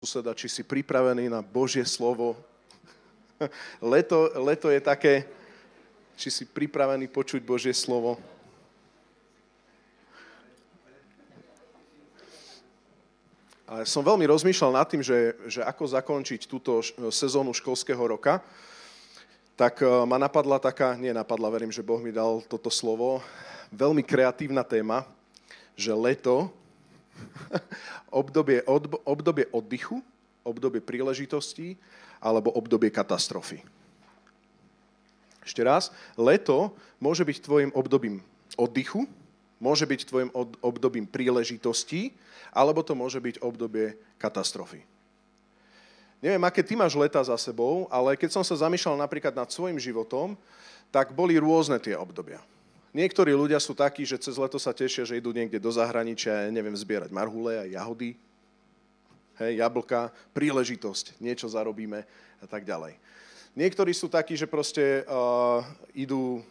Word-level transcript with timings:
suseda, 0.00 0.32
či 0.32 0.48
si 0.48 0.64
pripravený 0.64 1.28
na 1.28 1.44
Božie 1.44 1.84
slovo. 1.84 2.32
Leto, 3.84 4.32
leto 4.40 4.72
je 4.72 4.80
také, 4.80 5.28
či 6.16 6.32
si 6.32 6.48
pripravený 6.48 7.04
počuť 7.04 7.44
Božie 7.44 7.76
slovo. 7.76 8.16
Ale 13.68 13.84
som 13.84 14.00
veľmi 14.00 14.24
rozmýšľal 14.24 14.72
nad 14.72 14.88
tým, 14.88 15.04
že, 15.04 15.36
že 15.44 15.60
ako 15.60 15.92
zakončiť 15.92 16.48
túto 16.48 16.80
sezónu 17.12 17.52
školského 17.52 18.00
roka. 18.00 18.40
Tak 19.52 19.84
e, 19.84 20.08
ma 20.08 20.16
napadla 20.16 20.56
taká, 20.56 20.96
nie 20.96 21.12
napadla, 21.12 21.52
verím, 21.52 21.68
že 21.68 21.84
Boh 21.84 22.00
mi 22.00 22.08
dal 22.08 22.40
toto 22.48 22.72
slovo, 22.72 23.20
veľmi 23.68 24.00
kreatívna 24.00 24.64
téma, 24.64 25.04
že 25.76 25.92
leto 25.92 26.48
obdobie, 28.20 28.62
od, 28.66 29.00
obdobie 29.04 29.46
oddychu, 29.50 30.02
obdobie 30.44 30.80
príležitostí 30.80 31.76
alebo 32.20 32.52
obdobie 32.52 32.88
katastrofy. 32.92 33.60
Ešte 35.40 35.64
raz, 35.64 35.88
leto 36.14 36.76
môže 37.00 37.24
byť 37.24 37.36
tvojim 37.40 37.70
obdobím 37.72 38.20
oddychu, 38.60 39.08
môže 39.60 39.88
byť 39.88 40.00
tvojim 40.08 40.30
obdobím 40.60 41.08
príležitostí, 41.08 42.12
alebo 42.52 42.84
to 42.84 42.96
môže 42.96 43.20
byť 43.20 43.40
obdobie 43.40 43.96
katastrofy. 44.20 44.84
Neviem, 46.20 46.44
aké 46.44 46.60
ty 46.60 46.76
máš 46.76 46.92
leta 47.00 47.24
za 47.24 47.36
sebou, 47.40 47.88
ale 47.88 48.12
keď 48.12 48.36
som 48.36 48.44
sa 48.44 48.52
zamýšľal 48.52 49.00
napríklad 49.00 49.32
nad 49.32 49.48
svojim 49.48 49.80
životom, 49.80 50.36
tak 50.92 51.16
boli 51.16 51.40
rôzne 51.40 51.80
tie 51.80 51.96
obdobia. 51.96 52.44
Niektorí 52.90 53.30
ľudia 53.30 53.62
sú 53.62 53.70
takí, 53.70 54.02
že 54.02 54.18
cez 54.18 54.34
leto 54.34 54.58
sa 54.58 54.74
tešia, 54.74 55.06
že 55.06 55.22
idú 55.22 55.30
niekde 55.30 55.62
do 55.62 55.70
zahraničia, 55.70 56.50
neviem, 56.50 56.74
zbierať 56.74 57.14
marhule 57.14 57.54
a 57.54 57.64
jahody, 57.70 58.18
hej, 59.38 59.52
jablka, 59.62 60.10
príležitosť, 60.34 61.22
niečo 61.22 61.46
zarobíme 61.46 62.02
a 62.42 62.46
tak 62.50 62.66
ďalej. 62.66 62.98
Niektorí 63.54 63.94
sú 63.94 64.10
takí, 64.10 64.34
že 64.34 64.50
proste 64.50 65.06
uh, 65.06 65.62
idú 65.94 66.42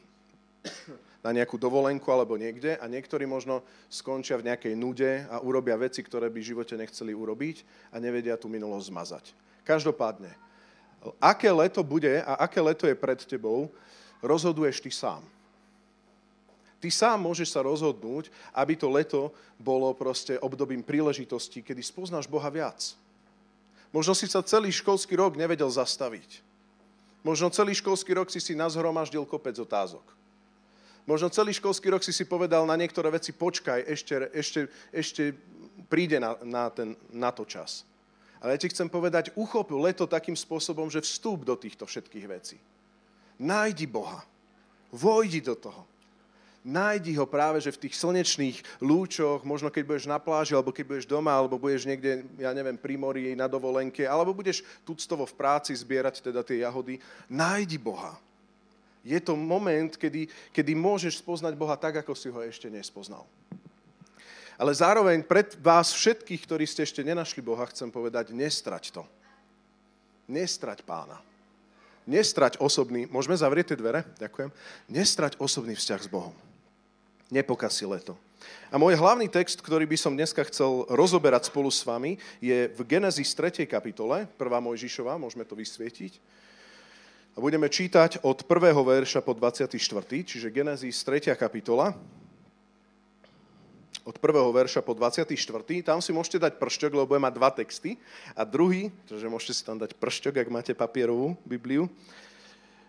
na 1.20 1.36
nejakú 1.36 1.60
dovolenku 1.60 2.08
alebo 2.12 2.40
niekde 2.40 2.80
a 2.80 2.88
niektorí 2.88 3.28
možno 3.28 3.64
skončia 3.92 4.40
v 4.40 4.48
nejakej 4.52 4.74
nude 4.80 5.28
a 5.28 5.44
urobia 5.44 5.76
veci, 5.76 6.00
ktoré 6.00 6.32
by 6.32 6.40
v 6.40 6.50
živote 6.56 6.76
nechceli 6.80 7.12
urobiť 7.12 7.68
a 7.92 8.00
nevedia 8.00 8.40
tú 8.40 8.48
minulosť 8.48 8.88
zmazať. 8.88 9.26
Každopádne, 9.68 10.32
aké 11.20 11.52
leto 11.52 11.84
bude 11.84 12.24
a 12.24 12.48
aké 12.48 12.64
leto 12.64 12.88
je 12.88 12.96
pred 12.96 13.20
tebou, 13.28 13.68
rozhoduješ 14.24 14.80
ty 14.80 14.92
sám. 14.92 15.24
Ty 16.80 16.88
sám 16.88 17.28
môžeš 17.28 17.52
sa 17.52 17.60
rozhodnúť, 17.60 18.32
aby 18.56 18.74
to 18.80 18.88
leto 18.88 19.36
bolo 19.60 19.92
proste 19.92 20.40
obdobím 20.40 20.80
príležitosti, 20.80 21.60
kedy 21.60 21.84
spoznáš 21.84 22.24
Boha 22.32 22.48
viac. 22.48 22.96
Možno 23.92 24.16
si 24.16 24.32
sa 24.32 24.40
celý 24.40 24.72
školský 24.72 25.20
rok 25.20 25.36
nevedel 25.36 25.68
zastaviť. 25.68 26.40
Možno 27.20 27.52
celý 27.52 27.76
školský 27.76 28.16
rok 28.16 28.32
si 28.32 28.40
si 28.40 28.56
nazhromaždil 28.56 29.28
kopec 29.28 29.60
otázok. 29.60 30.06
Možno 31.04 31.28
celý 31.28 31.52
školský 31.52 31.92
rok 31.92 32.06
si 32.06 32.16
si 32.16 32.24
povedal 32.24 32.64
na 32.64 32.80
niektoré 32.80 33.12
veci, 33.12 33.36
počkaj, 33.36 33.84
ešte, 33.84 34.16
ešte, 34.32 34.62
ešte 34.94 35.24
príde 35.92 36.22
na, 36.22 36.38
na, 36.46 36.72
ten, 36.72 36.96
na 37.12 37.34
to 37.34 37.44
čas. 37.44 37.84
Ale 38.40 38.56
ja 38.56 38.62
ti 38.62 38.72
chcem 38.72 38.88
povedať, 38.88 39.36
uchop 39.36 39.68
leto 39.76 40.08
takým 40.08 40.38
spôsobom, 40.38 40.88
že 40.88 41.04
vstúp 41.04 41.44
do 41.44 41.60
týchto 41.60 41.84
všetkých 41.84 42.26
vecí. 42.30 42.56
Nájdi 43.42 43.84
Boha. 43.90 44.24
Vojdi 44.96 45.44
do 45.44 45.60
toho 45.60 45.89
nájdi 46.70 47.18
ho 47.18 47.26
práve, 47.26 47.58
že 47.58 47.74
v 47.74 47.90
tých 47.90 47.98
slnečných 47.98 48.58
lúčoch, 48.78 49.42
možno 49.42 49.74
keď 49.74 49.84
budeš 49.90 50.06
na 50.06 50.22
pláži, 50.22 50.54
alebo 50.54 50.70
keď 50.70 50.86
budeš 50.86 51.06
doma, 51.10 51.34
alebo 51.34 51.58
budeš 51.58 51.90
niekde, 51.90 52.30
ja 52.38 52.54
neviem, 52.54 52.78
pri 52.78 52.96
mori, 52.96 53.34
na 53.34 53.50
dovolenke, 53.50 54.06
alebo 54.06 54.38
budeš 54.38 54.62
tuctovo 54.86 55.26
v 55.26 55.34
práci 55.34 55.74
zbierať 55.74 56.22
teda 56.22 56.46
tie 56.46 56.62
jahody, 56.62 57.02
nájdi 57.26 57.82
Boha. 57.82 58.14
Je 59.02 59.18
to 59.18 59.34
moment, 59.34 59.98
kedy, 59.98 60.30
kedy 60.54 60.78
môžeš 60.78 61.24
spoznať 61.24 61.58
Boha 61.58 61.74
tak, 61.74 62.06
ako 62.06 62.14
si 62.14 62.30
ho 62.30 62.40
ešte 62.46 62.70
nespoznal. 62.70 63.26
Ale 64.60 64.76
zároveň 64.76 65.24
pred 65.24 65.56
vás 65.64 65.96
všetkých, 65.96 66.44
ktorí 66.44 66.68
ste 66.68 66.84
ešte 66.84 67.00
nenašli 67.02 67.40
Boha, 67.40 67.64
chcem 67.72 67.88
povedať, 67.88 68.36
nestrať 68.36 68.92
to. 68.92 69.08
Nestrať 70.28 70.84
pána. 70.84 71.18
Nestrať 72.04 72.60
osobný, 72.60 73.08
môžeme 73.08 73.40
zavrieť 73.40 73.72
tie 73.72 73.80
dvere? 73.80 74.04
Ďakujem. 74.20 74.52
Nestrať 74.92 75.40
osobný 75.40 75.80
vzťah 75.80 76.02
s 76.04 76.12
Bohom 76.12 76.49
nepokasí 77.30 77.86
leto. 77.86 78.18
A 78.70 78.78
môj 78.78 78.98
hlavný 78.98 79.26
text, 79.26 79.62
ktorý 79.62 79.90
by 79.90 79.98
som 79.98 80.14
dneska 80.14 80.46
chcel 80.46 80.86
rozoberať 80.90 81.50
spolu 81.50 81.74
s 81.74 81.82
vami, 81.82 82.22
je 82.38 82.70
v 82.70 82.80
Genesis 82.86 83.34
3. 83.34 83.66
kapitole, 83.66 84.30
1. 84.38 84.38
Mojžišova, 84.38 85.18
môžeme 85.18 85.46
to 85.46 85.58
vysvietiť. 85.58 86.22
A 87.34 87.42
budeme 87.42 87.70
čítať 87.70 88.22
od 88.22 88.46
1. 88.46 88.74
verša 88.74 89.26
po 89.26 89.34
24. 89.34 89.74
Čiže 90.06 90.54
Genesis 90.54 91.02
3. 91.02 91.34
kapitola, 91.34 91.98
od 94.10 94.18
1. 94.18 94.34
verša 94.50 94.82
po 94.82 94.98
24. 94.98 95.38
Tam 95.86 96.02
si 96.02 96.10
môžete 96.10 96.42
dať 96.42 96.58
pršťok, 96.58 96.92
lebo 96.98 97.14
bude 97.14 97.22
mať 97.22 97.34
dva 97.38 97.50
texty. 97.54 98.02
A 98.34 98.42
druhý, 98.42 98.90
takže 99.06 99.30
môžete 99.30 99.54
si 99.54 99.62
tam 99.62 99.78
dať 99.78 99.94
pršťok, 100.02 100.34
ak 100.42 100.50
máte 100.50 100.74
papierovú 100.74 101.38
Bibliu. 101.46 101.86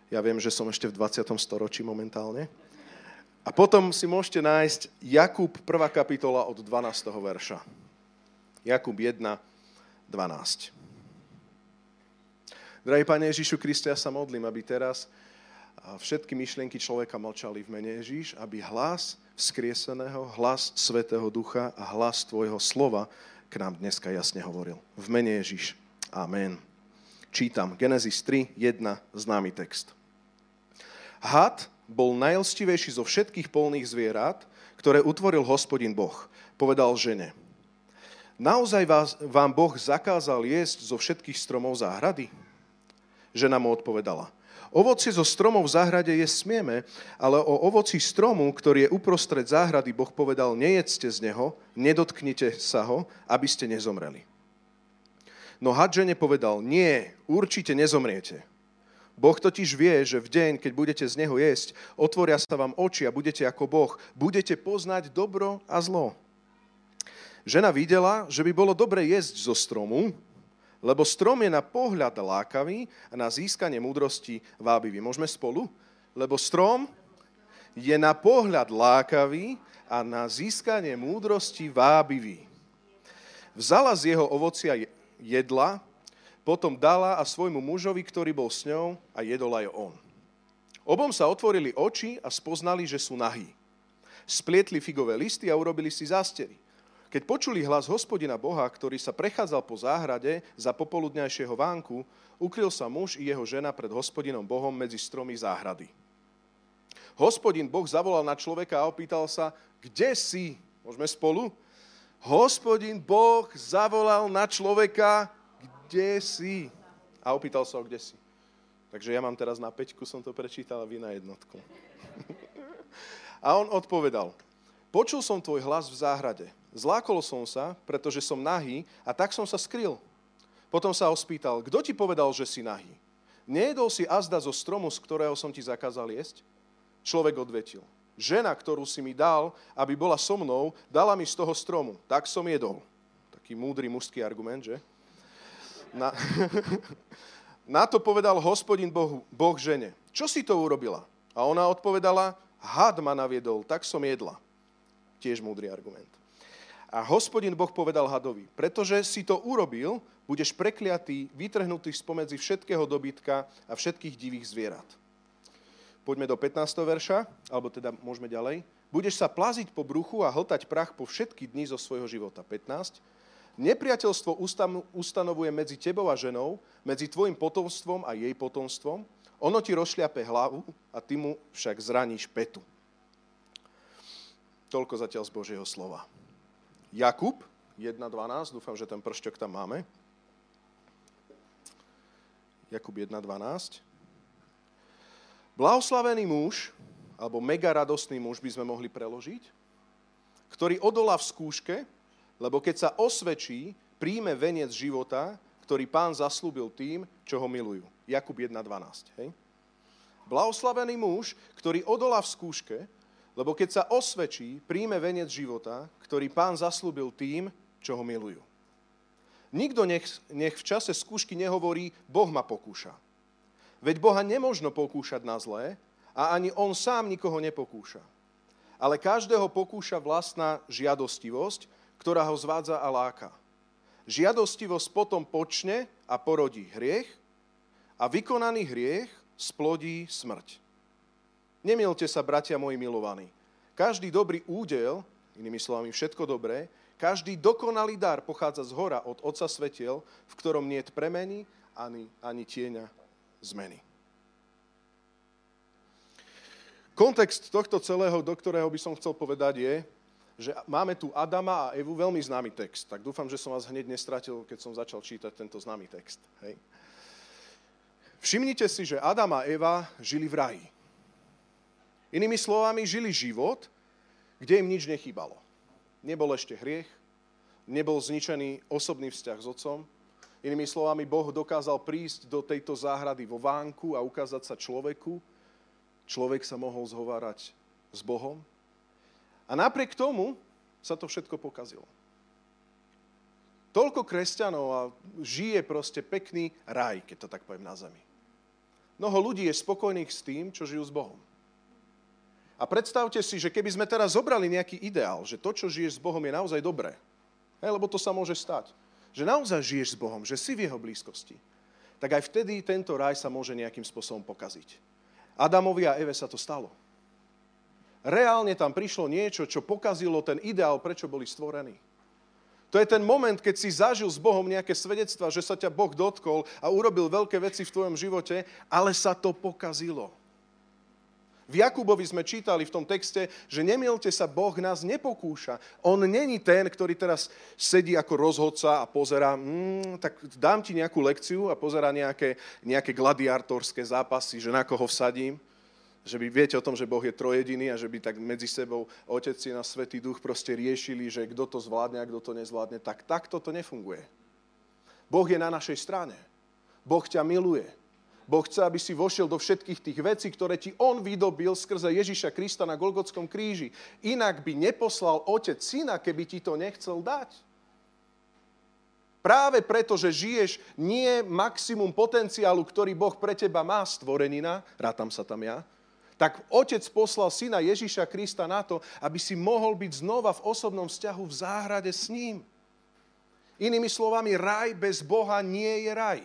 Ja 0.09 0.25
viem, 0.25 0.41
že 0.41 0.49
som 0.49 0.67
ešte 0.73 0.89
v 0.89 0.97
20. 0.97 1.29
storočí 1.37 1.85
momentálne. 1.85 2.49
A 3.41 3.49
potom 3.49 3.89
si 3.89 4.05
môžete 4.05 4.45
nájsť 4.45 4.93
Jakub 5.01 5.49
1. 5.65 5.65
kapitola 5.97 6.45
od 6.45 6.61
12. 6.61 7.09
verša. 7.09 7.59
Jakub 8.69 8.93
1, 8.93 9.17
12. 9.17 10.77
Drahý 12.85 13.05
Pane 13.09 13.33
Ježišu 13.33 13.57
Kriste, 13.57 13.89
ja 13.89 13.97
sa 13.97 14.13
modlím, 14.13 14.45
aby 14.45 14.61
teraz 14.61 15.09
všetky 15.81 16.37
myšlienky 16.37 16.77
človeka 16.77 17.17
mlčali 17.17 17.65
v 17.65 17.73
mene 17.73 17.91
Ježiš, 18.05 18.37
aby 18.37 18.61
hlas 18.61 19.17
vzkrieseného, 19.41 20.29
hlas 20.37 20.77
Svetého 20.77 21.25
Ducha 21.33 21.73
a 21.81 21.85
hlas 21.97 22.29
Tvojho 22.29 22.61
slova 22.61 23.09
k 23.49 23.57
nám 23.57 23.81
dneska 23.81 24.13
jasne 24.13 24.45
hovoril. 24.45 24.77
V 25.01 25.07
mene 25.09 25.41
Ježiš. 25.41 25.73
Amen. 26.13 26.61
Čítam 27.33 27.73
Genesis 27.81 28.21
3, 28.21 28.53
1, 28.53 28.85
známy 29.17 29.49
text. 29.57 29.97
Had 31.25 31.65
bol 31.91 32.15
najlstivejší 32.15 32.95
zo 32.95 33.03
všetkých 33.03 33.51
polných 33.51 33.91
zvierat, 33.91 34.47
ktoré 34.79 35.03
utvoril 35.03 35.43
hospodin 35.43 35.91
Boh. 35.91 36.15
Povedal 36.55 36.95
žene, 36.95 37.35
naozaj 38.39 38.85
vás, 38.87 39.09
vám 39.19 39.51
Boh 39.51 39.75
zakázal 39.75 40.47
jesť 40.47 40.87
zo 40.87 40.97
všetkých 40.97 41.35
stromov 41.35 41.75
záhrady? 41.83 42.31
Žena 43.35 43.59
mu 43.59 43.75
odpovedala, 43.75 44.31
ovocie 44.71 45.11
zo 45.11 45.27
stromov 45.27 45.67
v 45.67 45.75
záhrade 45.75 46.15
je 46.15 46.27
smieme, 46.31 46.87
ale 47.19 47.43
o 47.43 47.55
ovoci 47.67 47.99
stromu, 47.99 48.47
ktorý 48.55 48.87
je 48.87 48.93
uprostred 48.95 49.47
záhrady, 49.47 49.91
Boh 49.91 50.11
povedal, 50.11 50.55
nejedzte 50.55 51.11
z 51.11 51.27
neho, 51.27 51.59
nedotknite 51.75 52.55
sa 52.63 52.87
ho, 52.87 53.11
aby 53.27 53.47
ste 53.51 53.67
nezomreli. 53.67 54.23
No 55.61 55.77
had 55.77 55.93
žene 55.93 56.17
povedal, 56.17 56.65
nie, 56.65 57.13
určite 57.29 57.77
nezomriete. 57.77 58.50
Boh 59.19 59.37
totiž 59.37 59.77
vie, 59.77 60.03
že 60.07 60.23
v 60.23 60.33
deň, 60.33 60.53
keď 60.59 60.73
budete 60.73 61.05
z 61.05 61.15
neho 61.19 61.37
jesť, 61.37 61.77
otvoria 61.95 62.41
sa 62.41 62.57
vám 62.57 62.73
oči 62.77 63.05
a 63.05 63.15
budete 63.15 63.45
ako 63.45 63.65
Boh. 63.69 63.93
Budete 64.17 64.57
poznať 64.57 65.13
dobro 65.13 65.61
a 65.69 65.77
zlo. 65.83 66.17
Žena 67.45 67.73
videla, 67.73 68.29
že 68.29 68.45
by 68.45 68.53
bolo 68.53 68.73
dobre 68.77 69.09
jesť 69.09 69.49
zo 69.49 69.55
stromu, 69.57 70.13
lebo 70.81 71.05
strom 71.05 71.45
je 71.45 71.51
na 71.53 71.61
pohľad 71.61 72.17
lákavý 72.17 72.89
a 73.13 73.15
na 73.17 73.29
získanie 73.29 73.77
múdrosti 73.77 74.41
vábivý. 74.57 75.05
Môžeme 75.05 75.29
spolu? 75.29 75.69
Lebo 76.17 76.41
strom 76.41 76.89
je 77.77 77.97
na 78.01 78.17
pohľad 78.17 78.73
lákavý 78.73 79.61
a 79.85 80.01
na 80.01 80.25
získanie 80.25 80.97
múdrosti 80.97 81.69
vábivý. 81.69 82.49
Vzala 83.53 83.93
z 83.93 84.17
jeho 84.17 84.25
ovocia 84.25 84.89
jedla 85.21 85.83
potom 86.45 86.77
dala 86.77 87.21
a 87.21 87.25
svojmu 87.25 87.61
mužovi, 87.61 88.01
ktorý 88.05 88.33
bol 88.33 88.49
s 88.49 88.65
ňou 88.65 88.97
a 89.13 89.21
jedol 89.21 89.53
aj 89.55 89.69
on. 89.73 89.95
Obom 90.83 91.13
sa 91.13 91.29
otvorili 91.29 91.71
oči 91.77 92.19
a 92.25 92.33
spoznali, 92.33 92.89
že 92.89 92.99
sú 92.99 93.15
nahí. 93.15 93.47
Splietli 94.25 94.81
figové 94.81 95.15
listy 95.15 95.53
a 95.53 95.55
urobili 95.55 95.93
si 95.93 96.09
zástery. 96.09 96.57
Keď 97.11 97.27
počuli 97.27 97.67
hlas 97.67 97.91
hospodina 97.91 98.39
Boha, 98.39 98.63
ktorý 98.71 98.95
sa 98.95 99.11
prechádzal 99.11 99.67
po 99.67 99.75
záhrade 99.75 100.47
za 100.55 100.71
popoludňajšieho 100.71 101.55
vánku, 101.59 102.07
ukryl 102.39 102.71
sa 102.71 102.87
muž 102.87 103.19
i 103.19 103.27
jeho 103.27 103.43
žena 103.43 103.75
pred 103.75 103.91
hospodinom 103.91 104.47
Bohom 104.47 104.71
medzi 104.71 104.95
stromy 104.95 105.35
záhrady. 105.35 105.91
Hospodin 107.19 107.67
Boh 107.67 107.85
zavolal 107.85 108.23
na 108.23 108.39
človeka 108.39 108.79
a 108.79 108.87
opýtal 108.87 109.27
sa, 109.27 109.51
kde 109.83 110.15
si? 110.15 110.55
Môžeme 110.87 111.05
spolu? 111.11 111.51
Hospodin 112.23 113.03
Boh 113.03 113.51
zavolal 113.59 114.31
na 114.31 114.47
človeka, 114.47 115.27
kde 115.91 116.23
si? 116.23 116.71
A 117.19 117.35
opýtal 117.35 117.67
sa 117.67 117.75
ho, 117.75 117.83
kde 117.83 117.99
si. 117.99 118.15
Takže 118.95 119.11
ja 119.11 119.19
mám 119.19 119.35
teraz 119.35 119.59
na 119.59 119.75
peťku, 119.75 120.07
som 120.07 120.23
to 120.23 120.31
prečítal 120.31 120.79
a 120.79 120.87
vy 120.87 121.03
na 121.03 121.11
jednotku. 121.11 121.59
a 123.47 123.59
on 123.59 123.67
odpovedal, 123.75 124.31
počul 124.95 125.19
som 125.19 125.43
tvoj 125.43 125.67
hlas 125.67 125.91
v 125.91 125.99
záhrade. 125.99 126.47
Zlákol 126.71 127.19
som 127.19 127.43
sa, 127.43 127.75
pretože 127.83 128.23
som 128.23 128.39
nahý 128.39 128.87
a 129.03 129.11
tak 129.11 129.35
som 129.35 129.43
sa 129.43 129.59
skryl. 129.59 129.99
Potom 130.71 130.95
sa 130.95 131.11
ho 131.11 131.17
spýtal, 131.19 131.59
kto 131.67 131.83
ti 131.83 131.91
povedal, 131.91 132.31
že 132.31 132.47
si 132.47 132.63
nahý? 132.63 132.95
Nejedol 133.43 133.91
si 133.91 134.07
azda 134.07 134.39
zo 134.39 134.55
stromu, 134.55 134.87
z 134.87 135.03
ktorého 135.03 135.35
som 135.35 135.51
ti 135.51 135.59
zakázal 135.59 136.15
jesť? 136.15 136.47
Človek 137.03 137.43
odvetil, 137.43 137.83
žena, 138.15 138.55
ktorú 138.55 138.87
si 138.87 139.03
mi 139.03 139.11
dal, 139.11 139.51
aby 139.75 139.99
bola 139.99 140.15
so 140.15 140.39
mnou, 140.39 140.71
dala 140.87 141.19
mi 141.19 141.27
z 141.27 141.35
toho 141.35 141.51
stromu. 141.51 141.99
Tak 142.07 142.31
som 142.31 142.47
jedol. 142.47 142.79
Taký 143.35 143.59
múdry 143.59 143.91
mužský 143.91 144.23
argument, 144.23 144.63
že? 144.63 144.79
Na, 145.91 146.15
na 147.81 147.85
to 147.87 147.99
povedal 147.99 148.39
hospodin 148.39 148.91
boh, 148.91 149.23
boh 149.31 149.57
žene. 149.59 149.95
Čo 150.11 150.27
si 150.27 150.43
to 150.43 150.55
urobila? 150.59 151.07
A 151.35 151.47
ona 151.47 151.67
odpovedala, 151.71 152.35
had 152.59 152.99
ma 152.99 153.15
naviedol, 153.15 153.63
tak 153.63 153.87
som 153.87 154.03
jedla. 154.03 154.37
Tiež 155.23 155.41
múdry 155.41 155.71
argument. 155.71 156.09
A 156.91 157.07
hospodin 157.07 157.55
Boh 157.55 157.71
povedal 157.71 158.03
hadovi, 158.11 158.51
pretože 158.59 158.99
si 159.07 159.23
to 159.23 159.39
urobil, 159.47 160.03
budeš 160.27 160.51
prekliatý, 160.51 161.31
vytrhnutý 161.39 161.95
spomedzi 161.95 162.35
všetkého 162.35 162.83
dobytka 162.83 163.47
a 163.71 163.73
všetkých 163.79 164.19
divých 164.19 164.51
zvierat. 164.51 164.89
Poďme 166.03 166.27
do 166.27 166.35
15. 166.35 166.67
verša, 166.83 167.31
alebo 167.47 167.71
teda 167.71 167.95
môžeme 168.03 168.27
ďalej. 168.27 168.67
Budeš 168.91 169.23
sa 169.23 169.31
plaziť 169.31 169.71
po 169.71 169.87
bruchu 169.87 170.27
a 170.27 170.35
hltať 170.35 170.67
prach 170.67 170.91
po 170.91 171.07
všetky 171.07 171.47
dni 171.47 171.71
zo 171.71 171.79
svojho 171.79 172.11
života. 172.11 172.43
15. 172.43 172.99
Nepriateľstvo 173.59 174.39
ustanovuje 174.95 175.51
medzi 175.51 175.77
tebou 175.79 176.07
a 176.07 176.15
ženou, 176.15 176.61
medzi 176.87 177.11
tvojim 177.11 177.35
potomstvom 177.35 178.07
a 178.07 178.15
jej 178.15 178.33
potomstvom. 178.35 179.03
Ono 179.41 179.59
ti 179.65 179.73
rozšľape 179.73 180.21
hlavu 180.25 180.61
a 180.93 181.01
ty 181.01 181.17
mu 181.17 181.37
však 181.57 181.77
zraníš 181.81 182.29
petu. 182.29 182.61
Toľko 184.71 185.01
zatiaľ 185.03 185.25
z 185.27 185.33
Božieho 185.35 185.67
slova. 185.67 186.07
Jakub 186.93 187.43
1.12, 187.81 188.55
dúfam, 188.55 188.77
že 188.77 188.87
ten 188.87 189.01
pršťok 189.01 189.41
tam 189.41 189.57
máme. 189.57 189.83
Jakub 192.71 192.95
1.12. 192.95 193.83
Blahoslavený 195.59 196.25
muž, 196.25 196.71
alebo 197.19 197.43
mega 197.43 197.69
radostný 197.75 198.17
muž 198.17 198.39
by 198.39 198.49
sme 198.55 198.65
mohli 198.65 198.89
preložiť, 198.89 199.43
ktorý 200.55 200.81
odolá 200.81 201.19
v 201.19 201.29
skúške, 201.29 201.77
lebo 202.41 202.59
keď 202.59 202.77
sa 202.77 202.91
osvedčí, 202.97 203.77
príjme 204.01 204.33
veniec 204.33 204.73
života, 204.73 205.37
ktorý 205.69 205.85
pán 205.87 206.17
zaslúbil 206.17 206.73
tým, 206.73 207.05
čo 207.23 207.39
ho 207.39 207.47
milujú. 207.47 207.85
Jakub 208.09 208.35
1.12. 208.35 208.57
Hej? 209.21 209.31
Blahoslavený 210.27 210.99
muž, 210.99 211.37
ktorý 211.55 211.85
odolá 211.85 212.19
v 212.25 212.33
skúške, 212.33 212.79
lebo 213.39 213.55
keď 213.55 213.69
sa 213.71 213.83
osvedčí, 213.87 214.59
príjme 214.67 214.99
venec 214.99 215.31
života, 215.31 215.87
ktorý 216.03 216.27
pán 216.33 216.59
zaslúbil 216.59 217.15
tým, 217.15 217.47
čo 217.79 217.95
ho 217.95 218.03
milujú. 218.03 218.43
Nikto 219.51 219.83
nech, 219.83 220.07
nech 220.31 220.55
v 220.55 220.67
čase 220.67 220.95
skúšky 220.95 221.35
nehovorí, 221.35 221.91
Boh 222.07 222.31
ma 222.31 222.47
pokúša. 222.47 222.95
Veď 223.83 223.99
Boha 223.99 224.23
nemožno 224.23 224.71
pokúšať 224.71 225.27
na 225.27 225.41
zlé 225.41 225.75
a 226.15 226.37
ani 226.37 226.55
On 226.55 226.71
sám 226.77 227.11
nikoho 227.11 227.41
nepokúša. 227.43 228.03
Ale 228.81 229.01
každého 229.01 229.51
pokúša 229.51 229.99
vlastná 229.99 230.63
žiadostivosť, 230.71 231.67
ktorá 232.01 232.25
ho 232.25 232.35
zvádza 232.35 232.81
a 232.81 232.89
láka. 232.89 233.29
Žiadostivosť 234.09 234.89
potom 234.91 235.23
počne 235.23 235.85
a 236.09 236.17
porodí 236.17 236.67
hriech 236.73 237.07
a 238.01 238.09
vykonaný 238.09 238.65
hriech 238.65 239.11
splodí 239.37 240.09
smrť. 240.09 240.57
Nemilte 241.61 242.09
sa, 242.09 242.25
bratia 242.25 242.57
moji 242.57 242.81
milovaní. 242.81 243.29
Každý 243.77 244.09
dobrý 244.09 244.41
údel, 244.49 245.05
inými 245.37 245.61
slovami 245.61 245.93
všetko 245.93 246.25
dobré, 246.25 246.73
každý 246.97 247.37
dokonalý 247.37 247.97
dar 247.97 248.25
pochádza 248.25 248.65
z 248.65 248.73
hora 248.77 249.01
od 249.05 249.21
Otca 249.25 249.49
Svetiel, 249.49 250.05
v 250.05 250.35
ktorom 250.37 250.65
nie 250.65 250.81
je 250.81 250.93
premeny 250.93 251.45
ani, 251.77 252.09
ani 252.21 252.45
tieňa 252.45 252.85
zmeny. 253.41 253.81
Kontext 256.93 257.49
tohto 257.49 257.81
celého, 257.81 258.21
do 258.21 258.35
ktorého 258.37 258.69
by 258.69 258.77
som 258.77 258.93
chcel 258.93 259.17
povedať, 259.17 259.65
je, 259.65 259.75
že 260.41 260.57
máme 260.65 260.97
tu 260.97 261.13
Adama 261.13 261.69
a 261.69 261.73
Evu, 261.77 261.93
veľmi 261.93 262.17
známy 262.17 262.57
text. 262.57 262.89
Tak 262.89 263.05
dúfam, 263.05 263.29
že 263.29 263.37
som 263.37 263.53
vás 263.53 263.69
hneď 263.69 263.85
nestratil, 263.85 264.49
keď 264.49 264.59
som 264.59 264.73
začal 264.73 265.05
čítať 265.05 265.37
tento 265.37 265.61
známy 265.61 265.85
text. 265.85 266.17
Hej. 266.41 266.57
Všimnite 268.25 268.65
si, 268.69 268.89
že 268.89 268.97
Adam 269.01 269.37
a 269.37 269.45
Eva 269.45 269.85
žili 270.01 270.25
v 270.25 270.35
raji. 270.41 270.65
Inými 272.11 272.41
slovami, 272.41 272.89
žili 272.89 273.13
život, 273.13 273.69
kde 274.41 274.65
im 274.65 274.69
nič 274.69 274.89
nechýbalo. 274.89 275.37
Nebol 276.01 276.33
ešte 276.33 276.57
hriech, 276.57 276.89
nebol 277.69 278.01
zničený 278.01 278.65
osobný 278.67 279.13
vzťah 279.13 279.39
s 279.39 279.47
otcom. 279.47 279.85
Inými 280.41 280.65
slovami, 280.65 281.05
Boh 281.05 281.29
dokázal 281.29 281.77
prísť 281.85 282.25
do 282.25 282.41
tejto 282.41 282.73
záhrady 282.73 283.29
vo 283.29 283.37
vánku 283.37 283.93
a 283.93 284.01
ukázať 284.01 284.43
sa 284.49 284.57
človeku. 284.57 285.21
Človek 286.09 286.43
sa 286.43 286.57
mohol 286.57 286.83
zhovárať 286.89 287.53
s 287.93 288.01
Bohom. 288.01 288.41
A 289.51 289.59
napriek 289.59 289.99
tomu 289.99 290.39
sa 290.79 290.95
to 290.95 291.11
všetko 291.11 291.35
pokazilo. 291.35 291.83
Toľko 293.75 294.07
kresťanov 294.07 294.67
a 294.71 294.81
žije 295.23 295.63
proste 295.67 296.03
pekný 296.03 296.55
raj, 296.67 297.03
keď 297.03 297.27
to 297.27 297.29
tak 297.31 297.43
poviem 297.43 297.67
na 297.67 297.75
zemi. 297.75 298.03
Mnoho 298.99 299.31
ľudí 299.31 299.47
je 299.51 299.55
spokojných 299.55 300.11
s 300.11 300.23
tým, 300.23 300.55
čo 300.55 300.67
žijú 300.67 300.87
s 300.87 300.95
Bohom. 300.95 301.19
A 302.61 302.69
predstavte 302.69 303.17
si, 303.25 303.41
že 303.41 303.49
keby 303.49 303.73
sme 303.73 303.87
teraz 303.89 304.13
zobrali 304.13 304.51
nejaký 304.53 304.77
ideál, 304.85 305.25
že 305.25 305.41
to, 305.41 305.51
čo 305.57 305.73
žiješ 305.73 305.97
s 305.97 306.03
Bohom, 306.03 306.21
je 306.21 306.37
naozaj 306.37 306.61
dobré, 306.61 306.93
hej, 307.65 307.73
lebo 307.73 307.89
to 307.89 307.97
sa 307.97 308.13
môže 308.13 308.37
stať, 308.37 308.69
že 309.17 309.25
naozaj 309.25 309.65
žiješ 309.65 309.97
s 309.97 310.01
Bohom, 310.01 310.23
že 310.29 310.37
si 310.37 310.53
v 310.53 310.69
jeho 310.69 310.77
blízkosti, 310.77 311.41
tak 311.97 312.21
aj 312.21 312.29
vtedy 312.29 312.61
tento 312.61 312.93
raj 313.01 313.17
sa 313.17 313.33
môže 313.33 313.57
nejakým 313.57 313.87
spôsobom 313.87 314.21
pokaziť. 314.21 314.77
Adamovi 315.41 315.89
a 315.89 315.97
Eve 315.97 316.13
sa 316.13 316.29
to 316.29 316.37
stalo. 316.37 316.69
Reálne 318.01 318.57
tam 318.57 318.73
prišlo 318.73 319.13
niečo, 319.13 319.45
čo 319.45 319.61
pokazilo 319.61 320.25
ten 320.25 320.41
ideál, 320.41 320.81
prečo 320.81 321.05
boli 321.05 321.29
stvorení. 321.29 321.77
To 322.71 322.79
je 322.79 322.87
ten 322.87 323.03
moment, 323.03 323.35
keď 323.35 323.55
si 323.59 323.69
zažil 323.69 324.07
s 324.07 324.17
Bohom 324.17 324.47
nejaké 324.47 324.73
svedectva, 324.79 325.27
že 325.27 325.43
sa 325.43 325.59
ťa 325.59 325.75
Boh 325.75 325.91
dotkol 325.91 326.47
a 326.63 326.71
urobil 326.71 327.11
veľké 327.11 327.37
veci 327.43 327.67
v 327.67 327.75
tvojom 327.75 327.99
živote, 327.99 328.47
ale 328.71 328.95
sa 328.95 329.11
to 329.13 329.35
pokazilo. 329.35 330.15
V 331.51 331.59
Jakubovi 331.59 332.07
sme 332.07 332.23
čítali 332.23 332.63
v 332.63 332.71
tom 332.71 332.87
texte, 332.87 333.27
že 333.51 333.67
nemielte 333.67 334.07
sa, 334.15 334.31
Boh 334.31 334.55
nás 334.63 334.87
nepokúša. 334.87 335.59
On 335.83 335.99
není 335.99 336.39
ten, 336.39 336.63
ktorý 336.71 336.95
teraz 336.95 337.27
sedí 337.59 337.99
ako 337.99 338.15
rozhodca 338.15 338.79
a 338.79 338.87
pozera, 338.87 339.35
mm, 339.35 339.99
tak 339.99 340.15
dám 340.39 340.63
ti 340.63 340.79
nejakú 340.79 341.03
lekciu 341.03 341.51
a 341.51 341.59
pozera 341.59 341.91
nejaké, 341.91 342.39
nejaké 342.63 342.95
gladiátorské 342.95 343.83
zápasy, 343.83 344.39
že 344.39 344.55
na 344.55 344.63
koho 344.63 344.87
vsadím. 344.87 345.43
Že 346.01 346.17
by 346.17 346.27
viete 346.33 346.57
o 346.57 346.65
tom, 346.65 346.73
že 346.73 346.89
Boh 346.89 347.05
je 347.05 347.13
trojediný 347.13 347.69
a 347.69 347.77
že 347.77 347.85
by 347.85 348.01
tak 348.01 348.17
medzi 348.17 348.49
sebou 348.49 348.89
Otec 349.05 349.37
a 349.53 349.61
Svetý 349.61 350.01
Duch 350.01 350.17
proste 350.25 350.57
riešili, 350.57 351.13
že 351.13 351.29
kto 351.29 351.45
to 351.45 351.59
zvládne 351.61 352.01
a 352.01 352.09
kto 352.09 352.21
to 352.21 352.33
nezvládne. 352.33 352.81
Tak 352.81 353.05
takto 353.05 353.37
to 353.37 353.53
nefunguje. 353.53 354.01
Boh 355.13 355.29
je 355.29 355.37
na 355.37 355.53
našej 355.53 355.77
strane. 355.77 356.17
Boh 356.89 357.05
ťa 357.05 357.21
miluje. 357.21 357.69
Boh 358.31 358.47
chce, 358.47 358.63
aby 358.63 358.79
si 358.79 358.95
vošiel 358.95 359.27
do 359.27 359.43
všetkých 359.43 359.81
tých 359.83 359.99
vecí, 359.99 360.31
ktoré 360.31 360.55
ti 360.55 360.71
On 360.79 361.03
vydobil 361.03 361.51
skrze 361.51 361.91
Ježiša 361.91 362.31
Krista 362.31 362.63
na 362.63 362.79
Golgotskom 362.79 363.27
kríži. 363.27 363.75
Inak 364.07 364.47
by 364.47 364.55
neposlal 364.55 365.27
Otec 365.27 365.59
Syna, 365.59 365.99
keby 365.99 366.23
ti 366.31 366.39
to 366.39 366.55
nechcel 366.55 367.03
dať. 367.03 367.35
Práve 369.21 369.61
preto, 369.61 369.99
že 370.01 370.15
žiješ 370.15 370.63
nie 370.81 371.21
maximum 371.27 371.93
potenciálu, 371.93 372.65
ktorý 372.65 372.97
Boh 372.97 373.13
pre 373.13 373.37
teba 373.37 373.61
má, 373.61 373.85
stvorenina, 373.85 374.65
rátam 374.81 375.13
sa 375.13 375.27
tam 375.27 375.45
ja, 375.45 375.61
tak 376.21 376.45
Otec 376.53 376.85
poslal 376.93 377.33
Syna 377.33 377.65
Ježiša 377.65 378.05
Krista 378.05 378.45
na 378.45 378.61
to, 378.61 378.85
aby 379.01 379.17
si 379.17 379.33
mohol 379.33 379.73
byť 379.73 380.05
znova 380.05 380.37
v 380.37 380.45
osobnom 380.45 380.85
vzťahu 380.85 381.23
v 381.25 381.33
záhrade 381.33 381.89
s 381.89 382.13
ním. 382.13 382.45
Inými 383.57 383.89
slovami, 383.89 384.37
raj 384.37 384.77
bez 384.77 385.01
Boha 385.01 385.41
nie 385.41 385.89
je 385.89 385.93
raj 385.97 386.21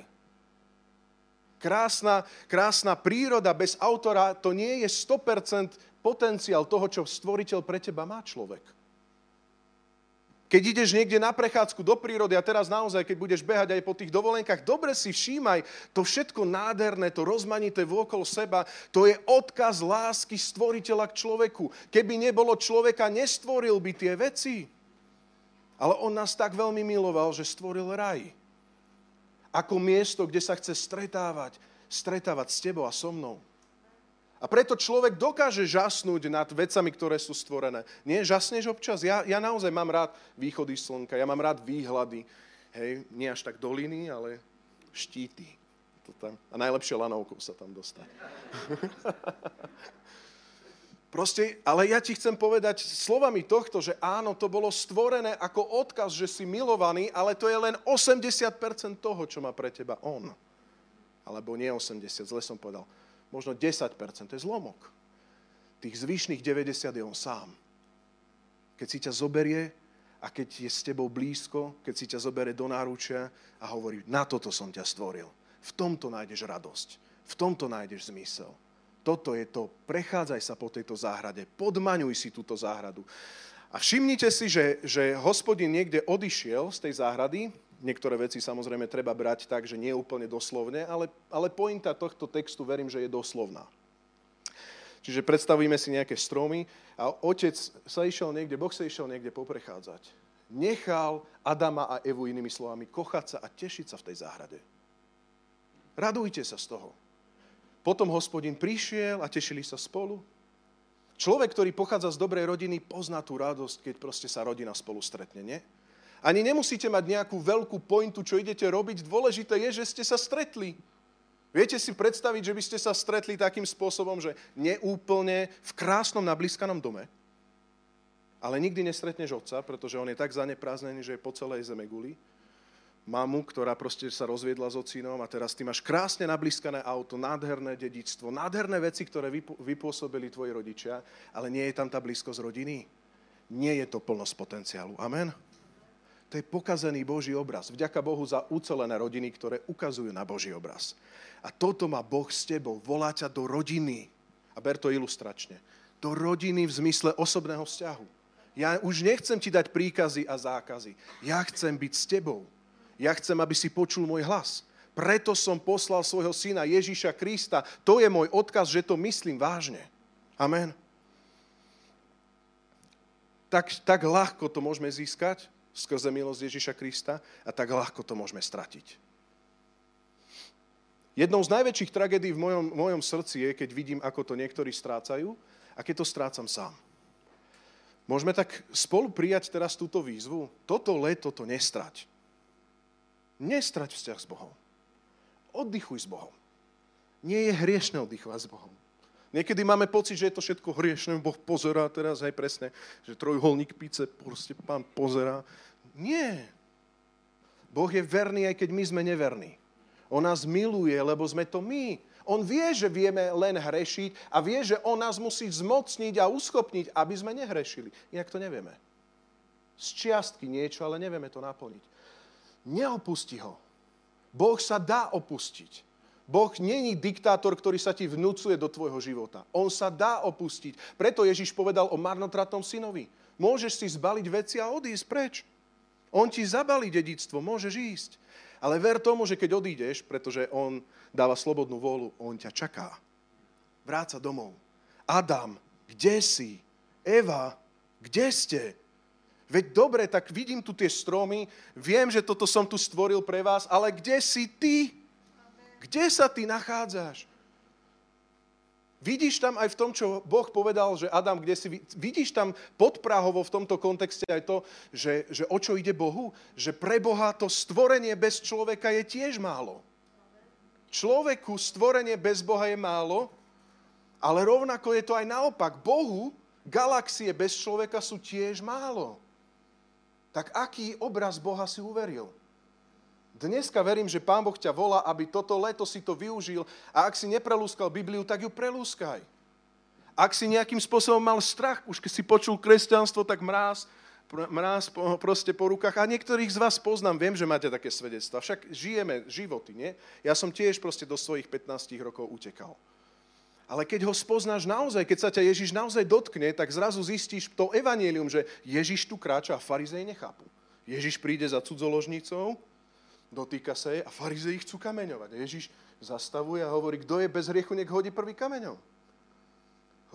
krásna, 1.65 2.21
krásna 2.45 2.93
príroda 2.93 3.49
bez 3.57 3.73
autora, 3.81 4.37
to 4.37 4.53
nie 4.53 4.85
je 4.85 4.89
100% 4.91 5.73
potenciál 6.05 6.69
toho, 6.69 6.85
čo 6.85 7.01
stvoriteľ 7.01 7.65
pre 7.65 7.81
teba 7.81 8.05
má 8.05 8.21
človek. 8.21 8.61
Keď 10.45 10.61
ideš 10.77 10.93
niekde 10.93 11.17
na 11.17 11.33
prechádzku 11.33 11.81
do 11.81 11.97
prírody 11.97 12.37
a 12.37 12.45
teraz 12.45 12.69
naozaj, 12.69 13.01
keď 13.01 13.17
budeš 13.17 13.41
behať 13.41 13.73
aj 13.73 13.81
po 13.81 13.97
tých 13.97 14.13
dovolenkách, 14.13 14.61
dobre 14.61 14.93
si 14.93 15.09
všímaj, 15.09 15.65
to 15.89 16.05
všetko 16.05 16.45
nádherné, 16.45 17.09
to 17.09 17.25
rozmanité 17.25 17.81
vôkol 17.81 18.21
seba, 18.21 18.61
to 18.93 19.09
je 19.09 19.17
odkaz 19.25 19.81
lásky 19.81 20.37
stvoriteľa 20.37 21.09
k 21.09 21.17
človeku. 21.17 21.73
Keby 21.89 22.29
nebolo 22.29 22.53
človeka, 22.53 23.09
nestvoril 23.09 23.81
by 23.81 23.91
tie 23.97 24.13
veci. 24.13 24.69
Ale 25.81 25.97
on 25.97 26.13
nás 26.13 26.37
tak 26.37 26.53
veľmi 26.53 26.85
miloval, 26.85 27.33
že 27.33 27.43
stvoril 27.43 27.89
raj 27.97 28.29
ako 29.55 29.79
miesto, 29.79 30.27
kde 30.27 30.43
sa 30.43 30.51
chce 30.59 30.75
stretávať, 30.75 31.55
stretávať 31.87 32.47
s 32.51 32.59
tebou 32.59 32.83
a 32.83 32.91
so 32.91 33.15
mnou. 33.15 33.39
A 34.43 34.51
preto 34.51 34.75
človek 34.75 35.15
dokáže 35.15 35.63
žasnúť 35.63 36.27
nad 36.27 36.45
vecami, 36.51 36.91
ktoré 36.91 37.15
sú 37.15 37.31
stvorené. 37.31 37.87
Nie, 38.03 38.21
žasneš 38.21 38.67
občas? 38.67 39.01
Ja, 39.01 39.23
ja 39.23 39.39
naozaj 39.39 39.71
mám 39.71 39.87
rád 39.87 40.11
východy 40.35 40.75
slnka, 40.75 41.15
ja 41.15 41.23
mám 41.23 41.39
rád 41.39 41.63
výhľady. 41.63 42.27
Hej, 42.75 43.07
nie 43.15 43.31
až 43.31 43.47
tak 43.47 43.57
doliny, 43.57 44.11
ale 44.11 44.43
štíty. 44.91 45.47
To 46.05 46.11
tam, 46.19 46.35
a 46.51 46.55
najlepšie 46.59 46.99
lanovkou 46.99 47.39
sa 47.39 47.55
tam 47.55 47.71
dostať. 47.71 48.05
Proste, 51.15 51.63
ale 51.63 51.95
ja 51.95 52.03
ti 52.03 52.11
chcem 52.11 52.35
povedať 52.35 52.83
slovami 52.83 53.47
tohto, 53.47 53.79
že 53.79 53.95
áno, 54.03 54.35
to 54.35 54.51
bolo 54.51 54.67
stvorené 54.67 55.39
ako 55.39 55.87
odkaz, 55.87 56.11
že 56.11 56.27
si 56.27 56.43
milovaný, 56.43 57.07
ale 57.15 57.39
to 57.39 57.47
je 57.47 57.55
len 57.55 57.79
80% 57.87 58.51
toho, 58.99 59.23
čo 59.23 59.39
má 59.39 59.55
pre 59.55 59.71
teba 59.71 59.95
on. 60.03 60.35
Alebo 61.23 61.55
nie 61.55 61.71
80, 61.71 62.03
zle 62.27 62.43
som 62.43 62.59
povedal. 62.59 62.83
Možno 63.29 63.53
10%, 63.53 63.95
to 64.27 64.35
je 64.35 64.45
zlomok. 64.45 64.77
Tých 65.79 66.01
zvyšných 66.01 66.41
90 66.41 66.95
je 66.95 67.03
on 67.03 67.15
sám. 67.15 67.51
Keď 68.75 68.87
si 68.89 68.99
ťa 69.01 69.11
zoberie 69.13 69.71
a 70.19 70.27
keď 70.33 70.67
je 70.67 70.71
s 70.71 70.83
tebou 70.83 71.07
blízko, 71.07 71.79
keď 71.85 71.93
si 71.95 72.05
ťa 72.09 72.19
zoberie 72.19 72.57
do 72.57 72.67
náručia 72.67 73.29
a 73.61 73.65
hovorí, 73.71 74.03
na 74.09 74.25
toto 74.25 74.51
som 74.51 74.71
ťa 74.71 74.83
stvoril. 74.83 75.29
V 75.65 75.71
tomto 75.73 76.09
nájdeš 76.09 76.45
radosť. 76.45 76.89
V 77.25 77.33
tomto 77.33 77.65
nájdeš 77.65 78.13
zmysel 78.13 78.53
toto 79.05 79.37
je 79.37 79.45
to, 79.45 79.69
prechádzaj 79.85 80.41
sa 80.41 80.57
po 80.57 80.73
tejto 80.73 80.97
záhrade, 80.97 81.45
podmaňuj 81.45 82.17
si 82.17 82.33
túto 82.33 82.57
záhradu. 82.57 83.05
A 83.69 83.77
všimnite 83.77 84.25
si, 84.33 84.49
že, 84.49 84.81
že 84.81 85.13
hospodin 85.21 85.69
niekde 85.69 86.01
odišiel 86.09 86.73
z 86.73 86.89
tej 86.89 86.93
záhrady, 87.05 87.53
niektoré 87.85 88.17
veci 88.17 88.41
samozrejme 88.41 88.89
treba 88.89 89.13
brať 89.13 89.45
tak, 89.45 89.69
že 89.69 89.77
nie 89.77 89.93
úplne 89.93 90.25
doslovne, 90.25 90.89
ale, 90.89 91.05
ale 91.29 91.53
pointa 91.53 91.93
tohto 91.93 92.25
textu 92.25 92.65
verím, 92.65 92.89
že 92.89 93.05
je 93.05 93.09
doslovná. 93.09 93.69
Čiže 95.05 95.21
predstavíme 95.21 95.77
si 95.77 95.93
nejaké 95.93 96.17
stromy 96.17 96.65
a 96.97 97.13
otec 97.21 97.53
sa 97.85 98.01
išiel 98.09 98.33
niekde, 98.33 98.57
Boh 98.57 98.73
sa 98.73 98.81
išiel 98.81 99.05
niekde 99.05 99.29
poprechádzať. 99.29 100.01
Nechal 100.49 101.21
Adama 101.45 101.85
a 101.85 102.01
Evu 102.01 102.25
inými 102.25 102.49
slovami 102.49 102.89
kochať 102.89 103.25
sa 103.25 103.37
a 103.37 103.47
tešiť 103.49 103.85
sa 103.93 104.01
v 104.01 104.05
tej 104.09 104.25
záhrade. 104.25 104.57
Radujte 105.93 106.41
sa 106.41 106.57
z 106.57 106.73
toho. 106.73 106.89
Potom 107.85 108.09
hospodin 108.09 108.57
prišiel 108.57 109.21
a 109.21 109.29
tešili 109.29 109.61
sa 109.61 109.77
spolu. 109.77 110.17
Človek, 111.21 111.53
ktorý 111.53 111.69
pochádza 111.71 112.11
z 112.11 112.19
dobrej 112.19 112.49
rodiny, 112.49 112.81
pozná 112.81 113.21
tú 113.21 113.37
radosť, 113.37 113.85
keď 113.85 113.95
proste 114.01 114.27
sa 114.27 114.41
rodina 114.41 114.73
spolu 114.73 114.99
stretne, 115.05 115.45
nie? 115.45 115.59
Ani 116.25 116.41
nemusíte 116.41 116.89
mať 116.89 117.05
nejakú 117.05 117.37
veľkú 117.37 117.85
pointu, 117.85 118.25
čo 118.25 118.41
idete 118.41 118.65
robiť. 118.65 119.05
Dôležité 119.05 119.61
je, 119.69 119.77
že 119.77 119.85
ste 119.85 120.01
sa 120.01 120.17
stretli. 120.17 120.73
Viete 121.53 121.77
si 121.77 121.93
predstaviť, 121.93 122.41
že 122.41 122.55
by 122.57 122.61
ste 122.65 122.77
sa 122.81 122.97
stretli 122.97 123.37
takým 123.37 123.63
spôsobom, 123.63 124.17
že 124.17 124.33
neúplne 124.57 125.53
v 125.61 125.71
krásnom 125.77 126.25
nablískanom 126.25 126.81
dome, 126.81 127.05
ale 128.41 128.59
nikdy 128.59 128.83
nestretneš 128.83 129.37
otca, 129.37 129.61
pretože 129.61 129.95
on 130.01 130.09
je 130.09 130.17
tak 130.17 130.33
zaneprázdnený, 130.33 131.05
že 131.05 131.13
je 131.15 131.21
po 131.21 131.31
celej 131.31 131.69
zeme 131.69 131.85
guli 131.85 132.17
mamu, 133.05 133.45
ktorá 133.45 133.77
proste 133.77 134.09
sa 134.09 134.25
rozviedla 134.25 134.65
s 134.65 134.75
ocínom 134.75 135.21
a 135.21 135.29
teraz 135.29 135.53
ty 135.53 135.61
máš 135.61 135.79
krásne 135.79 136.25
nablískané 136.25 136.81
auto, 136.81 137.21
nádherné 137.21 137.77
dedičstvo, 137.77 138.33
nádherné 138.33 138.81
veci, 138.81 139.05
ktoré 139.05 139.29
vypôsobili 139.61 140.33
tvoji 140.33 140.51
rodičia, 140.51 141.05
ale 141.29 141.53
nie 141.53 141.69
je 141.69 141.77
tam 141.77 141.85
tá 141.85 142.01
blízkosť 142.01 142.41
rodiny. 142.41 142.89
Nie 143.53 143.77
je 143.77 143.85
to 143.85 144.01
plnosť 144.01 144.33
potenciálu. 144.33 144.97
Amen? 144.97 145.29
To 146.35 146.43
je 146.43 146.51
pokazený 146.51 147.07
Boží 147.07 147.31
obraz. 147.31 147.71
Vďaka 147.71 148.03
Bohu 148.03 148.19
za 148.27 148.43
ucelené 148.51 148.91
rodiny, 148.99 149.31
ktoré 149.31 149.63
ukazujú 149.71 150.11
na 150.11 150.27
Boží 150.27 150.51
obraz. 150.51 150.91
A 151.39 151.47
toto 151.47 151.87
má 151.87 152.03
Boh 152.03 152.27
s 152.27 152.43
tebou. 152.43 152.75
Volá 152.83 153.15
ťa 153.15 153.31
do 153.31 153.47
rodiny. 153.47 154.11
A 154.51 154.59
ber 154.59 154.75
to 154.75 154.91
ilustračne. 154.91 155.55
Do 156.03 156.11
rodiny 156.11 156.67
v 156.67 156.75
zmysle 156.75 157.15
osobného 157.15 157.63
vzťahu. 157.63 158.03
Ja 158.51 158.75
už 158.83 159.07
nechcem 159.07 159.39
ti 159.39 159.47
dať 159.47 159.71
príkazy 159.71 160.27
a 160.27 160.35
zákazy. 160.35 160.99
Ja 161.23 161.39
chcem 161.47 161.71
byť 161.71 161.93
s 161.95 162.03
tebou. 162.03 162.43
Ja 162.99 163.15
chcem, 163.15 163.39
aby 163.39 163.55
si 163.55 163.71
počul 163.71 164.03
môj 164.03 164.27
hlas. 164.27 164.67
Preto 164.91 165.31
som 165.39 165.55
poslal 165.55 166.03
svojho 166.03 166.35
syna 166.35 166.67
Ježíša 166.67 167.15
Krista. 167.15 167.63
To 167.87 168.03
je 168.03 168.11
môj 168.11 168.27
odkaz, 168.35 168.75
že 168.75 168.83
to 168.83 168.99
myslím 168.99 169.39
vážne. 169.39 169.79
Amen. 170.35 170.75
Tak, 173.47 173.71
tak 173.87 174.03
ľahko 174.03 174.51
to 174.51 174.59
môžeme 174.59 174.91
získať 174.91 175.54
skrze 175.75 176.07
milosť 176.07 176.47
Ježíša 176.47 176.73
Krista 176.73 177.19
a 177.43 177.51
tak 177.51 177.67
ľahko 177.67 177.99
to 177.99 178.15
môžeme 178.15 178.39
stratiť. 178.39 178.95
Jednou 181.15 181.43
z 181.43 181.51
najväčších 181.51 181.91
tragédií 181.91 182.31
v 182.35 182.39
mojom, 182.39 182.65
mojom 182.75 183.01
srdci 183.03 183.43
je, 183.43 183.49
keď 183.55 183.69
vidím, 183.71 183.99
ako 184.03 184.23
to 184.23 184.33
niektorí 184.35 184.71
strácajú 184.71 185.35
a 185.75 185.83
keď 185.83 186.03
to 186.03 186.05
strácam 186.07 186.47
sám. 186.47 186.75
Môžeme 188.05 188.35
tak 188.35 188.63
spolu 188.69 189.11
prijať 189.11 189.49
teraz 189.51 189.79
túto 189.79 190.03
výzvu? 190.03 190.47
Toto 190.67 190.95
leto 190.95 191.31
to 191.31 191.47
nestrať. 191.47 192.05
Nestrať 193.39 193.95
vzťah 193.95 194.19
s 194.19 194.27
Bohom. 194.27 194.51
Oddychuj 195.55 196.03
s 196.03 196.07
Bohom. 196.07 196.31
Nie 197.25 197.49
je 197.49 197.59
hriešne 197.63 197.97
oddychovať 198.03 198.39
s 198.45 198.51
Bohom. 198.51 198.71
Niekedy 199.35 199.67
máme 199.67 199.91
pocit, 199.91 200.15
že 200.15 200.31
je 200.31 200.35
to 200.39 200.45
všetko 200.45 200.71
hriešne, 200.71 201.19
Boh 201.19 201.35
pozerá 201.35 201.91
teraz 201.91 202.23
aj 202.23 202.31
presne, 202.31 202.71
že 203.03 203.19
trojuholník 203.19 203.75
píce, 203.75 204.07
proste 204.07 204.55
pán 204.55 204.87
pozerá. 204.95 205.43
Nie. 205.91 206.47
Boh 207.67 207.91
je 207.91 207.99
verný, 207.99 208.47
aj 208.47 208.55
keď 208.55 208.69
my 208.71 208.83
sme 208.87 209.01
neverní. 209.03 209.59
On 210.07 210.23
nás 210.23 210.47
miluje, 210.47 210.95
lebo 210.95 211.27
sme 211.27 211.43
to 211.43 211.59
my. 211.59 211.99
On 212.23 212.39
vie, 212.47 212.63
že 212.71 212.87
vieme 212.87 213.27
len 213.35 213.59
hrešiť 213.59 214.31
a 214.31 214.39
vie, 214.39 214.63
že 214.63 214.79
on 214.87 214.95
nás 214.95 215.19
musí 215.19 215.51
zmocniť 215.51 216.15
a 216.15 216.31
uschopniť, 216.31 216.95
aby 216.95 217.13
sme 217.19 217.35
nehrešili. 217.35 217.91
Inak 218.15 218.31
to 218.31 218.39
nevieme. 218.39 218.71
Z 219.75 219.99
čiastky 219.99 220.47
niečo, 220.47 220.87
ale 220.87 220.95
nevieme 220.95 221.27
to 221.27 221.43
naplniť. 221.43 221.83
Neopusti 222.71 223.43
ho. 223.43 223.59
Boh 224.31 224.55
sa 224.63 224.79
dá 224.79 225.11
opustiť. 225.11 225.83
Boh 226.25 226.49
není 226.57 226.97
diktátor, 226.97 227.53
ktorý 227.53 227.77
sa 227.77 227.93
ti 227.93 228.09
vnúcuje 228.09 228.57
do 228.57 228.65
tvojho 228.65 228.97
života. 228.97 229.45
On 229.53 229.69
sa 229.69 229.93
dá 229.93 230.25
opustiť. 230.25 230.97
Preto 230.97 231.21
Ježiš 231.21 231.53
povedal 231.53 231.85
o 231.93 232.01
marnotratnom 232.01 232.65
synovi. 232.65 233.05
Môžeš 233.37 233.85
si 233.85 233.87
zbaliť 233.93 234.25
veci 234.33 234.57
a 234.57 234.73
odísť 234.73 235.05
preč. 235.05 235.45
On 236.09 236.25
ti 236.25 236.41
zabalí 236.41 236.89
dedictvo, 236.89 237.43
môžeš 237.45 237.73
ísť. 237.77 238.11
Ale 238.57 238.81
ver 238.81 238.97
tomu, 238.97 239.29
že 239.29 239.37
keď 239.37 239.61
odídeš, 239.61 240.01
pretože 240.01 240.49
on 240.49 240.81
dáva 241.13 241.37
slobodnú 241.37 241.77
vôľu, 241.77 242.09
on 242.17 242.33
ťa 242.39 242.49
čaká. 242.49 242.89
Vráca 243.85 244.17
domov. 244.17 244.57
Adam, 245.05 245.59
kde 245.85 246.17
si? 246.25 246.57
Eva, 247.05 247.53
kde 248.01 248.33
ste? 248.33 248.61
Veď 249.45 249.65
dobre, 249.77 250.03
tak 250.09 250.33
vidím 250.33 250.57
tu 250.65 250.73
tie 250.73 250.89
stromy, 250.89 251.45
viem, 251.77 252.09
že 252.09 252.25
toto 252.25 252.49
som 252.49 252.65
tu 252.65 252.81
stvoril 252.81 253.21
pre 253.21 253.45
vás, 253.45 253.69
ale 253.69 253.93
kde 253.93 254.17
si 254.17 254.49
ty? 254.49 255.04
Kde 255.85 256.09
sa 256.09 256.25
ty 256.25 256.49
nachádzaš? 256.49 257.29
Vidíš 259.05 259.37
tam 259.37 259.61
aj 259.61 259.69
v 259.69 259.77
tom, 259.77 259.93
čo 259.93 260.25
Boh 260.25 260.49
povedal, 260.49 260.97
že 260.97 261.05
Adam, 261.13 261.37
kde 261.37 261.53
si... 261.53 261.67
Vidíš 261.93 262.33
tam 262.33 262.57
podprahovo 262.73 263.45
v 263.45 263.53
tomto 263.53 263.77
kontexte 263.77 264.25
aj 264.25 264.49
to, 264.49 264.57
že, 264.89 265.29
že 265.29 265.43
o 265.45 265.61
čo 265.61 265.77
ide 265.77 265.93
Bohu? 265.93 266.33
Že 266.57 266.73
pre 266.73 266.97
Boha 266.97 267.29
to 267.37 267.45
stvorenie 267.45 268.17
bez 268.17 268.41
človeka 268.41 268.89
je 268.89 269.05
tiež 269.05 269.37
málo. 269.37 269.85
Človeku 270.89 271.53
stvorenie 271.53 272.17
bez 272.17 272.41
Boha 272.41 272.65
je 272.65 272.79
málo, 272.79 273.29
ale 274.17 274.41
rovnako 274.41 274.97
je 274.97 275.03
to 275.05 275.13
aj 275.13 275.27
naopak. 275.29 275.77
Bohu 275.85 276.33
galaxie 276.65 277.29
bez 277.29 277.53
človeka 277.53 278.01
sú 278.01 278.17
tiež 278.17 278.65
málo 278.65 279.21
tak 280.35 280.51
aký 280.51 280.99
obraz 280.99 281.39
Boha 281.39 281.63
si 281.63 281.79
uveril? 281.79 282.27
Dneska 283.35 283.83
verím, 283.83 284.07
že 284.07 284.23
Pán 284.23 284.39
Boh 284.47 284.55
ťa 284.55 284.71
volá, 284.71 285.03
aby 285.03 285.27
toto 285.27 285.59
leto 285.59 285.83
si 285.83 285.99
to 285.99 286.15
využil 286.15 286.63
a 286.95 287.03
ak 287.03 287.19
si 287.19 287.27
neprelúskal 287.27 287.91
Bibliu, 287.91 288.23
tak 288.23 288.47
ju 288.47 288.49
prelúskaj. 288.49 289.19
Ak 290.15 290.31
si 290.31 290.47
nejakým 290.47 290.79
spôsobom 290.79 291.19
mal 291.19 291.43
strach, 291.43 291.83
už 291.83 291.99
keď 291.99 292.11
si 292.15 292.23
počul 292.23 292.55
kresťanstvo, 292.55 293.27
tak 293.27 293.43
mráz, 293.43 293.83
mráz 294.31 294.87
proste 295.19 295.51
po 295.51 295.67
rukách. 295.67 295.99
A 295.99 296.07
niektorých 296.07 296.55
z 296.55 296.55
vás 296.55 296.79
poznám, 296.79 297.19
viem, 297.19 297.35
že 297.35 297.43
máte 297.43 297.67
také 297.67 297.91
svedectva. 297.91 298.39
Však 298.39 298.71
žijeme 298.71 299.27
životy, 299.27 299.75
nie? 299.75 299.91
Ja 300.23 300.31
som 300.31 300.55
tiež 300.55 300.79
proste 300.79 301.03
do 301.03 301.19
svojich 301.19 301.51
15 301.51 301.91
rokov 301.99 302.31
utekal. 302.31 302.79
Ale 303.67 303.83
keď 303.83 304.07
ho 304.07 304.13
spoznáš 304.15 304.63
naozaj, 304.63 305.03
keď 305.03 305.17
sa 305.19 305.29
ťa 305.33 305.43
Ježiš 305.51 305.75
naozaj 305.75 306.07
dotkne, 306.07 306.55
tak 306.55 306.71
zrazu 306.71 307.03
zistíš 307.03 307.51
to 307.51 307.73
evanielium, 307.75 308.31
že 308.31 308.47
Ježiš 308.63 309.03
tu 309.03 309.19
kráča 309.19 309.57
a 309.57 309.59
farizej 309.59 310.07
nechápu. 310.07 310.47
Ježiš 310.87 311.19
príde 311.19 311.43
za 311.43 311.59
cudzoložnicou, 311.59 312.55
dotýka 313.35 313.75
sa 313.75 313.91
jej 313.91 313.99
a 313.99 314.07
farizej 314.07 314.63
chcú 314.63 314.79
kameňovať. 314.79 315.29
A 315.35 315.41
Ježiš 315.43 315.67
zastavuje 315.99 316.63
a 316.63 316.71
hovorí, 316.71 317.03
kto 317.03 317.19
je 317.19 317.27
bez 317.27 317.51
hriechu, 317.51 317.75
nech 317.75 317.91
hodí 317.91 318.15
prvý 318.15 318.31
kameňom. 318.31 318.79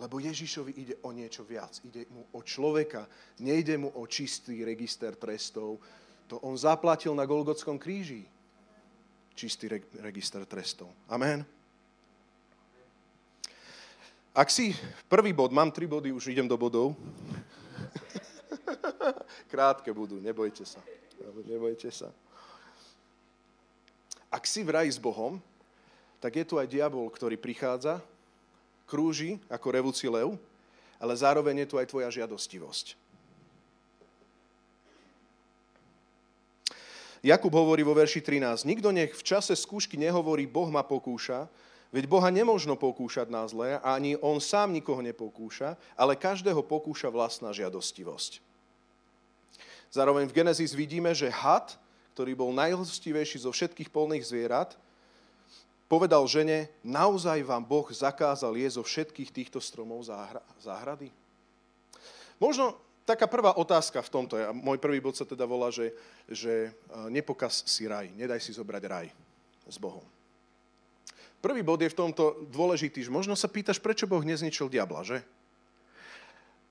Lebo 0.00 0.17
Ježišovi 0.17 0.73
ide 0.81 0.95
o 1.05 1.12
niečo 1.12 1.45
viac. 1.45 1.77
Ide 1.85 2.09
mu 2.09 2.25
o 2.33 2.41
človeka. 2.41 3.05
Nejde 3.45 3.77
mu 3.77 3.93
o 3.93 4.09
čistý 4.09 4.65
register 4.65 5.12
trestov. 5.12 5.77
To 6.33 6.41
on 6.41 6.57
zaplatil 6.57 7.12
na 7.12 7.29
Golgotskom 7.29 7.77
kríži. 7.77 8.25
Čistý 9.37 9.69
register 10.00 10.49
trestov. 10.49 10.89
Amen. 11.05 11.45
Ak 14.33 14.49
si 14.49 14.73
prvý 15.11 15.37
bod, 15.37 15.53
mám 15.53 15.75
tri 15.75 15.85
body, 15.91 16.15
už 16.15 16.33
idem 16.33 16.49
do 16.49 16.57
bodov. 16.57 16.97
Krátke 19.53 19.91
budú, 19.91 20.23
nebojte 20.23 20.62
sa. 20.62 20.81
Nebojte 21.45 21.91
sa. 21.91 22.09
Ak 24.31 24.47
si 24.47 24.63
v 24.63 24.71
raji 24.71 24.95
s 24.95 25.03
Bohom, 25.03 25.43
tak 26.23 26.39
je 26.39 26.45
tu 26.47 26.57
aj 26.57 26.71
diabol, 26.71 27.11
ktorý 27.11 27.35
prichádza, 27.35 27.99
krúži 28.87 29.43
ako 29.51 29.69
revúci 29.75 30.07
lev, 30.07 30.39
ale 31.03 31.15
zároveň 31.19 31.65
je 31.65 31.71
tu 31.71 31.77
aj 31.79 31.87
tvoja 31.91 32.09
žiadostivosť. 32.13 32.99
Jakub 37.21 37.53
hovorí 37.53 37.85
vo 37.85 37.93
verši 37.93 38.25
13, 38.25 38.65
nikto 38.65 38.89
nech 38.89 39.13
v 39.13 39.27
čase 39.27 39.53
skúšky 39.53 40.01
nehovorí, 40.01 40.49
Boh 40.49 40.73
ma 40.73 40.81
pokúša, 40.81 41.53
veď 41.93 42.09
Boha 42.09 42.33
nemožno 42.33 42.81
pokúšať 42.81 43.29
na 43.29 43.45
zlé, 43.45 43.77
ani 43.85 44.17
on 44.25 44.41
sám 44.41 44.73
nikoho 44.73 45.05
nepokúša, 45.05 45.77
ale 46.01 46.17
každého 46.17 46.65
pokúša 46.65 47.13
vlastná 47.13 47.53
žiadostivosť. 47.53 48.41
Zároveň 49.93 50.31
v 50.31 50.37
Genesis 50.41 50.73
vidíme, 50.73 51.13
že 51.13 51.29
had, 51.29 51.77
ktorý 52.12 52.33
bol 52.35 52.50
najhostivejší 52.52 53.47
zo 53.47 53.50
všetkých 53.55 53.88
polných 53.90 54.26
zvierat, 54.26 54.75
povedal 55.90 56.23
žene, 56.31 56.71
naozaj 56.87 57.43
vám 57.43 57.67
Boh 57.67 57.87
zakázal 57.90 58.55
jesť 58.55 58.79
zo 58.79 58.85
všetkých 58.87 59.31
týchto 59.35 59.59
stromov 59.59 60.07
záhrady? 60.62 61.11
Možno 62.38 62.79
taká 63.02 63.26
prvá 63.26 63.59
otázka 63.59 63.99
v 64.00 64.12
tomto, 64.12 64.35
ja, 64.38 64.55
môj 64.55 64.79
prvý 64.79 65.02
bod 65.02 65.19
sa 65.19 65.26
teda 65.26 65.43
volá, 65.43 65.75
že, 65.75 65.90
že 66.31 66.71
nepokaz 67.11 67.67
si 67.67 67.90
raj, 67.90 68.07
nedaj 68.14 68.38
si 68.38 68.55
zobrať 68.55 68.83
raj 68.87 69.07
s 69.67 69.76
Bohom. 69.83 70.07
Prvý 71.40 71.64
bod 71.64 71.81
je 71.81 71.88
v 71.88 71.99
tomto 72.07 72.47
dôležitý, 72.52 73.00
že 73.00 73.11
možno 73.11 73.33
sa 73.33 73.49
pýtaš, 73.49 73.81
prečo 73.81 74.05
Boh 74.05 74.21
nezničil 74.21 74.69
diabla, 74.69 75.02
že? 75.02 75.19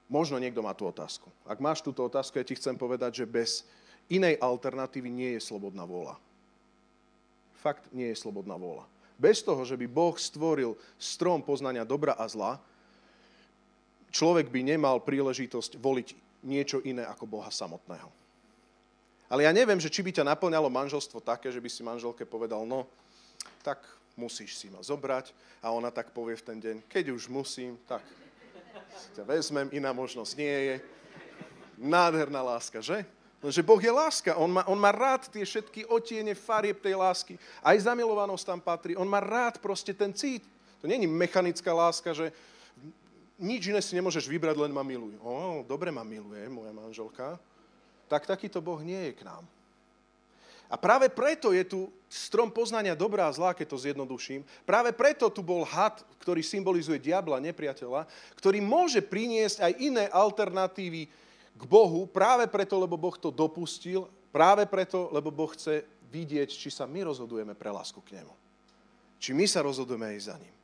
Možno 0.10 0.38
niekto 0.42 0.62
má 0.62 0.74
tú 0.78 0.90
otázku. 0.90 1.30
Ak 1.46 1.62
máš 1.62 1.82
túto 1.86 2.06
otázku, 2.06 2.38
ja 2.38 2.46
ti 2.46 2.58
chcem 2.58 2.78
povedať, 2.78 3.22
že 3.22 3.26
bez 3.30 3.66
inej 4.10 4.42
alternatívy 4.42 5.10
nie 5.10 5.32
je 5.38 5.42
slobodná 5.42 5.86
vôľa. 5.86 6.18
Fakt 7.62 7.88
nie 7.94 8.10
je 8.10 8.18
slobodná 8.18 8.58
vôľa. 8.58 8.90
Bez 9.20 9.44
toho, 9.44 9.62
že 9.68 9.76
by 9.76 9.86
Boh 9.86 10.16
stvoril 10.16 10.80
strom 10.96 11.44
poznania 11.44 11.84
dobra 11.84 12.16
a 12.16 12.24
zla, 12.26 12.56
človek 14.10 14.48
by 14.48 14.64
nemal 14.64 15.04
príležitosť 15.04 15.76
voliť 15.78 16.08
niečo 16.42 16.80
iné 16.88 17.04
ako 17.04 17.28
Boha 17.28 17.52
samotného. 17.52 18.08
Ale 19.30 19.46
ja 19.46 19.54
neviem, 19.54 19.78
že 19.78 19.92
či 19.92 20.02
by 20.02 20.10
ťa 20.16 20.26
naplňalo 20.26 20.72
manželstvo 20.72 21.22
také, 21.22 21.54
že 21.54 21.62
by 21.62 21.70
si 21.70 21.86
manželke 21.86 22.26
povedal, 22.26 22.66
no, 22.66 22.90
tak 23.62 23.84
musíš 24.18 24.58
si 24.58 24.72
ma 24.72 24.82
zobrať 24.82 25.36
a 25.62 25.70
ona 25.70 25.94
tak 25.94 26.16
povie 26.16 26.40
v 26.40 26.48
ten 26.48 26.58
deň, 26.58 26.76
keď 26.90 27.14
už 27.14 27.30
musím, 27.30 27.78
tak 27.86 28.02
ťa 29.14 29.24
vezmem, 29.28 29.70
iná 29.76 29.94
možnosť 29.94 30.32
nie 30.40 30.58
je. 30.66 30.76
Nádherná 31.80 32.42
láska, 32.42 32.82
že? 32.82 33.06
Lenže 33.40 33.64
Boh 33.64 33.80
je 33.80 33.88
láska, 33.88 34.36
on 34.36 34.52
má, 34.52 34.68
on 34.68 34.76
má 34.76 34.92
rád 34.92 35.32
tie 35.32 35.48
všetky 35.48 35.88
otiene 35.88 36.36
farieb 36.36 36.84
tej 36.84 37.00
lásky. 37.00 37.40
Aj 37.64 37.80
zamilovanosť 37.80 38.44
tam 38.44 38.60
patrí, 38.60 39.00
on 39.00 39.08
má 39.08 39.24
rád 39.24 39.64
proste 39.64 39.96
ten 39.96 40.12
cít. 40.12 40.44
To 40.84 40.88
je 40.88 41.08
mechanická 41.08 41.72
láska, 41.72 42.12
že 42.12 42.36
nič 43.40 43.72
iné 43.72 43.80
si 43.80 43.96
nemôžeš 43.96 44.28
vybrať, 44.28 44.60
len 44.60 44.76
ma 44.76 44.84
miluj. 44.84 45.16
O, 45.24 45.64
dobre 45.64 45.88
ma 45.88 46.04
miluje 46.04 46.44
moja 46.52 46.76
manželka. 46.76 47.40
Tak 48.12 48.28
takýto 48.28 48.60
Boh 48.60 48.80
nie 48.84 49.12
je 49.12 49.14
k 49.16 49.24
nám. 49.24 49.48
A 50.70 50.78
práve 50.78 51.10
preto 51.10 51.50
je 51.50 51.66
tu 51.66 51.90
strom 52.06 52.54
poznania 52.54 52.94
dobrá 52.94 53.26
a 53.26 53.34
zlá, 53.34 53.58
keď 53.58 53.74
to 53.74 53.84
zjednoduším. 53.90 54.46
Práve 54.70 54.94
preto 54.94 55.26
tu 55.34 55.42
bol 55.42 55.66
had, 55.66 55.98
ktorý 56.22 56.46
symbolizuje 56.46 57.02
diabla, 57.02 57.42
nepriateľa, 57.42 58.06
ktorý 58.38 58.62
môže 58.62 59.02
priniesť 59.02 59.66
aj 59.66 59.74
iné 59.82 60.06
alternatívy 60.14 61.10
k 61.56 61.64
Bohu, 61.66 62.06
práve 62.06 62.46
preto, 62.48 62.78
lebo 62.78 63.00
Boh 63.00 63.16
to 63.18 63.34
dopustil, 63.34 64.10
práve 64.30 64.66
preto, 64.70 65.10
lebo 65.10 65.32
Boh 65.34 65.50
chce 65.54 65.86
vidieť, 66.10 66.50
či 66.50 66.70
sa 66.74 66.90
my 66.90 67.08
rozhodujeme 67.08 67.54
pre 67.54 67.70
lásku 67.70 67.98
k 68.02 68.20
Nemu. 68.22 68.34
Či 69.20 69.36
my 69.36 69.46
sa 69.46 69.66
rozhodujeme 69.66 70.16
aj 70.16 70.20
za 70.32 70.36
ním. 70.40 70.56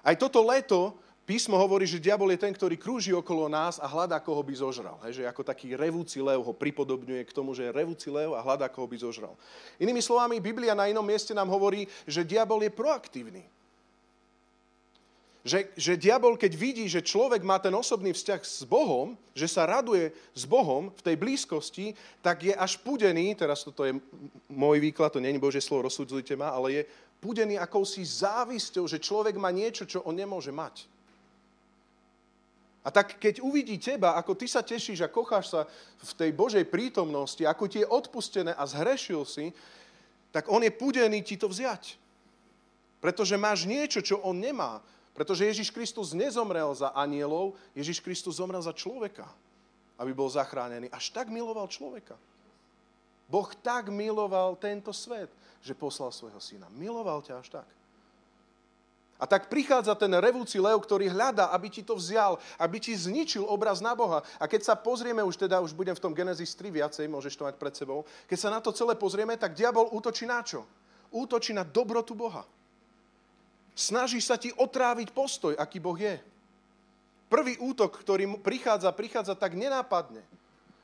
Aj 0.00 0.16
toto 0.16 0.40
leto 0.40 0.96
Písmo 1.30 1.54
hovorí, 1.54 1.86
že 1.86 2.02
diabol 2.02 2.34
je 2.34 2.42
ten, 2.42 2.50
ktorý 2.50 2.74
krúži 2.74 3.14
okolo 3.14 3.46
nás 3.46 3.78
a 3.78 3.86
hľadá, 3.86 4.18
koho 4.18 4.42
by 4.42 4.50
zožral. 4.50 4.98
Hej, 5.06 5.22
že 5.22 5.30
ako 5.30 5.46
taký 5.46 5.78
revúci 5.78 6.18
lev 6.18 6.42
ho 6.42 6.50
pripodobňuje 6.50 7.22
k 7.22 7.30
tomu, 7.30 7.54
že 7.54 7.70
je 7.70 7.76
revúci 7.76 8.10
lev 8.10 8.34
a 8.34 8.42
hľadá, 8.42 8.66
koho 8.66 8.90
by 8.90 8.98
zožral. 8.98 9.38
Inými 9.78 10.02
slovami, 10.02 10.42
Biblia 10.42 10.74
na 10.74 10.90
inom 10.90 11.06
mieste 11.06 11.30
nám 11.30 11.46
hovorí, 11.46 11.86
že 12.02 12.26
diabol 12.26 12.66
je 12.66 12.74
proaktívny. 12.74 13.46
Že, 15.40 15.72
že 15.72 15.96
diabol, 15.96 16.36
keď 16.36 16.52
vidí, 16.52 16.84
že 16.84 17.00
človek 17.00 17.40
má 17.40 17.56
ten 17.56 17.72
osobný 17.72 18.12
vzťah 18.12 18.40
s 18.44 18.60
Bohom, 18.68 19.16
že 19.32 19.48
sa 19.48 19.64
raduje 19.64 20.12
s 20.36 20.44
Bohom 20.44 20.92
v 20.92 21.00
tej 21.00 21.16
blízkosti, 21.16 21.96
tak 22.20 22.44
je 22.44 22.52
až 22.52 22.76
pudený, 22.84 23.32
teraz 23.32 23.64
toto 23.64 23.88
je 23.88 23.96
môj 24.52 24.76
výklad, 24.84 25.16
to 25.16 25.22
nie 25.24 25.32
je 25.32 25.40
Bože 25.40 25.64
slovo, 25.64 25.88
rozsudzujte 25.88 26.36
ma, 26.36 26.52
ale 26.52 26.68
je 26.72 26.82
pudený 27.24 27.56
akousi 27.56 28.04
závisťou, 28.04 28.84
že 28.84 29.00
človek 29.00 29.40
má 29.40 29.48
niečo, 29.48 29.88
čo 29.88 30.04
on 30.04 30.12
nemôže 30.12 30.52
mať. 30.52 30.84
A 32.80 32.88
tak 32.88 33.20
keď 33.20 33.44
uvidí 33.44 33.76
teba, 33.76 34.16
ako 34.16 34.32
ty 34.32 34.48
sa 34.48 34.64
tešíš 34.64 35.04
a 35.04 35.12
kocháš 35.12 35.52
sa 35.52 35.60
v 36.00 36.12
tej 36.16 36.30
Božej 36.32 36.64
prítomnosti, 36.64 37.44
ako 37.44 37.68
ti 37.68 37.84
je 37.84 37.88
odpustené 37.88 38.56
a 38.56 38.64
zhrešil 38.64 39.24
si, 39.28 39.52
tak 40.32 40.48
on 40.48 40.64
je 40.64 40.72
pudený 40.72 41.20
ti 41.20 41.36
to 41.36 41.48
vziať. 41.48 42.00
Pretože 43.04 43.36
máš 43.36 43.68
niečo, 43.68 44.00
čo 44.00 44.20
on 44.24 44.40
nemá. 44.40 44.80
Pretože 45.14 45.46
Ježiš 45.46 45.74
Kristus 45.74 46.14
nezomrel 46.14 46.70
za 46.74 46.94
anielov, 46.94 47.58
Ježiš 47.74 48.00
Kristus 48.00 48.38
zomrel 48.38 48.62
za 48.62 48.72
človeka, 48.72 49.26
aby 49.98 50.14
bol 50.14 50.30
zachránený. 50.30 50.88
Až 50.88 51.10
tak 51.12 51.28
miloval 51.28 51.68
človeka. 51.68 52.16
Boh 53.30 53.50
tak 53.62 53.92
miloval 53.94 54.58
tento 54.58 54.90
svet, 54.90 55.30
že 55.62 55.76
poslal 55.76 56.10
svojho 56.10 56.42
syna. 56.42 56.66
Miloval 56.74 57.22
ťa 57.22 57.34
až 57.38 57.48
tak. 57.62 57.68
A 59.20 59.28
tak 59.28 59.52
prichádza 59.52 59.92
ten 59.92 60.08
revúci 60.16 60.56
lev, 60.56 60.80
ktorý 60.80 61.12
hľadá, 61.12 61.52
aby 61.52 61.68
ti 61.68 61.84
to 61.84 61.92
vzal, 61.92 62.40
aby 62.56 62.80
ti 62.80 62.96
zničil 62.96 63.44
obraz 63.44 63.84
na 63.84 63.92
Boha. 63.92 64.24
A 64.40 64.48
keď 64.48 64.72
sa 64.72 64.74
pozrieme, 64.74 65.20
už 65.20 65.36
teda 65.36 65.60
už 65.60 65.76
budem 65.76 65.92
v 65.92 66.00
tom 66.00 66.16
Genesis 66.16 66.56
3 66.56 66.72
viacej, 66.72 67.04
môžeš 67.04 67.36
to 67.36 67.44
mať 67.44 67.60
pred 67.60 67.76
sebou, 67.76 68.08
keď 68.24 68.38
sa 68.40 68.48
na 68.48 68.64
to 68.64 68.72
celé 68.72 68.96
pozrieme, 68.96 69.36
tak 69.36 69.52
diabol 69.52 69.92
útočí 69.92 70.24
na 70.24 70.40
čo? 70.40 70.64
Útočí 71.12 71.52
na 71.52 71.68
dobrotu 71.68 72.16
Boha. 72.16 72.48
Snaží 73.80 74.20
sa 74.20 74.36
ti 74.36 74.52
otráviť 74.52 75.16
postoj, 75.16 75.56
aký 75.56 75.80
Boh 75.80 75.96
je. 75.96 76.20
Prvý 77.32 77.56
útok, 77.56 77.96
ktorý 77.96 78.28
prichádza, 78.44 78.92
prichádza 78.92 79.32
tak 79.32 79.56
nenápadne. 79.56 80.20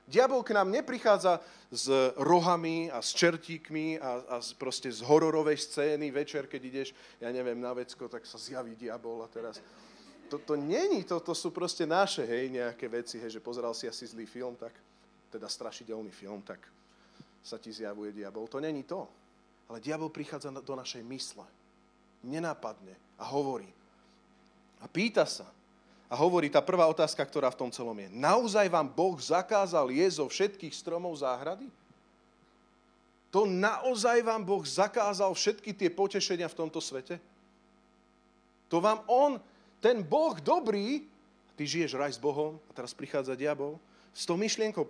Diabol 0.08 0.40
k 0.40 0.54
nám 0.56 0.72
neprichádza 0.72 1.42
s 1.68 1.90
rohami 2.16 2.88
a 2.88 3.02
s 3.02 3.12
čertíkmi 3.12 4.00
a, 4.00 4.22
a 4.32 4.36
proste 4.54 4.88
z 4.88 5.02
hororovej 5.04 5.58
scény 5.60 6.08
večer, 6.14 6.46
keď 6.48 6.62
ideš, 6.62 6.88
ja 7.20 7.28
neviem, 7.34 7.58
na 7.58 7.74
vecko, 7.76 8.08
tak 8.08 8.24
sa 8.24 8.40
zjaví 8.40 8.72
diabol 8.78 9.20
a 9.20 9.28
teraz... 9.28 9.60
To 10.26 10.58
není, 10.58 11.06
to, 11.06 11.22
to 11.22 11.38
sú 11.38 11.54
proste 11.54 11.86
naše, 11.86 12.26
hej, 12.26 12.50
nejaké 12.50 12.90
veci, 12.90 13.22
hej, 13.22 13.38
že 13.38 13.44
pozeral 13.44 13.74
si 13.78 13.86
asi 13.86 14.10
zlý 14.10 14.26
film, 14.26 14.58
tak, 14.58 14.74
teda 15.30 15.46
strašidelný 15.46 16.10
film, 16.10 16.42
tak 16.42 16.58
sa 17.46 17.62
ti 17.62 17.70
zjavuje 17.70 18.10
diabol. 18.10 18.50
To 18.50 18.58
není 18.58 18.82
to. 18.82 19.06
Ale 19.70 19.78
diabol 19.78 20.10
prichádza 20.10 20.50
do 20.50 20.74
našej 20.74 21.02
mysle. 21.06 21.46
Nenápadne 22.26 22.98
a 23.16 23.24
hovorí. 23.30 23.70
A 24.82 24.90
pýta 24.90 25.24
sa, 25.24 25.46
a 26.06 26.14
hovorí 26.14 26.46
tá 26.46 26.62
prvá 26.62 26.86
otázka, 26.86 27.18
ktorá 27.18 27.50
v 27.50 27.66
tom 27.66 27.70
celom 27.74 27.96
je. 27.98 28.06
Naozaj 28.14 28.70
vám 28.70 28.86
Boh 28.86 29.18
zakázal 29.18 29.90
jesť 29.90 30.22
zo 30.22 30.26
všetkých 30.30 30.74
stromov 30.74 31.18
záhrady? 31.18 31.66
To 33.34 33.42
naozaj 33.42 34.22
vám 34.22 34.46
Boh 34.46 34.62
zakázal 34.62 35.34
všetky 35.34 35.74
tie 35.74 35.90
potešenia 35.90 36.46
v 36.46 36.58
tomto 36.62 36.78
svete? 36.78 37.18
To 38.70 38.78
vám 38.78 39.02
On, 39.10 39.38
ten 39.82 39.98
Boh 40.02 40.38
dobrý, 40.38 41.02
ty 41.58 41.62
žiješ 41.66 41.98
raj 41.98 42.14
s 42.14 42.22
Bohom 42.22 42.58
a 42.66 42.70
teraz 42.70 42.94
prichádza 42.94 43.34
diabol, 43.34 43.78
s 44.14 44.22
tou 44.22 44.38
myšlienkou, 44.38 44.86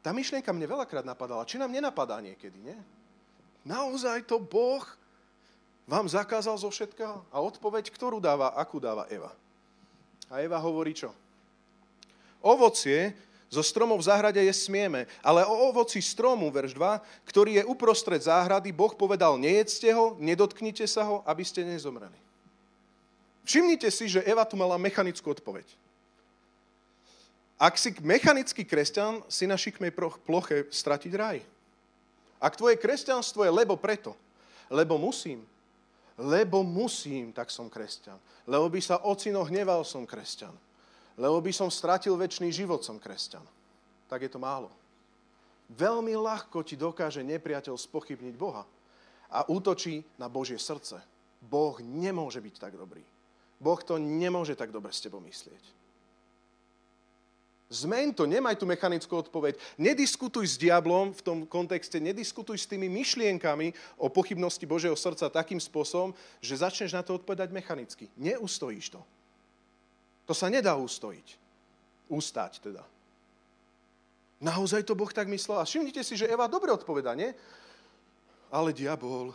tá 0.00 0.16
myšlienka 0.16 0.50
mne 0.56 0.66
veľakrát 0.66 1.04
napadala. 1.04 1.44
Či 1.44 1.60
nám 1.60 1.70
nenapadá 1.70 2.16
niekedy, 2.24 2.56
nie? 2.64 2.78
Naozaj 3.68 4.24
to 4.24 4.40
Boh 4.40 4.82
vám 5.90 6.06
zakázal 6.06 6.54
zo 6.54 6.70
všetkého? 6.70 7.26
A 7.34 7.42
odpoveď, 7.42 7.90
ktorú 7.90 8.22
dáva, 8.22 8.54
akú 8.54 8.78
dáva 8.78 9.10
Eva? 9.10 9.34
A 10.30 10.38
Eva 10.38 10.62
hovorí 10.62 10.94
čo? 10.94 11.10
Ovocie 12.38 13.10
zo 13.50 13.66
stromov 13.66 13.98
v 13.98 14.06
záhrade 14.06 14.38
je 14.38 14.54
smieme, 14.54 15.10
ale 15.18 15.42
o 15.42 15.54
ovoci 15.74 15.98
stromu, 15.98 16.46
verš 16.54 16.78
2, 16.78 17.26
ktorý 17.26 17.58
je 17.58 17.66
uprostred 17.66 18.22
záhrady, 18.22 18.70
Boh 18.70 18.94
povedal, 18.94 19.34
nejedzte 19.34 19.90
ho, 19.90 20.14
nedotknite 20.22 20.86
sa 20.86 21.02
ho, 21.02 21.26
aby 21.26 21.42
ste 21.42 21.66
nezomreli. 21.66 22.14
Všimnite 23.42 23.90
si, 23.90 24.06
že 24.06 24.22
Eva 24.22 24.46
tu 24.46 24.54
mala 24.54 24.78
mechanickú 24.78 25.34
odpoveď. 25.34 25.66
Ak 27.58 27.74
si 27.74 27.90
mechanický 27.98 28.62
kresťan, 28.62 29.26
si 29.26 29.50
na 29.50 29.58
šikmej 29.58 29.90
ploche 30.22 30.70
stratiť 30.70 31.12
raj. 31.18 31.42
Ak 32.38 32.54
tvoje 32.54 32.78
kresťanstvo 32.78 33.42
je 33.42 33.52
lebo 33.52 33.74
preto, 33.74 34.14
lebo 34.70 34.94
musím, 34.96 35.42
lebo 36.20 36.60
musím, 36.60 37.32
tak 37.32 37.48
som 37.48 37.72
kresťan. 37.72 38.20
Lebo 38.44 38.68
by 38.68 38.80
sa 38.84 39.00
ocino 39.08 39.40
hneval, 39.48 39.88
som 39.88 40.04
kresťan. 40.04 40.52
Lebo 41.16 41.40
by 41.40 41.48
som 41.48 41.72
stratil 41.72 42.12
väčší 42.20 42.52
život, 42.52 42.84
som 42.84 43.00
kresťan. 43.00 43.44
Tak 44.04 44.28
je 44.28 44.30
to 44.30 44.36
málo. 44.36 44.68
Veľmi 45.72 46.12
ľahko 46.18 46.60
ti 46.60 46.76
dokáže 46.76 47.24
nepriateľ 47.24 47.78
spochybniť 47.78 48.34
Boha. 48.36 48.68
a 49.30 49.46
útočí 49.46 50.02
na 50.18 50.26
Božie 50.26 50.58
srdce. 50.58 50.98
Boh 51.38 51.78
nemôže 51.78 52.42
byť 52.42 52.54
tak 52.58 52.74
dobrý. 52.74 53.00
Boh 53.62 53.78
to 53.78 53.94
nemôže 53.96 54.58
tak 54.58 54.74
dobre 54.74 54.90
s 54.90 55.00
tebou 55.00 55.22
myslieť. 55.22 55.79
Zmeň 57.70 58.18
to, 58.18 58.26
nemaj 58.26 58.58
tú 58.58 58.66
mechanickú 58.66 59.22
odpoveď. 59.22 59.54
Nediskutuj 59.78 60.42
s 60.42 60.56
diablom 60.58 61.14
v 61.14 61.22
tom 61.22 61.38
kontexte, 61.46 62.02
nediskutuj 62.02 62.58
s 62.58 62.66
tými 62.66 62.90
myšlienkami 62.90 63.70
o 63.94 64.10
pochybnosti 64.10 64.66
Božieho 64.66 64.98
srdca 64.98 65.30
takým 65.30 65.62
spôsobom, 65.62 66.10
že 66.42 66.58
začneš 66.58 66.98
na 66.98 67.06
to 67.06 67.14
odpovedať 67.14 67.54
mechanicky. 67.54 68.10
Neustojíš 68.18 68.98
to. 68.98 69.00
To 70.26 70.34
sa 70.34 70.50
nedá 70.50 70.74
ustojiť. 70.74 71.38
Ústať 72.10 72.58
teda. 72.58 72.82
Naozaj 74.42 74.82
to 74.82 74.98
Boh 74.98 75.12
tak 75.14 75.30
myslel? 75.30 75.62
A 75.62 75.68
všimnite 75.68 76.02
si, 76.02 76.18
že 76.18 76.26
Eva 76.26 76.50
dobre 76.50 76.74
odpoveda, 76.74 77.14
nie? 77.14 77.30
Ale 78.50 78.74
diabol, 78.74 79.30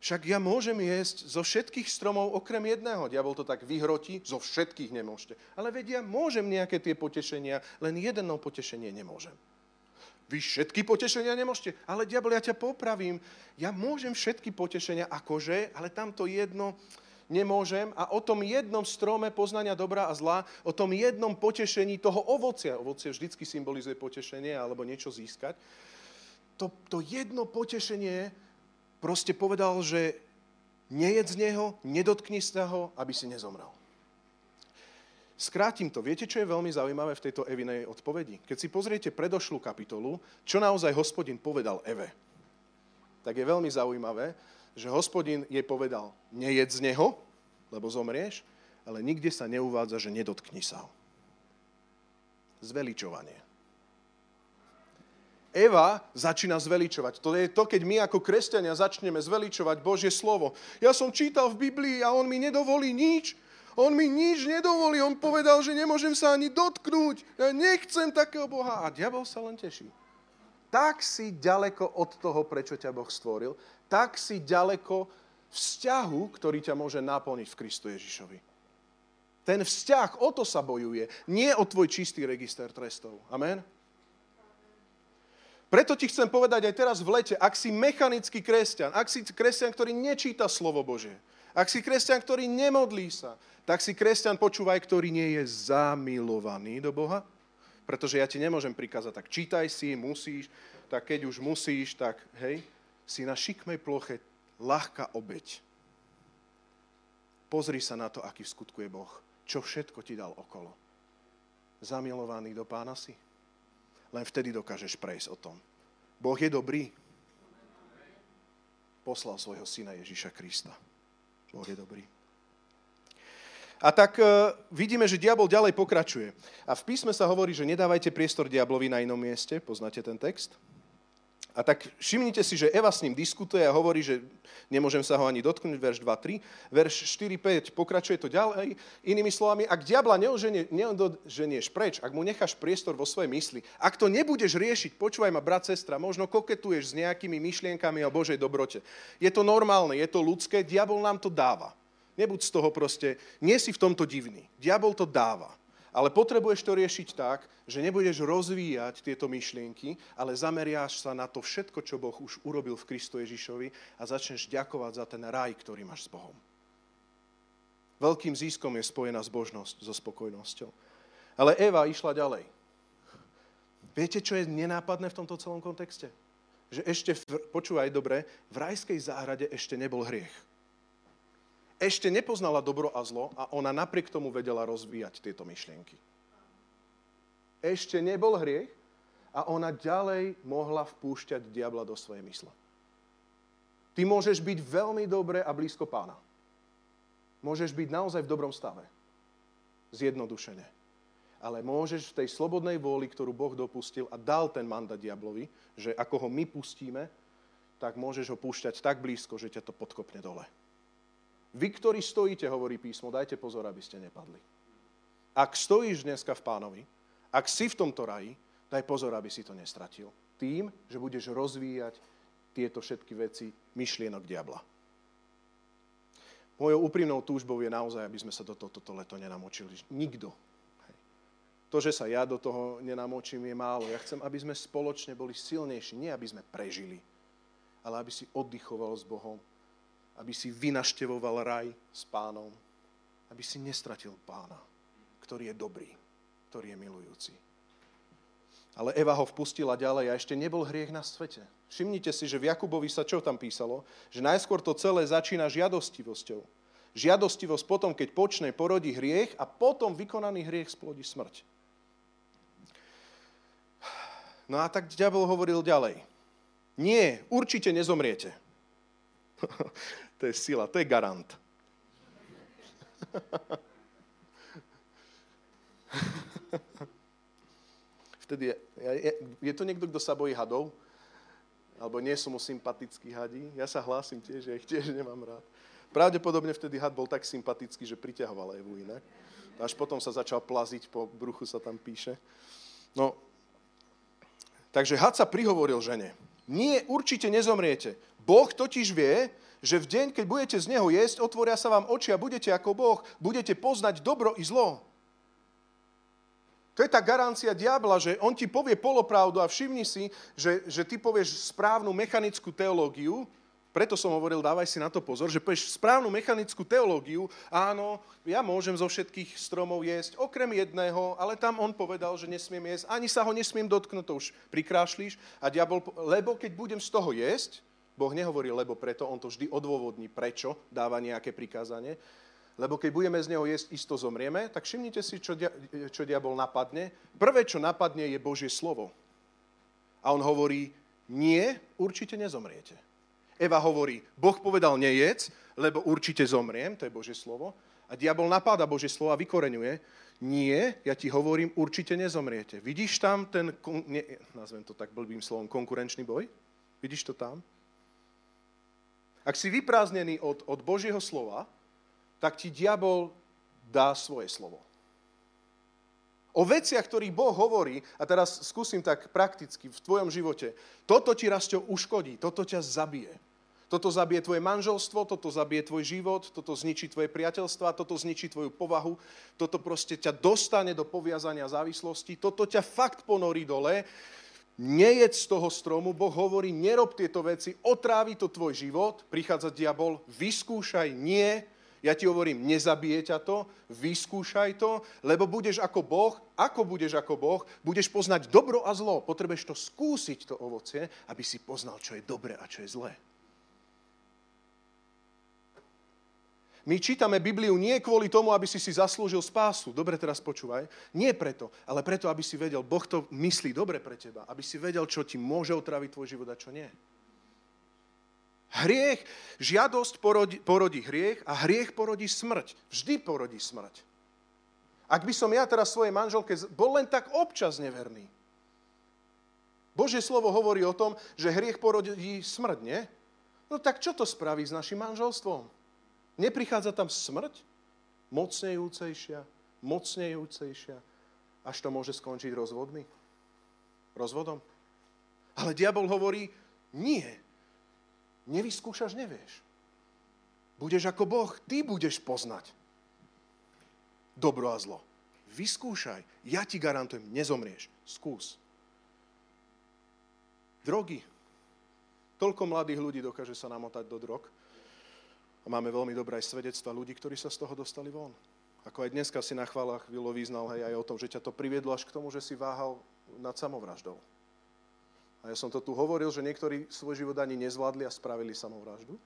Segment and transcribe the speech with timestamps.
[0.00, 3.12] však ja môžem jesť zo všetkých stromov okrem jedného.
[3.12, 5.36] Diabol to tak vyhrotí, zo všetkých nemôžete.
[5.60, 9.36] Ale vedia, môžem nejaké tie potešenia, len jedno potešenie nemôžem.
[10.30, 13.20] Vy všetky potešenia nemôžete, ale diabol, ja ťa popravím.
[13.60, 16.78] Ja môžem všetky potešenia akože, ale tamto jedno
[17.30, 22.18] nemôžem a o tom jednom strome poznania dobra a zla, o tom jednom potešení toho
[22.26, 25.54] ovocia, ovocie vždycky symbolizuje potešenie alebo niečo získať,
[26.58, 28.34] to, to jedno potešenie
[29.00, 30.14] proste povedal, že
[30.92, 33.68] nejedz z neho, nedotkni sa ho, aby si nezomrel.
[35.40, 36.04] Skrátim to.
[36.04, 38.44] Viete, čo je veľmi zaujímavé v tejto Evinej odpovedi?
[38.44, 42.12] Keď si pozriete predošlú kapitolu, čo naozaj hospodin povedal Eve,
[43.24, 44.36] tak je veľmi zaujímavé,
[44.76, 47.16] že hospodin jej povedal, nejedz z neho,
[47.72, 48.44] lebo zomrieš,
[48.84, 50.90] ale nikde sa neuvádza, že nedotkni sa ho.
[52.60, 53.49] Zveličovanie.
[55.50, 57.18] Eva začína zveličovať.
[57.18, 60.54] To je to, keď my ako kresťania začneme zveličovať Božie slovo.
[60.78, 63.34] Ja som čítal v Biblii a on mi nedovolí nič.
[63.74, 65.02] On mi nič nedovolí.
[65.02, 67.26] On povedal, že nemôžem sa ani dotknúť.
[67.34, 68.86] Ja nechcem takého Boha.
[68.86, 69.90] A diabol sa len teší.
[70.70, 73.58] Tak si ďaleko od toho, prečo ťa Boh stvoril,
[73.90, 75.10] tak si ďaleko
[75.50, 78.38] vzťahu, ktorý ťa môže naplniť v Kristu Ježišovi.
[79.42, 83.18] Ten vzťah, o to sa bojuje, nie o tvoj čistý register trestov.
[83.34, 83.58] Amen?
[85.70, 89.70] Preto ti chcem povedať aj teraz v lete, ak si mechanický kresťan, ak si kresťan,
[89.70, 91.14] ktorý nečíta slovo Bože,
[91.54, 96.90] ak si kresťan, ktorý nemodlí sa, tak si kresťan, počúvaj, ktorý nie je zamilovaný do
[96.90, 97.22] Boha,
[97.86, 100.50] pretože ja ti nemôžem prikázať, tak čítaj si, musíš,
[100.90, 102.66] tak keď už musíš, tak hej,
[103.06, 104.18] si na šikmej ploche
[104.58, 105.62] ľahká obeď.
[107.46, 109.10] Pozri sa na to, aký v skutku je Boh.
[109.46, 110.70] Čo všetko ti dal okolo.
[111.82, 113.14] Zamilovaný do pána si?
[114.10, 115.56] Len vtedy dokážeš prejsť o tom.
[116.20, 116.90] Boh je dobrý.
[119.06, 120.74] Poslal svojho syna Ježíša Krista.
[121.54, 122.04] Boh je dobrý.
[123.80, 126.36] A tak uh, vidíme, že diabol ďalej pokračuje.
[126.68, 129.56] A v písme sa hovorí, že nedávajte priestor diablovi na inom mieste.
[129.56, 130.52] Poznáte ten text?
[131.54, 134.22] A tak všimnite si, že Eva s ním diskutuje a hovorí, že
[134.70, 136.40] nemôžem sa ho ani dotknúť, verš 2.3.
[136.70, 138.78] Verš 4.5 pokračuje to ďalej.
[139.02, 144.06] Inými slovami, ak diabla neodženieš preč, ak mu necháš priestor vo svojej mysli, ak to
[144.06, 148.80] nebudeš riešiť, počúvaj ma, brat, sestra, možno koketuješ s nejakými myšlienkami o Božej dobrote.
[149.18, 151.74] Je to normálne, je to ľudské, diabol nám to dáva.
[152.16, 154.46] Nebuď z toho proste, nie si v tomto divný.
[154.60, 155.59] Diabol to dáva.
[155.90, 161.42] Ale potrebuješ to riešiť tak, že nebudeš rozvíjať tieto myšlienky, ale zameriáš sa na to
[161.42, 165.82] všetko, čo Boh už urobil v Kristu Ježišovi a začneš ďakovať za ten raj, ktorý
[165.82, 166.34] máš s Bohom.
[167.98, 170.70] Veľkým získom je spojená zbožnosť so spokojnosťou.
[171.36, 172.46] Ale Eva išla ďalej.
[173.92, 176.08] Viete, čo je nenápadné v tomto celom kontexte?
[176.70, 177.10] Že ešte,
[177.50, 178.22] počúvaj dobre,
[178.54, 180.49] v rajskej záhrade ešte nebol hriech
[181.80, 185.96] ešte nepoznala dobro a zlo a ona napriek tomu vedela rozvíjať tieto myšlienky.
[187.64, 188.68] Ešte nebol hriech
[189.32, 192.52] a ona ďalej mohla vpúšťať diabla do svojej mysle.
[193.96, 196.14] Ty môžeš byť veľmi dobre a blízko pána.
[197.40, 198.84] Môžeš byť naozaj v dobrom stave.
[199.96, 200.64] Zjednodušene.
[201.40, 205.96] Ale môžeš v tej slobodnej vôli, ktorú Boh dopustil a dal ten mandát diablovi, že
[205.96, 207.08] ako ho my pustíme,
[207.80, 210.44] tak môžeš ho púšťať tak blízko, že ťa to podkopne dole.
[211.50, 214.38] Vy, ktorí stojíte, hovorí písmo, dajte pozor, aby ste nepadli.
[215.34, 216.82] Ak stojíš dneska v pánovi,
[217.30, 218.34] ak si v tomto raji,
[218.70, 220.14] daj pozor, aby si to nestratil.
[220.38, 221.98] Tým, že budeš rozvíjať
[222.54, 224.60] tieto všetky veci myšlienok diabla.
[226.60, 229.72] Mojou úprimnou túžbou je naozaj, aby sme sa do tohto leto nenamočili.
[229.90, 230.28] Nikto.
[230.86, 230.96] Hej.
[231.72, 233.88] To, že sa ja do toho nenamočím, je málo.
[233.88, 235.96] Ja chcem, aby sme spoločne boli silnejší.
[235.96, 237.00] Nie, aby sme prežili,
[237.80, 239.40] ale aby si oddychoval s Bohom,
[240.18, 242.50] aby si vynaštevoval raj s pánom,
[243.30, 244.58] aby si nestratil pána,
[245.22, 245.90] ktorý je dobrý,
[246.50, 247.32] ktorý je milujúci.
[248.78, 251.42] Ale Eva ho vpustila ďalej a ešte nebol hriech na svete.
[251.70, 253.86] Všimnite si, že v Jakubovi sa čo tam písalo?
[254.10, 256.42] Že najskôr to celé začína žiadostivosťou.
[256.94, 261.46] Žiadostivosť potom, keď počne, porodí hriech a potom vykonaný hriech splodí smrť.
[264.50, 266.02] No a tak diabol hovoril ďalej.
[266.74, 268.34] Nie, určite nezomriete.
[270.18, 271.38] to je sila, to je garant.
[278.30, 280.70] Vtedy je, je, je to niekto, kto sa bojí hadov?
[281.80, 283.48] Alebo nie sú mu sympatickí hadí?
[283.56, 285.44] Ja sa hlásim tiež, ja ich tiež nemám rád.
[285.90, 289.02] Pravdepodobne vtedy had bol tak sympatický, že priťahoval Evu inak.
[289.58, 292.14] Až potom sa začal plaziť, po bruchu sa tam píše.
[292.94, 293.18] No,
[294.70, 296.14] takže had sa prihovoril žene.
[296.46, 297.98] Nie, určite nezomriete.
[298.30, 299.26] Boh totiž vie,
[299.58, 302.70] že v deň, keď budete z neho jesť, otvoria sa vám oči a budete ako
[302.78, 304.86] Boh, budete poznať dobro i zlo.
[306.78, 310.06] To je tá garancia diabla, že on ti povie polopravdu a všimni si,
[310.38, 313.26] že, že ty povieš správnu mechanickú teológiu,
[313.70, 318.42] preto som hovoril, dávaj si na to pozor, že povieš správnu mechanickú teológiu, áno, ja
[318.42, 323.06] môžem zo všetkých stromov jesť, okrem jedného, ale tam on povedal, že nesmiem jesť, ani
[323.06, 325.18] sa ho nesmiem dotknúť, to už prikrášlíš.
[325.38, 327.62] A diabol, lebo keď budem z toho jesť,
[328.00, 332.00] Boh nehovorí lebo preto, on to vždy odôvodní, prečo dáva nejaké prikázanie.
[332.56, 335.52] Lebo keď budeme z neho jesť, isto zomrieme, tak všimnite si, čo, dia,
[335.92, 336.92] čo diabol napadne.
[337.16, 338.88] Prvé, čo napadne, je Božie slovo.
[340.00, 340.72] A on hovorí,
[341.12, 342.76] nie, určite nezomriete.
[343.40, 347.56] Eva hovorí, Boh povedal nejedz, lebo určite zomriem, to je Božie slovo.
[347.88, 349.80] A diabol napáda Božie slovo a vykoreňuje,
[350.20, 352.60] nie, ja ti hovorím, určite nezomriete.
[352.60, 353.56] Vidíš tam ten,
[353.88, 354.04] ne,
[354.36, 356.28] nazvem to tak blbým slovom, konkurenčný boj?
[356.84, 357.40] Vidíš to tam?
[359.30, 361.46] Ak si vyprázdnený od, od Božieho slova,
[362.18, 363.14] tak ti diabol
[363.70, 364.58] dá svoje slovo.
[366.34, 370.50] O veciach, ktorých Boh hovorí, a teraz skúsim tak prakticky v tvojom živote,
[370.82, 373.14] toto ti raz uškodí, toto ťa zabije.
[373.70, 378.50] Toto zabije tvoje manželstvo, toto zabije tvoj život, toto zničí tvoje priateľstva, toto zničí tvoju
[378.50, 378.98] povahu,
[379.38, 383.86] toto proste ťa dostane do poviazania závislosti, toto ťa fakt ponorí dole
[384.60, 390.04] nejedz z toho stromu, Boh hovorí, nerob tieto veci, otrávi to tvoj život, prichádza diabol,
[390.20, 391.40] vyskúšaj, nie,
[391.80, 397.16] ja ti hovorím, nezabije ťa to, vyskúšaj to, lebo budeš ako Boh, ako budeš ako
[397.16, 399.00] Boh, budeš poznať dobro a zlo.
[399.00, 402.92] Potrebuješ to skúsiť, to ovocie, aby si poznal, čo je dobre a čo je zlé.
[406.68, 409.72] My čítame Bibliu nie kvôli tomu, aby si si zaslúžil spásu.
[409.72, 410.68] Dobre, teraz počúvaj.
[410.92, 414.28] Nie preto, ale preto, aby si vedel, Boh to myslí dobre pre teba.
[414.28, 416.68] Aby si vedel, čo ti môže otraviť tvoj život a čo nie.
[418.50, 419.00] Hriech,
[419.40, 422.52] žiadosť porodí, porodí hriech a hriech porodí smrť.
[422.68, 423.86] Vždy porodí smrť.
[424.90, 428.10] Ak by som ja teraz svojej manželke bol len tak občas neverný.
[429.70, 432.82] Božie slovo hovorí o tom, že hriech porodí smrť, nie?
[433.46, 435.59] No tak čo to spraví s našim manželstvom?
[436.18, 437.34] Neprichádza tam smrť?
[438.10, 439.22] Mocnejúcejšia,
[439.62, 440.78] mocnejúcejšia,
[441.46, 442.82] až to môže skončiť rozvodmi?
[443.94, 444.42] Rozvodom?
[445.38, 446.26] Ale diabol hovorí,
[446.74, 447.06] nie.
[448.26, 449.42] Nevyskúšaš, nevieš.
[450.58, 452.50] Budeš ako Boh, ty budeš poznať
[454.20, 454.84] dobro a zlo.
[455.32, 457.72] Vyskúšaj, ja ti garantujem, nezomrieš.
[457.88, 458.36] Skús.
[460.60, 461.00] Drogy.
[462.20, 464.28] Toľko mladých ľudí dokáže sa namotať do drog,
[465.40, 468.12] a máme veľmi dobré aj svedectva ľudí, ktorí sa z toho dostali von.
[468.68, 471.32] Ako aj dneska si na chválach Vilo význal hej, aj o tom, že ťa to
[471.32, 472.76] priviedlo až k tomu, že si váhal
[473.16, 473.96] nad samovraždou.
[475.24, 478.96] A ja som to tu hovoril, že niektorí svoj život ani nezvládli a spravili samovraždu.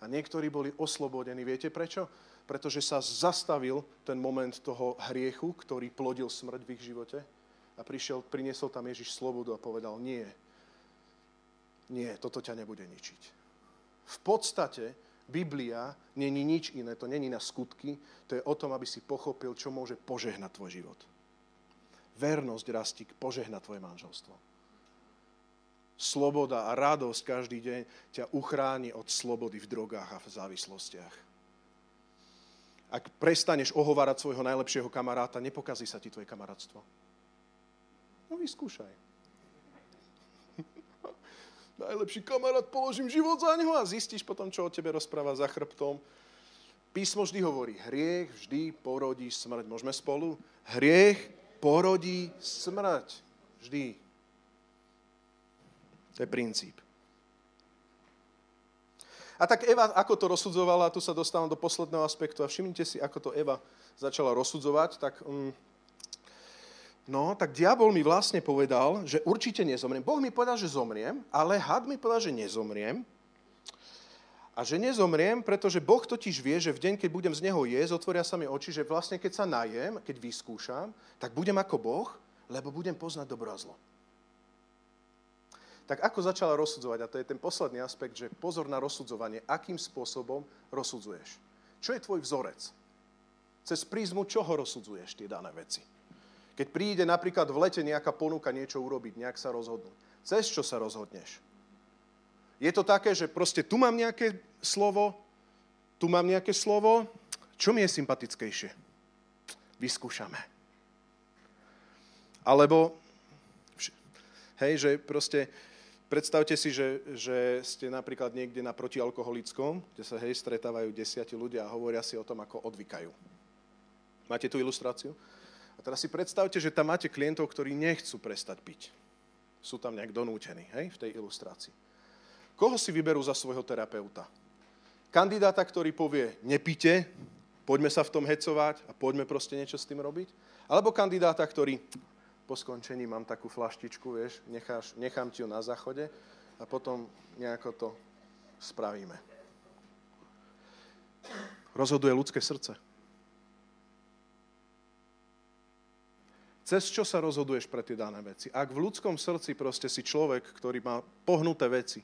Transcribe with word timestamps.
A 0.00 0.08
niektorí 0.08 0.48
boli 0.48 0.72
oslobodení. 0.78 1.44
Viete 1.44 1.70
prečo? 1.70 2.08
Pretože 2.46 2.82
sa 2.82 2.98
zastavil 2.98 3.84
ten 4.02 4.18
moment 4.18 4.50
toho 4.62 4.98
hriechu, 5.10 5.54
ktorý 5.54 5.92
plodil 5.92 6.26
smrť 6.26 6.60
v 6.66 6.72
ich 6.74 6.82
živote. 6.82 7.18
A 7.78 7.86
prišiel, 7.86 8.24
priniesol 8.26 8.72
tam 8.72 8.88
Ježiš 8.90 9.14
slobodu 9.14 9.54
a 9.54 9.62
povedal, 9.62 10.00
nie, 10.02 10.26
nie, 11.90 12.10
toto 12.18 12.42
ťa 12.42 12.58
nebude 12.58 12.82
ničiť. 12.86 13.22
V 14.10 14.18
podstate 14.26 14.94
Biblia 15.30 15.94
není 16.18 16.42
nič 16.42 16.74
iné, 16.74 16.98
to 16.98 17.06
není 17.06 17.30
na 17.30 17.38
skutky, 17.38 17.94
to 18.26 18.34
je 18.34 18.42
o 18.42 18.54
tom, 18.58 18.74
aby 18.74 18.82
si 18.82 18.98
pochopil, 18.98 19.54
čo 19.54 19.70
môže 19.70 19.94
požehnať 19.94 20.50
tvoj 20.50 20.70
život. 20.70 20.98
Vernosť 22.18 22.66
rastí 22.74 23.02
požehna 23.06 23.62
tvoje 23.62 23.78
manželstvo. 23.78 24.34
Sloboda 25.94 26.66
a 26.66 26.74
radosť 26.74 27.20
každý 27.22 27.62
deň 27.62 27.80
ťa 28.10 28.24
uchráni 28.34 28.90
od 28.90 29.06
slobody 29.06 29.62
v 29.62 29.70
drogách 29.70 30.10
a 30.16 30.22
v 30.22 30.32
závislostiach. 30.32 31.14
Ak 32.90 33.06
prestaneš 33.22 33.70
ohovárať 33.70 34.18
svojho 34.18 34.42
najlepšieho 34.42 34.90
kamaráta, 34.90 35.38
nepokazí 35.38 35.86
sa 35.86 36.02
ti 36.02 36.10
tvoje 36.10 36.26
kamarátstvo. 36.26 36.82
No 38.26 38.34
vyskúšaj 38.34 39.09
najlepší 41.80 42.20
kamarát, 42.22 42.68
položím 42.68 43.08
život 43.08 43.40
za 43.40 43.56
neho 43.56 43.72
a 43.72 43.88
zistíš 43.88 44.20
potom, 44.22 44.52
čo 44.52 44.68
o 44.68 44.70
tebe 44.70 44.92
rozpráva 44.92 45.32
za 45.32 45.48
chrbtom. 45.48 45.96
Písmo 46.92 47.24
vždy 47.24 47.40
hovorí, 47.40 47.74
hriech 47.86 48.28
vždy 48.44 48.74
porodí 48.84 49.30
smrť. 49.30 49.64
Môžeme 49.64 49.94
spolu? 49.94 50.36
Hriech 50.76 51.18
porodí 51.62 52.28
smrť. 52.42 53.08
Vždy. 53.62 53.94
To 56.16 56.18
je 56.22 56.28
princíp. 56.28 56.76
A 59.40 59.48
tak 59.48 59.64
Eva, 59.64 59.88
ako 59.96 60.20
to 60.20 60.26
rozsudzovala, 60.28 60.92
tu 60.92 61.00
sa 61.00 61.16
dostávam 61.16 61.48
do 61.48 61.56
posledného 61.56 62.04
aspektu 62.04 62.44
a 62.44 62.50
všimnite 62.50 62.84
si, 62.84 63.00
ako 63.00 63.30
to 63.30 63.30
Eva 63.32 63.56
začala 63.96 64.36
rozsudzovať, 64.36 65.00
tak 65.00 65.16
um, 65.24 65.48
No, 67.08 67.32
tak 67.34 67.56
diabol 67.56 67.90
mi 67.90 68.04
vlastne 68.04 68.44
povedal, 68.44 69.02
že 69.08 69.24
určite 69.24 69.64
nezomriem. 69.64 70.04
Boh 70.04 70.20
mi 70.20 70.28
povedal, 70.28 70.60
že 70.60 70.70
zomriem, 70.70 71.24
ale 71.32 71.56
had 71.56 71.88
mi 71.88 71.96
povedal, 71.96 72.28
že 72.28 72.32
nezomriem. 72.32 73.02
A 74.54 74.60
že 74.60 74.76
nezomriem, 74.76 75.40
pretože 75.40 75.80
Boh 75.80 76.04
totiž 76.04 76.44
vie, 76.44 76.60
že 76.60 76.74
v 76.74 76.82
deň, 76.82 76.94
keď 77.00 77.10
budem 77.10 77.34
z 77.34 77.48
Neho 77.48 77.64
jesť, 77.64 77.96
otvoria 77.96 78.20
sa 78.20 78.36
mi 78.36 78.44
oči, 78.44 78.76
že 78.76 78.84
vlastne 78.84 79.16
keď 79.16 79.32
sa 79.32 79.44
najem, 79.48 79.96
keď 80.04 80.16
vyskúšam, 80.20 80.92
tak 81.16 81.32
budem 81.32 81.56
ako 81.56 81.76
Boh, 81.80 82.08
lebo 82.50 82.68
budem 82.68 82.92
poznať 82.92 83.24
dobro 83.24 83.48
a 83.48 83.56
zlo. 83.56 83.72
Tak 85.90 86.06
ako 86.06 86.22
začala 86.22 86.54
rozsudzovať? 86.54 86.98
A 87.02 87.10
to 87.10 87.18
je 87.18 87.26
ten 87.26 87.40
posledný 87.40 87.82
aspekt, 87.82 88.14
že 88.14 88.30
pozor 88.38 88.70
na 88.70 88.78
rozsudzovanie. 88.78 89.42
Akým 89.50 89.74
spôsobom 89.74 90.46
rozsudzuješ? 90.70 91.42
Čo 91.82 91.90
je 91.96 92.04
tvoj 92.04 92.22
vzorec? 92.22 92.60
Cez 93.66 93.80
prízmu 93.82 94.22
čoho 94.30 94.60
rozsudzuješ 94.60 95.18
tie 95.18 95.26
dané 95.26 95.50
veci? 95.50 95.82
Keď 96.60 96.68
príde 96.68 97.08
napríklad 97.08 97.48
v 97.48 97.56
lete 97.56 97.80
nejaká 97.80 98.12
ponuka 98.12 98.52
niečo 98.52 98.84
urobiť, 98.84 99.16
nejak 99.16 99.40
sa 99.40 99.48
rozhodnúť. 99.48 99.96
Cez 100.20 100.44
čo 100.52 100.60
sa 100.60 100.76
rozhodneš? 100.76 101.40
Je 102.60 102.68
to 102.68 102.84
také, 102.84 103.16
že 103.16 103.32
proste 103.32 103.64
tu 103.64 103.80
mám 103.80 103.96
nejaké 103.96 104.36
slovo, 104.60 105.16
tu 105.96 106.04
mám 106.12 106.28
nejaké 106.28 106.52
slovo, 106.52 107.08
čo 107.56 107.72
mi 107.72 107.80
je 107.80 107.96
sympatickejšie? 107.96 108.76
Vyskúšame. 109.80 110.36
Alebo, 112.44 112.92
hej, 114.60 114.84
že 114.84 114.90
proste 115.00 115.48
predstavte 116.12 116.60
si, 116.60 116.76
že, 116.76 117.00
že 117.16 117.64
ste 117.64 117.88
napríklad 117.88 118.36
niekde 118.36 118.60
na 118.60 118.76
protialkoholickom, 118.76 119.80
kde 119.96 120.04
sa 120.04 120.20
hej, 120.20 120.36
stretávajú 120.36 120.92
desiati 120.92 121.32
ľudia 121.32 121.64
a 121.64 121.72
hovoria 121.72 122.04
si 122.04 122.20
o 122.20 122.24
tom, 122.28 122.44
ako 122.44 122.68
odvykajú. 122.68 123.08
Máte 124.28 124.52
tú 124.52 124.60
ilustráciu? 124.60 125.16
A 125.80 125.84
teraz 125.84 125.96
si 125.96 126.12
predstavte, 126.12 126.60
že 126.60 126.68
tam 126.68 126.92
máte 126.92 127.08
klientov, 127.08 127.48
ktorí 127.48 127.72
nechcú 127.72 128.20
prestať 128.20 128.60
piť. 128.60 128.92
Sú 129.64 129.80
tam 129.80 129.96
nejak 129.96 130.12
donútení, 130.12 130.68
hej, 130.76 130.92
v 130.92 131.00
tej 131.00 131.10
ilustrácii. 131.16 131.72
Koho 132.52 132.76
si 132.76 132.92
vyberú 132.92 133.24
za 133.24 133.32
svojho 133.32 133.64
terapeuta? 133.64 134.28
Kandidáta, 135.08 135.64
ktorý 135.64 135.96
povie, 135.96 136.36
nepite, 136.44 137.08
poďme 137.64 137.88
sa 137.88 138.04
v 138.04 138.12
tom 138.12 138.28
hecovať 138.28 138.84
a 138.84 138.92
poďme 138.92 139.24
proste 139.24 139.56
niečo 139.56 139.80
s 139.80 139.88
tým 139.88 140.04
robiť? 140.04 140.28
Alebo 140.68 140.92
kandidáta, 140.92 141.40
ktorý 141.48 141.80
po 142.44 142.52
skončení 142.60 143.08
mám 143.08 143.24
takú 143.24 143.48
flaštičku, 143.48 144.20
vieš, 144.20 144.44
necháš, 144.52 144.92
nechám 145.00 145.32
ti 145.32 145.40
ju 145.40 145.48
na 145.48 145.64
záchode 145.64 146.12
a 146.60 146.64
potom 146.68 147.08
nejako 147.40 147.72
to 147.72 147.88
spravíme. 148.60 149.16
Rozhoduje 151.72 152.12
ľudské 152.12 152.44
srdce. 152.44 152.89
Cez 156.70 156.86
čo 156.86 157.02
sa 157.02 157.18
rozhoduješ 157.18 157.66
pre 157.66 157.82
tie 157.82 157.98
dané 157.98 158.22
veci? 158.22 158.46
Ak 158.54 158.70
v 158.70 158.78
ľudskom 158.78 159.18
srdci 159.18 159.58
proste 159.58 159.90
si 159.90 160.06
človek, 160.06 160.54
ktorý 160.54 160.78
má 160.78 161.02
pohnuté 161.26 161.66
veci 161.66 161.98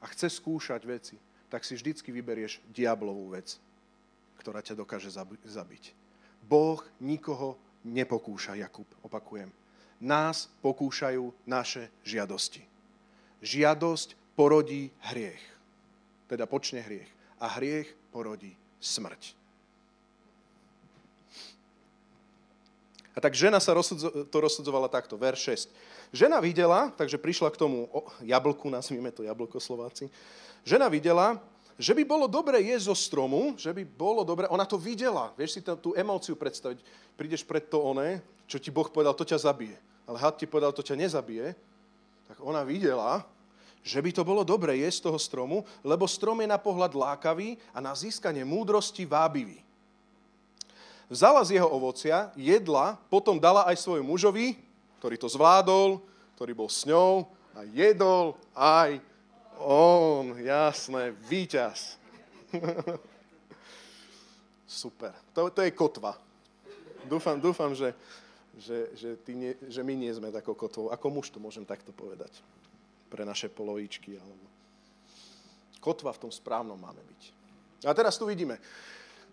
a 0.00 0.08
chce 0.08 0.40
skúšať 0.40 0.80
veci, 0.88 1.20
tak 1.52 1.60
si 1.60 1.76
vždycky 1.76 2.08
vyberieš 2.16 2.64
diablovú 2.72 3.36
vec, 3.36 3.60
ktorá 4.40 4.64
ťa 4.64 4.80
dokáže 4.80 5.12
zabiť. 5.44 5.84
Boh 6.48 6.80
nikoho 6.96 7.60
nepokúša, 7.84 8.56
Jakub, 8.56 8.88
opakujem. 9.04 9.52
Nás 10.00 10.48
pokúšajú 10.64 11.28
naše 11.44 11.92
žiadosti. 12.08 12.64
Žiadosť 13.44 14.16
porodí 14.32 14.88
hriech. 15.12 15.44
Teda 16.24 16.48
počne 16.48 16.80
hriech. 16.80 17.12
A 17.36 17.52
hriech 17.60 17.92
porodí 18.16 18.56
smrť. 18.80 19.45
A 23.16 23.18
tak 23.18 23.32
žena 23.32 23.56
sa 23.56 23.72
rozsudzo, 23.72 24.28
to 24.28 24.36
rozsudzovala 24.36 24.92
takto, 24.92 25.16
ver 25.16 25.32
6. 25.32 25.72
Žena 26.12 26.36
videla, 26.36 26.92
takže 26.92 27.16
prišla 27.16 27.48
k 27.48 27.56
tomu 27.56 27.88
jablku, 28.20 28.68
nazvime 28.68 29.08
to 29.08 29.24
jablko 29.24 29.56
Slováci. 29.56 30.12
Žena 30.68 30.92
videla, 30.92 31.40
že 31.80 31.96
by 31.96 32.04
bolo 32.04 32.28
dobre 32.28 32.60
jesť 32.60 32.92
zo 32.92 32.96
stromu, 33.08 33.56
že 33.56 33.72
by 33.72 33.88
bolo 33.88 34.20
dobre, 34.20 34.44
ona 34.52 34.68
to 34.68 34.76
videla, 34.76 35.32
vieš 35.32 35.56
si 35.56 35.60
tú, 35.64 35.72
tú 35.80 35.90
emóciu 35.96 36.36
predstaviť, 36.36 36.84
prídeš 37.16 37.40
pred 37.40 37.64
to 37.64 37.80
oné, 37.80 38.20
čo 38.44 38.60
ti 38.60 38.68
Boh 38.68 38.88
povedal, 38.92 39.16
to 39.16 39.24
ťa 39.24 39.48
zabije. 39.48 39.80
Ale 40.04 40.20
had 40.20 40.36
ti 40.36 40.44
povedal, 40.44 40.76
to 40.76 40.84
ťa 40.84 41.00
nezabije, 41.00 41.56
tak 42.28 42.36
ona 42.44 42.68
videla, 42.68 43.24
že 43.80 43.96
by 43.96 44.12
to 44.12 44.28
bolo 44.28 44.44
dobre 44.44 44.76
jesť 44.76 44.96
z 45.00 45.04
toho 45.08 45.18
stromu, 45.18 45.58
lebo 45.80 46.04
strom 46.04 46.36
je 46.44 46.52
na 46.52 46.60
pohľad 46.60 46.92
lákavý 46.92 47.56
a 47.72 47.80
na 47.80 47.96
získanie 47.96 48.44
múdrosti 48.44 49.08
vábivý 49.08 49.65
vzala 51.10 51.42
z 51.46 51.58
jeho 51.58 51.68
ovocia, 51.70 52.30
jedla, 52.34 52.98
potom 53.10 53.38
dala 53.38 53.66
aj 53.66 53.78
svojmu 53.78 54.06
mužovi, 54.06 54.58
ktorý 54.98 55.16
to 55.18 55.28
zvládol, 55.30 56.02
ktorý 56.34 56.52
bol 56.52 56.68
s 56.70 56.84
ňou 56.84 57.30
a 57.56 57.64
jedol 57.72 58.36
aj 58.52 59.00
on, 59.56 60.36
jasné, 60.44 61.16
víťaz. 61.26 61.96
Super. 64.68 65.16
To, 65.32 65.48
to 65.48 65.64
je 65.64 65.72
kotva. 65.72 66.18
Dúfam, 67.08 67.40
dúfam 67.40 67.72
že, 67.72 67.94
že, 68.58 68.78
že, 68.92 69.10
ty 69.24 69.32
nie, 69.32 69.52
že 69.70 69.80
my 69.80 69.94
nie 69.96 70.12
sme 70.12 70.34
takou 70.34 70.52
kotvou. 70.52 70.92
Ako 70.92 71.06
muž 71.08 71.32
to 71.32 71.40
môžem 71.40 71.64
takto 71.64 71.94
povedať. 71.94 72.34
Pre 73.08 73.22
naše 73.24 73.48
polovičky. 73.48 74.18
Alebo... 74.18 74.44
Kotva 75.80 76.12
v 76.12 76.28
tom 76.28 76.32
správnom 76.34 76.76
máme 76.76 77.00
byť. 77.00 77.22
A 77.86 77.94
teraz 77.94 78.18
tu 78.18 78.26
vidíme. 78.26 78.58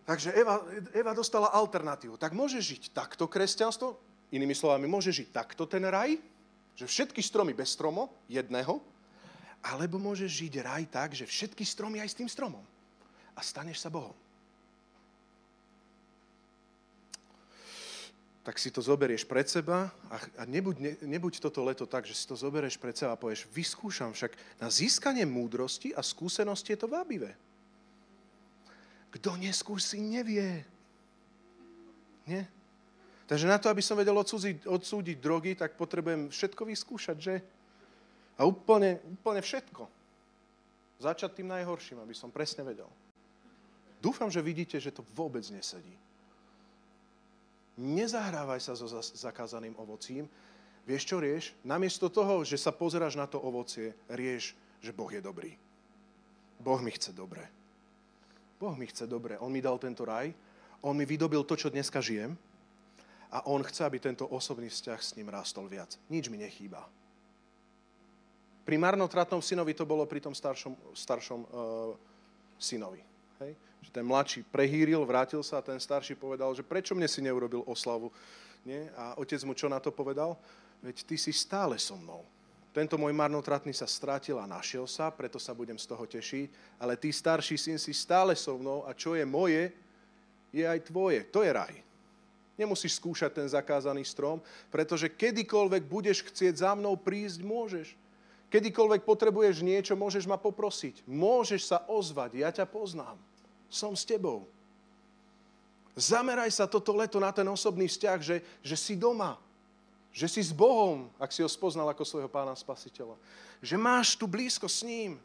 Takže 0.03 0.35
Eva, 0.35 0.59
Eva 0.91 1.15
dostala 1.15 1.47
alternatívu. 1.55 2.19
Tak 2.19 2.35
môže 2.35 2.59
žiť 2.59 2.91
takto 2.91 3.27
kresťanstvo, 3.27 3.95
inými 4.35 4.51
slovami, 4.51 4.83
môže 4.89 5.15
žiť 5.15 5.31
takto 5.31 5.63
ten 5.63 5.83
raj, 5.87 6.19
že 6.75 6.89
všetky 6.89 7.23
stromy 7.23 7.55
bez 7.55 7.71
stromo, 7.71 8.11
jedného, 8.27 8.83
alebo 9.63 9.95
môže 9.95 10.27
žiť 10.27 10.53
raj 10.59 10.83
tak, 10.91 11.09
že 11.15 11.23
všetky 11.23 11.63
stromy 11.63 12.03
aj 12.03 12.11
s 12.11 12.19
tým 12.19 12.27
stromom. 12.27 12.65
A 13.33 13.39
staneš 13.39 13.79
sa 13.79 13.87
Bohom. 13.87 14.13
tak 18.43 18.59
si 18.59 18.67
to 18.75 18.83
zoberieš 18.83 19.23
pred 19.23 19.47
seba 19.47 19.87
a, 20.11 20.19
a 20.19 20.43
nebuď, 20.43 20.75
ne, 20.83 20.93
nebuď 21.07 21.39
toto 21.39 21.63
leto 21.63 21.87
tak, 21.87 22.03
že 22.03 22.11
si 22.11 22.27
to 22.27 22.35
zoberieš 22.35 22.75
pred 22.75 22.91
seba 22.91 23.15
a 23.15 23.19
povieš, 23.19 23.47
vyskúšam 23.55 24.11
však 24.11 24.35
na 24.59 24.67
získanie 24.67 25.23
múdrosti 25.23 25.95
a 25.95 26.03
skúsenosti 26.03 26.75
je 26.75 26.79
to 26.83 26.91
vábivé. 26.91 27.39
Kto 29.13 29.37
neskúsi, 29.37 30.01
nevie. 30.01 30.65
Nie? 32.25 32.49
Takže 33.29 33.45
na 33.45 33.61
to, 33.61 33.69
aby 33.69 33.79
som 33.79 33.93
vedel 33.93 34.17
odsúdiť, 34.17 34.65
odsúdiť 34.65 35.17
drogy, 35.21 35.53
tak 35.53 35.77
potrebujem 35.77 36.33
všetko 36.33 36.61
vyskúšať, 36.65 37.17
že? 37.21 37.35
A 38.35 38.49
úplne, 38.49 38.99
úplne 39.05 39.39
všetko. 39.39 39.85
Začať 40.97 41.39
tým 41.39 41.53
najhorším, 41.53 42.01
aby 42.01 42.15
som 42.17 42.33
presne 42.33 42.65
vedel. 42.65 42.89
Dúfam, 44.01 44.27
že 44.27 44.43
vidíte, 44.43 44.81
že 44.81 44.91
to 44.91 45.05
vôbec 45.15 45.45
nesedí. 45.47 45.93
Nezahrávaj 47.79 48.61
sa 48.61 48.73
so 48.75 48.85
zakázaným 48.91 49.73
ovocím. 49.79 50.27
Vieš 50.83 51.03
čo 51.07 51.17
rieš? 51.23 51.55
Namiesto 51.63 52.11
toho, 52.11 52.43
že 52.43 52.59
sa 52.59 52.75
pozeráš 52.75 53.15
na 53.15 53.25
to 53.25 53.39
ovocie, 53.39 53.95
rieš, 54.11 54.51
že 54.83 54.91
Boh 54.91 55.07
je 55.07 55.23
dobrý. 55.23 55.55
Boh 56.59 56.81
mi 56.83 56.91
chce 56.91 57.15
dobre. 57.15 57.62
Boh 58.63 58.79
mi 58.79 58.87
chce 58.87 59.03
dobre. 59.03 59.35
On 59.43 59.51
mi 59.51 59.59
dal 59.59 59.75
tento 59.75 60.07
raj, 60.07 60.31
on 60.87 60.95
mi 60.95 61.03
vydobil 61.03 61.43
to, 61.43 61.59
čo 61.59 61.67
dneska 61.67 61.99
žijem 61.99 62.31
a 63.27 63.43
on 63.51 63.59
chce, 63.59 63.83
aby 63.83 63.99
tento 63.99 64.23
osobný 64.23 64.71
vzťah 64.71 64.99
s 65.03 65.19
ním 65.19 65.27
rástol 65.27 65.67
viac. 65.67 65.99
Nič 66.07 66.31
mi 66.31 66.39
nechýba. 66.39 66.87
Pri 68.63 68.79
marnotratnom 68.79 69.43
synovi 69.43 69.75
to 69.75 69.83
bolo 69.83 70.07
pri 70.07 70.23
tom 70.23 70.31
staršom, 70.31 70.95
staršom 70.95 71.39
uh, 71.43 71.47
synovi. 72.55 73.03
Hej? 73.43 73.59
Že 73.83 73.89
ten 73.91 74.05
mladší 74.07 74.39
prehýril, 74.47 75.03
vrátil 75.03 75.43
sa 75.43 75.59
a 75.59 75.65
ten 75.65 75.75
starší 75.75 76.15
povedal, 76.15 76.55
že 76.55 76.63
prečo 76.63 76.95
mne 76.95 77.11
si 77.11 77.19
neurobil 77.19 77.67
oslavu? 77.67 78.15
Nie? 78.63 78.87
A 78.95 79.19
otec 79.19 79.43
mu 79.43 79.51
čo 79.51 79.67
na 79.67 79.83
to 79.83 79.91
povedal? 79.91 80.39
Veď 80.79 81.03
ty 81.03 81.19
si 81.19 81.35
stále 81.35 81.75
so 81.75 81.99
mnou. 81.99 82.23
Tento 82.73 82.97
môj 82.97 83.13
marnotratný 83.13 83.69
sa 83.69 83.85
strátil 83.85 84.41
a 84.41 84.49
našiel 84.49 84.89
sa, 84.89 85.13
preto 85.13 85.37
sa 85.37 85.53
budem 85.53 85.77
z 85.77 85.85
toho 85.85 86.09
tešiť, 86.09 86.81
ale 86.81 86.97
ty 86.97 87.13
starší 87.13 87.53
syn 87.53 87.77
si 87.77 87.93
stále 87.93 88.33
so 88.33 88.57
mnou 88.57 88.81
a 88.89 88.97
čo 88.97 89.13
je 89.13 89.21
moje, 89.21 89.69
je 90.49 90.65
aj 90.65 90.89
tvoje. 90.89 91.21
To 91.29 91.45
je 91.45 91.53
raj. 91.53 91.73
Nemusíš 92.57 92.97
skúšať 92.97 93.29
ten 93.33 93.47
zakázaný 93.49 94.01
strom, 94.05 94.41
pretože 94.73 95.05
kedykoľvek 95.05 95.85
budeš 95.85 96.25
chcieť 96.25 96.65
za 96.65 96.73
mnou 96.73 96.97
prísť, 96.97 97.45
môžeš. 97.45 97.93
Kedykoľvek 98.49 99.05
potrebuješ 99.05 99.65
niečo, 99.65 99.93
môžeš 99.97 100.29
ma 100.29 100.37
poprosiť. 100.37 101.05
Môžeš 101.09 101.73
sa 101.73 101.81
ozvať, 101.89 102.41
ja 102.41 102.49
ťa 102.53 102.69
poznám. 102.69 103.17
Som 103.69 103.97
s 103.97 104.05
tebou. 104.05 104.45
Zameraj 105.93 106.49
sa 106.49 106.65
toto 106.65 106.93
leto 106.93 107.21
na 107.21 107.29
ten 107.29 107.45
osobný 107.45 107.85
vzťah, 107.85 108.19
že, 108.21 108.41
že 108.65 108.77
si 108.77 108.93
doma, 108.97 109.37
že 110.13 110.29
si 110.29 110.45
s 110.45 110.53
Bohom, 110.53 111.09
ak 111.17 111.33
si 111.33 111.41
ho 111.41 111.49
spoznal 111.49 111.89
ako 111.89 112.05
svojho 112.05 112.29
pána 112.29 112.53
spasiteľa. 112.53 113.17
Že 113.65 113.75
máš 113.81 114.13
tu 114.13 114.29
blízko 114.29 114.69
s 114.69 114.85
ním. 114.85 115.17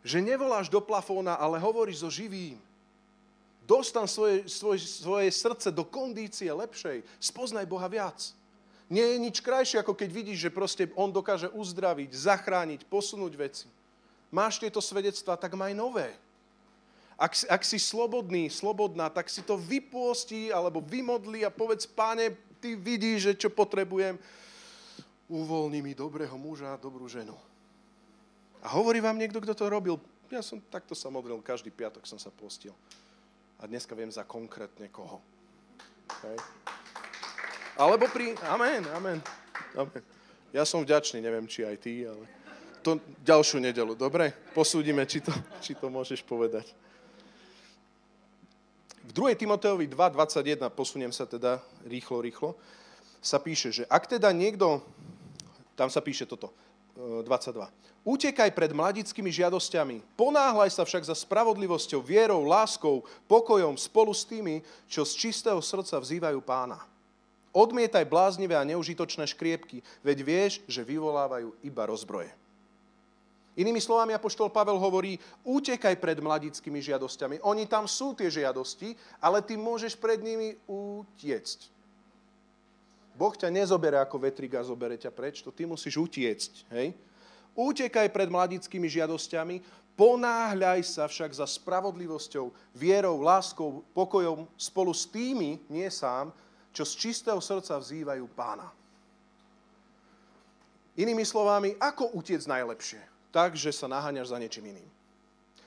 Že 0.00 0.24
nevoláš 0.24 0.72
do 0.72 0.80
plafóna, 0.80 1.36
ale 1.36 1.60
hovoríš 1.60 2.00
so 2.00 2.08
živým. 2.08 2.56
Dostan 3.68 4.08
svoje, 4.08 4.48
svoje, 4.48 4.82
svoje 4.82 5.28
srdce 5.30 5.68
do 5.70 5.84
kondície 5.84 6.48
lepšej. 6.48 7.04
Spoznaj 7.20 7.68
Boha 7.68 7.86
viac. 7.86 8.18
Nie 8.88 9.14
je 9.14 9.22
nič 9.22 9.44
krajšie, 9.44 9.78
ako 9.78 9.94
keď 9.94 10.08
vidíš, 10.10 10.48
že 10.48 10.50
proste 10.50 10.84
On 10.96 11.12
dokáže 11.12 11.52
uzdraviť, 11.52 12.10
zachrániť, 12.12 12.88
posunúť 12.88 13.32
veci. 13.36 13.68
Máš 14.32 14.58
tieto 14.64 14.80
svedectvá, 14.80 15.36
tak 15.36 15.52
maj 15.54 15.76
nové. 15.76 16.08
Ak, 17.20 17.36
ak 17.46 17.62
si 17.62 17.76
slobodný, 17.76 18.48
slobodná, 18.48 19.12
tak 19.12 19.28
si 19.28 19.44
to 19.44 19.60
vypôsti 19.60 20.48
alebo 20.48 20.80
vymodli 20.80 21.44
a 21.44 21.52
povedz, 21.52 21.84
páne, 21.86 22.32
ty 22.62 22.78
vidíš, 22.78 23.18
že 23.26 23.32
čo 23.34 23.50
potrebujem. 23.50 24.14
uvoľni 25.26 25.82
mi 25.82 25.92
dobrého 25.96 26.36
muža 26.38 26.76
a 26.76 26.80
dobrú 26.80 27.08
ženu. 27.10 27.34
A 28.62 28.70
hovorí 28.78 29.02
vám 29.02 29.18
niekto, 29.18 29.42
kto 29.42 29.56
to 29.56 29.66
robil? 29.66 29.98
Ja 30.30 30.44
som 30.44 30.62
takto 30.70 30.94
sa 30.94 31.10
modlil, 31.10 31.42
každý 31.42 31.74
piatok 31.74 32.06
som 32.06 32.20
sa 32.20 32.30
postil. 32.30 32.70
A 33.58 33.66
dneska 33.66 33.96
viem 33.96 34.12
za 34.12 34.22
konkrétne 34.22 34.86
koho. 34.92 35.18
Hej. 36.22 36.38
Alebo 37.80 38.06
pri... 38.12 38.36
Amen, 38.44 38.84
amen, 38.92 39.18
amen. 39.74 40.02
Ja 40.52 40.68
som 40.68 40.84
vďačný, 40.84 41.24
neviem, 41.24 41.48
či 41.48 41.64
aj 41.64 41.76
ty, 41.80 42.04
ale 42.04 42.28
to 42.84 43.00
ďalšiu 43.24 43.58
nedelu, 43.64 43.96
dobre? 43.96 44.36
Posúdime, 44.52 45.08
či 45.08 45.24
to, 45.24 45.32
či 45.64 45.72
to 45.72 45.88
môžeš 45.88 46.20
povedať. 46.28 46.68
V 49.02 49.10
2. 49.10 49.34
Timoteovi 49.34 49.90
2.21, 49.90 50.70
posuniem 50.70 51.10
sa 51.10 51.26
teda 51.26 51.58
rýchlo, 51.82 52.22
rýchlo, 52.22 52.54
sa 53.22 53.42
píše, 53.42 53.70
že 53.70 53.82
ak 53.86 54.06
teda 54.06 54.30
niekto, 54.30 54.82
tam 55.74 55.90
sa 55.90 55.98
píše 55.98 56.26
toto, 56.26 56.54
22. 56.98 57.26
E, 57.66 57.70
Utekaj 58.02 58.50
pred 58.50 58.74
mladickými 58.74 59.30
žiadosťami, 59.30 60.18
ponáhľaj 60.18 60.74
sa 60.74 60.82
však 60.82 61.06
za 61.06 61.14
spravodlivosťou, 61.14 62.02
vierou, 62.02 62.42
láskou, 62.42 63.06
pokojom 63.30 63.78
spolu 63.78 64.10
s 64.10 64.26
tými, 64.26 64.66
čo 64.90 65.06
z 65.06 65.30
čistého 65.30 65.62
srdca 65.62 66.02
vzývajú 66.02 66.42
pána. 66.42 66.82
Odmietaj 67.54 68.02
bláznivé 68.10 68.58
a 68.58 68.66
neužitočné 68.66 69.22
škriepky, 69.30 69.86
veď 70.02 70.18
vieš, 70.26 70.52
že 70.66 70.82
vyvolávajú 70.82 71.54
iba 71.62 71.86
rozbroje. 71.86 72.34
Inými 73.52 73.84
slovami, 73.84 74.16
Apoštol 74.16 74.48
Pavel 74.48 74.80
hovorí, 74.80 75.20
utekaj 75.44 76.00
pred 76.00 76.16
mladickými 76.16 76.80
žiadosťami. 76.80 77.44
Oni 77.44 77.68
tam 77.68 77.84
sú 77.84 78.16
tie 78.16 78.32
žiadosti, 78.32 78.96
ale 79.20 79.44
ty 79.44 79.60
môžeš 79.60 79.92
pred 80.00 80.24
nimi 80.24 80.56
utiecť. 80.64 81.68
Boh 83.12 83.36
ťa 83.36 83.52
nezobere 83.52 84.00
ako 84.00 84.24
vetriga, 84.24 84.64
zobere 84.64 84.96
ťa 84.96 85.12
preč, 85.12 85.44
to 85.44 85.52
ty 85.52 85.68
musíš 85.68 86.00
utiecť. 86.00 86.52
Hej? 86.72 86.96
Utekaj 87.52 88.08
pred 88.08 88.32
mladickými 88.32 88.88
žiadosťami, 88.88 89.60
ponáhľaj 90.00 90.80
sa 90.88 91.04
však 91.04 91.36
za 91.36 91.44
spravodlivosťou, 91.44 92.48
vierou, 92.72 93.20
láskou, 93.20 93.84
pokojom 93.92 94.48
spolu 94.56 94.96
s 94.96 95.04
tými, 95.04 95.60
nie 95.68 95.92
sám, 95.92 96.32
čo 96.72 96.88
z 96.88 96.96
čistého 96.96 97.36
srdca 97.36 97.76
vzývajú 97.76 98.24
pána. 98.32 98.72
Inými 100.96 101.28
slovami, 101.28 101.76
ako 101.76 102.16
utiec 102.16 102.40
najlepšie? 102.48 103.11
Tak, 103.32 103.56
že 103.56 103.72
sa 103.72 103.88
naháňaš 103.88 104.30
za 104.30 104.38
niečím 104.38 104.76
iným. 104.76 104.88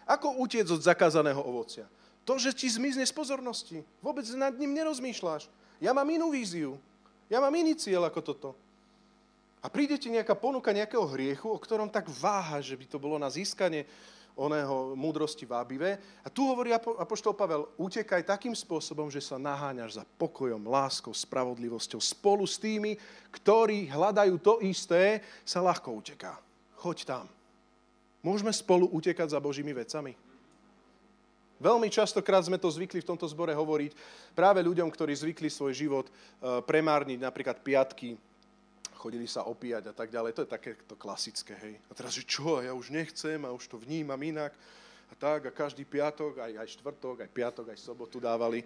Ako 0.06 0.38
utiec 0.38 0.70
od 0.70 0.86
zakázaného 0.86 1.42
ovocia? 1.42 1.90
To, 2.30 2.38
že 2.38 2.54
ti 2.54 2.70
zmizne 2.70 3.02
z 3.06 3.14
pozornosti. 3.14 3.82
Vôbec 4.06 4.26
nad 4.38 4.54
ním 4.54 4.78
nerozmýšľaš. 4.78 5.50
Ja 5.82 5.92
mám 5.92 6.06
inú 6.10 6.30
víziu. 6.30 6.78
Ja 7.26 7.42
mám 7.42 7.54
iný 7.58 7.74
cieľ 7.74 8.06
ako 8.10 8.22
toto. 8.22 8.50
A 9.66 9.70
príde 9.70 9.98
ti 9.98 10.14
nejaká 10.14 10.38
ponuka 10.38 10.70
nejakého 10.70 11.10
hriechu, 11.10 11.50
o 11.50 11.58
ktorom 11.58 11.90
tak 11.90 12.06
váha, 12.06 12.62
že 12.62 12.78
by 12.78 12.86
to 12.86 13.02
bolo 13.02 13.18
na 13.18 13.34
získanie 13.34 13.90
oného 14.38 14.94
múdrosti 14.94 15.48
vábivé. 15.48 15.98
A 16.22 16.30
tu 16.30 16.46
hovorí 16.46 16.70
Apoštol 16.76 17.34
Pavel, 17.34 17.66
utekaj 17.74 18.30
takým 18.30 18.54
spôsobom, 18.54 19.10
že 19.10 19.26
sa 19.26 19.42
naháňaš 19.42 19.98
za 19.98 20.04
pokojom, 20.22 20.70
láskou, 20.70 21.18
spravodlivosťou. 21.18 21.98
Spolu 21.98 22.46
s 22.46 22.62
tými, 22.62 22.94
ktorí 23.34 23.90
hľadajú 23.90 24.38
to 24.38 24.62
isté, 24.62 25.26
sa 25.42 25.66
ľahko 25.66 25.98
uteká. 25.98 26.38
Choď 26.78 26.98
tam. 27.10 27.26
Môžeme 28.26 28.50
spolu 28.50 28.90
utekať 28.90 29.38
za 29.38 29.40
Božími 29.40 29.70
vecami? 29.70 30.18
Veľmi 31.62 31.94
častokrát 31.94 32.42
sme 32.42 32.58
to 32.58 32.74
zvykli 32.74 33.06
v 33.06 33.10
tomto 33.14 33.30
zbore 33.30 33.54
hovoriť 33.54 33.94
práve 34.34 34.66
ľuďom, 34.66 34.90
ktorí 34.90 35.14
zvykli 35.14 35.48
svoj 35.48 35.78
život 35.78 36.10
eh, 36.10 36.58
premárniť 36.66 37.22
napríklad 37.22 37.62
piatky, 37.62 38.18
chodili 38.98 39.30
sa 39.30 39.46
opíjať 39.46 39.88
a 39.88 39.94
tak 39.94 40.10
ďalej. 40.10 40.34
To 40.34 40.44
je 40.44 40.50
také 40.50 40.74
to 40.90 40.98
klasické, 40.98 41.54
hej. 41.62 41.78
A 41.86 41.94
teraz, 41.94 42.18
že 42.18 42.26
čo, 42.26 42.58
ja 42.66 42.74
už 42.74 42.90
nechcem 42.90 43.38
a 43.46 43.54
už 43.54 43.70
to 43.70 43.78
vnímam 43.78 44.18
inak. 44.18 44.58
A 45.06 45.14
tak, 45.14 45.46
a 45.46 45.52
každý 45.54 45.86
piatok, 45.86 46.42
aj, 46.42 46.66
aj 46.66 46.68
štvrtok, 46.82 47.22
aj 47.22 47.30
piatok, 47.30 47.66
aj 47.70 47.78
sobotu 47.78 48.18
dávali. 48.18 48.66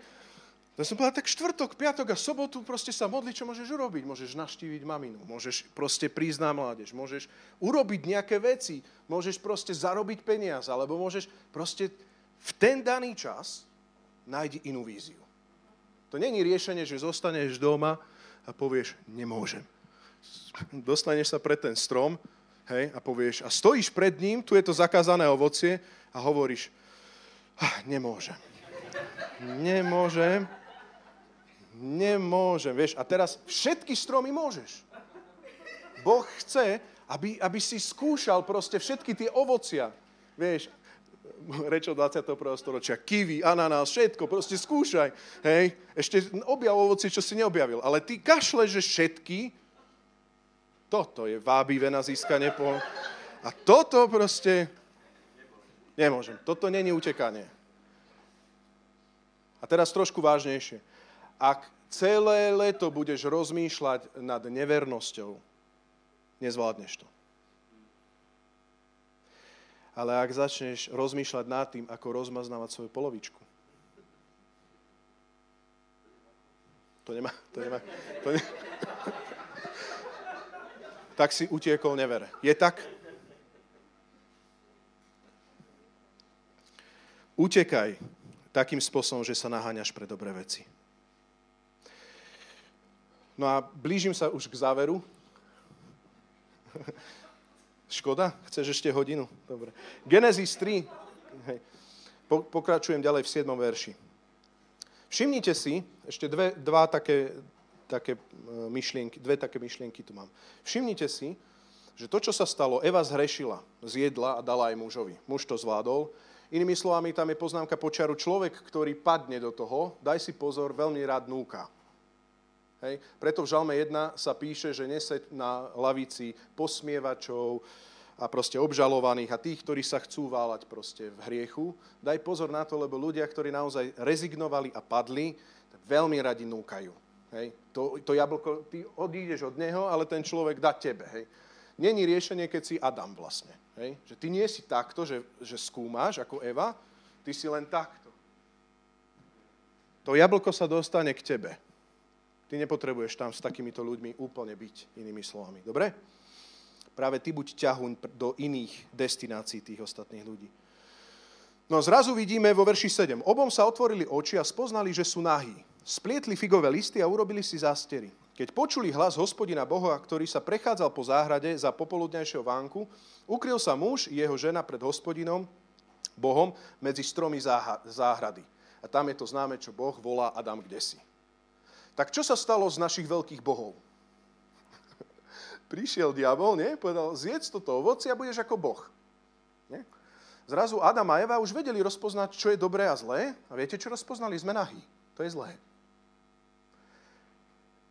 Ja 0.77 0.87
som 0.87 0.95
povedal, 0.95 1.19
tak 1.19 1.27
štvrtok, 1.27 1.75
piatok 1.75 2.13
a 2.13 2.17
sobotu 2.17 2.63
proste 2.63 2.95
sa 2.95 3.09
modli, 3.11 3.35
čo 3.35 3.43
môžeš 3.43 3.67
urobiť. 3.67 4.07
Môžeš 4.07 4.37
naštíviť 4.39 4.87
maminu, 4.87 5.19
môžeš 5.27 5.67
proste 5.75 6.07
prísť 6.07 6.39
na 6.39 6.55
mládež, 6.55 6.95
môžeš 6.95 7.27
urobiť 7.59 8.07
nejaké 8.07 8.39
veci, 8.39 8.79
môžeš 9.11 9.43
proste 9.43 9.75
zarobiť 9.75 10.23
peniaz, 10.23 10.71
alebo 10.71 10.95
môžeš 10.95 11.27
proste 11.51 11.91
v 12.39 12.51
ten 12.55 12.79
daný 12.79 13.11
čas 13.11 13.67
nájdi 14.23 14.63
inú 14.71 14.87
víziu. 14.87 15.19
To 16.13 16.15
není 16.15 16.39
riešenie, 16.39 16.87
že 16.87 17.03
zostaneš 17.03 17.59
doma 17.59 17.99
a 18.47 18.55
povieš, 18.55 18.95
nemôžem 19.11 19.67
dostaneš 20.71 21.35
sa 21.35 21.39
pred 21.39 21.59
ten 21.59 21.75
strom 21.75 22.19
hej, 22.67 22.91
a 22.91 22.99
povieš, 22.99 23.45
a 23.45 23.49
stojíš 23.49 23.89
pred 23.89 24.13
ním, 24.19 24.43
tu 24.43 24.55
je 24.55 24.63
to 24.63 24.73
zakázané 24.75 25.25
ovocie 25.29 25.79
a 26.13 26.17
hovoríš, 26.19 26.69
ah, 27.59 27.81
nemôžem. 27.85 28.35
Nemôžem. 29.39 30.43
Nemôžem, 31.79 32.75
vieš. 32.75 32.99
A 32.99 33.07
teraz 33.07 33.39
všetky 33.47 33.95
stromy 33.95 34.35
môžeš. 34.35 34.83
Boh 36.03 36.27
chce, 36.43 36.83
aby, 37.07 37.39
aby 37.39 37.59
si 37.59 37.79
skúšal 37.79 38.43
proste 38.43 38.75
všetky 38.79 39.15
tie 39.15 39.29
ovocia. 39.31 39.87
Vieš, 40.35 40.67
reč 41.71 41.87
od 41.87 41.95
21. 41.95 42.35
storočia, 42.59 42.95
kiwi, 42.99 43.39
ananás, 43.39 43.91
všetko, 43.95 44.27
proste 44.27 44.59
skúšaj. 44.59 45.09
Hej, 45.43 45.75
ešte 45.95 46.27
objav 46.43 46.75
ovoci, 46.75 47.07
čo 47.07 47.23
si 47.23 47.39
neobjavil. 47.39 47.79
Ale 47.79 48.03
ty 48.03 48.19
kašle, 48.19 48.67
že 48.67 48.83
všetky 48.83 49.55
toto 50.89 51.29
je 51.29 51.37
vábivé 51.37 51.87
na 51.93 52.01
získanie 52.01 52.49
po... 52.51 52.65
A 53.45 53.49
toto 53.53 54.09
proste... 54.09 54.67
Nemôžem. 55.93 56.35
Toto 56.41 56.65
není 56.67 56.89
utekanie. 56.89 57.45
A 59.61 59.67
teraz 59.69 59.93
trošku 59.93 60.17
vážnejšie. 60.17 60.81
Ak 61.39 61.63
celé 61.87 62.51
leto 62.51 62.91
budeš 62.91 63.25
rozmýšľať 63.31 64.19
nad 64.19 64.43
nevernosťou, 64.43 65.39
nezvládneš 66.43 67.01
to. 67.01 67.07
Ale 69.95 70.15
ak 70.15 70.31
začneš 70.31 70.91
rozmýšľať 70.91 71.45
nad 71.47 71.67
tým, 71.67 71.85
ako 71.87 72.07
rozmaznávať 72.23 72.69
svoju 72.71 72.89
polovičku, 72.91 73.41
to 77.03 77.11
nemá, 77.17 77.33
to 77.51 77.59
nemá, 77.59 77.79
to 78.23 78.27
nemá, 78.37 78.49
tak 81.19 81.35
si 81.35 81.49
utiekol 81.51 81.99
nevere. 81.99 82.31
Je 82.39 82.53
tak? 82.55 82.79
Utekaj 87.35 87.99
takým 88.55 88.79
spôsobom, 88.79 89.23
že 89.23 89.35
sa 89.35 89.51
naháňaš 89.51 89.91
pre 89.91 90.07
dobré 90.07 90.31
veci. 90.31 90.78
No 93.39 93.47
a 93.47 93.63
blížim 93.63 94.11
sa 94.11 94.27
už 94.27 94.51
k 94.51 94.59
záveru. 94.59 94.99
Škoda? 97.87 98.35
Chceš 98.51 98.75
ešte 98.75 98.91
hodinu? 98.91 99.31
Dobre. 99.47 99.71
Genesis 100.03 100.59
3. 100.59 100.83
Hej. 101.47 101.59
Pokračujem 102.27 102.99
ďalej 102.99 103.23
v 103.23 103.31
7. 103.31 103.47
verši. 103.47 103.91
Všimnite 105.09 105.55
si, 105.55 105.81
ešte 106.03 106.27
dve, 106.27 106.53
dva 106.59 106.85
také 106.85 107.33
také 107.89 108.13
e, 108.13 108.19
myšlienky, 108.69 109.17
dve 109.17 109.33
také 109.33 109.57
myšlienky 109.57 110.05
tu 110.05 110.13
mám. 110.13 110.29
Všimnite 110.61 111.09
si, 111.09 111.33
že 111.97 112.05
to, 112.05 112.21
čo 112.21 112.29
sa 112.29 112.45
stalo, 112.45 112.79
Eva 112.85 113.01
zhrešila, 113.01 113.59
zjedla 113.81 114.39
a 114.39 114.45
dala 114.45 114.69
aj 114.69 114.77
mužovi. 114.77 115.17
Muž 115.25 115.49
to 115.49 115.57
zvládol. 115.57 116.13
Inými 116.53 116.77
slovami, 116.77 117.11
tam 117.11 117.27
je 117.33 117.41
poznámka 117.41 117.75
počiaru 117.75 118.13
človek, 118.13 118.53
ktorý 118.69 118.93
padne 118.93 119.41
do 119.41 119.49
toho, 119.49 119.97
daj 120.05 120.21
si 120.21 120.31
pozor, 120.37 120.71
veľmi 120.77 121.01
rád 121.03 121.27
núka. 121.27 121.65
Hej? 122.83 122.99
Preto 123.19 123.43
v 123.43 123.51
Žalme 123.51 123.73
1 123.75 124.15
sa 124.15 124.33
píše, 124.35 124.71
že 124.71 124.87
neseď 124.87 125.31
na 125.35 125.67
lavici 125.75 126.31
posmievačov 126.55 127.59
a 128.19 128.27
proste 128.27 128.59
obžalovaných 128.59 129.31
a 129.31 129.39
tých, 129.39 129.63
ktorí 129.63 129.79
sa 129.79 130.03
chcú 130.03 130.27
váľať 130.27 130.67
proste 130.67 131.07
v 131.07 131.19
hriechu. 131.31 131.71
Daj 132.03 132.19
pozor 132.19 132.51
na 132.51 132.67
to, 132.67 132.75
lebo 132.75 132.99
ľudia, 132.99 133.23
ktorí 133.23 133.47
naozaj 133.47 133.95
rezignovali 133.95 134.75
a 134.75 134.83
padli, 134.83 135.35
veľmi 135.87 136.19
radi 136.19 136.43
núkajú. 136.43 136.91
Hej. 137.31 137.55
To, 137.71 137.95
to 138.03 138.11
jablko, 138.17 138.67
ty 138.67 138.83
odídeš 138.99 139.53
od 139.53 139.55
neho, 139.55 139.87
ale 139.87 140.03
ten 140.03 140.19
človek 140.19 140.59
dá 140.59 140.75
tebe. 140.75 141.07
Hej. 141.15 141.23
Není 141.79 142.03
riešenie, 142.03 142.51
keď 142.51 142.63
si 142.65 142.75
Adam 142.75 143.15
vlastne. 143.15 143.55
Hej. 143.79 143.95
Že 144.03 144.15
ty 144.19 144.27
nie 144.27 144.43
si 144.51 144.67
takto, 144.67 145.07
že, 145.07 145.23
že 145.39 145.55
skúmaš 145.55 146.19
ako 146.19 146.43
Eva, 146.43 146.75
ty 147.23 147.31
si 147.31 147.47
len 147.47 147.63
takto. 147.63 148.11
To 150.03 150.17
jablko 150.17 150.51
sa 150.51 150.67
dostane 150.67 151.15
k 151.15 151.23
tebe. 151.23 151.68
Ty 152.49 152.57
nepotrebuješ 152.57 153.13
tam 153.13 153.29
s 153.29 153.37
takýmito 153.37 153.85
ľuďmi 153.85 154.17
úplne 154.17 154.57
byť, 154.57 154.97
inými 154.97 155.21
slovami. 155.21 155.61
Dobre? 155.61 155.93
Práve 156.97 157.21
ty 157.21 157.29
buď 157.29 157.53
ťahuň 157.53 157.91
do 158.17 158.33
iných 158.41 158.89
destinácií 158.89 159.61
tých 159.61 159.85
ostatných 159.85 160.25
ľudí. 160.25 160.49
No 161.69 161.77
zrazu 161.85 162.17
vidíme 162.17 162.49
vo 162.49 162.65
verši 162.65 162.89
7. 162.89 163.21
Obom 163.21 163.53
sa 163.53 163.69
otvorili 163.69 164.09
oči 164.09 164.41
a 164.41 164.43
spoznali, 164.43 164.89
že 164.89 165.05
sú 165.05 165.21
nahí. 165.21 165.53
Splietli 165.85 166.33
figové 166.33 166.65
listy 166.73 166.97
a 166.97 167.05
urobili 167.05 167.45
si 167.45 167.61
zástery. 167.61 168.09
Keď 168.33 168.49
počuli 168.49 168.89
hlas 168.89 169.13
hospodina 169.13 169.61
Boha, 169.69 169.93
ktorý 170.01 170.25
sa 170.25 170.41
prechádzal 170.41 170.89
po 170.89 171.05
záhrade 171.05 171.53
za 171.53 171.69
popoludnejšieho 171.69 172.41
vánku, 172.41 172.89
ukryl 173.29 173.61
sa 173.61 173.77
muž 173.77 174.09
i 174.09 174.17
jeho 174.17 174.33
žena 174.33 174.65
pred 174.65 174.81
hospodinom 174.81 175.45
Bohom 176.17 176.57
medzi 176.81 177.05
stromy 177.05 177.37
záhrady. 177.85 178.41
A 178.81 178.89
tam 178.89 179.05
je 179.11 179.15
to 179.21 179.29
známe, 179.29 179.61
čo 179.61 179.69
Boh 179.69 179.93
volá 180.01 180.33
Adam 180.33 180.63
kde 180.65 180.81
si. 180.81 180.97
Tak 181.99 182.15
čo 182.15 182.23
sa 182.23 182.39
stalo 182.39 182.63
z 182.71 182.79
našich 182.79 183.03
veľkých 183.03 183.43
bohov? 183.43 183.75
Prišiel 185.71 186.15
diabol, 186.15 186.55
nie? 186.55 186.79
Povedal, 186.79 187.11
zjedz 187.11 187.51
toto 187.51 187.75
ovoci 187.75 188.07
a 188.07 188.15
budeš 188.15 188.39
ako 188.39 188.55
Boh. 188.55 188.81
Nie? 189.67 189.83
Zrazu 190.47 190.79
Adam 190.79 191.11
a 191.11 191.19
Eva 191.19 191.43
už 191.43 191.51
vedeli 191.51 191.83
rozpoznať, 191.83 192.39
čo 192.39 192.55
je 192.55 192.57
dobré 192.57 192.87
a 192.87 192.95
zlé. 192.95 193.35
A 193.51 193.53
viete, 193.59 193.75
čo 193.75 193.91
rozpoznali? 193.91 194.39
Sme 194.39 194.55
nahý. 194.55 194.79
To 195.19 195.27
je 195.27 195.35
zlé. 195.35 195.59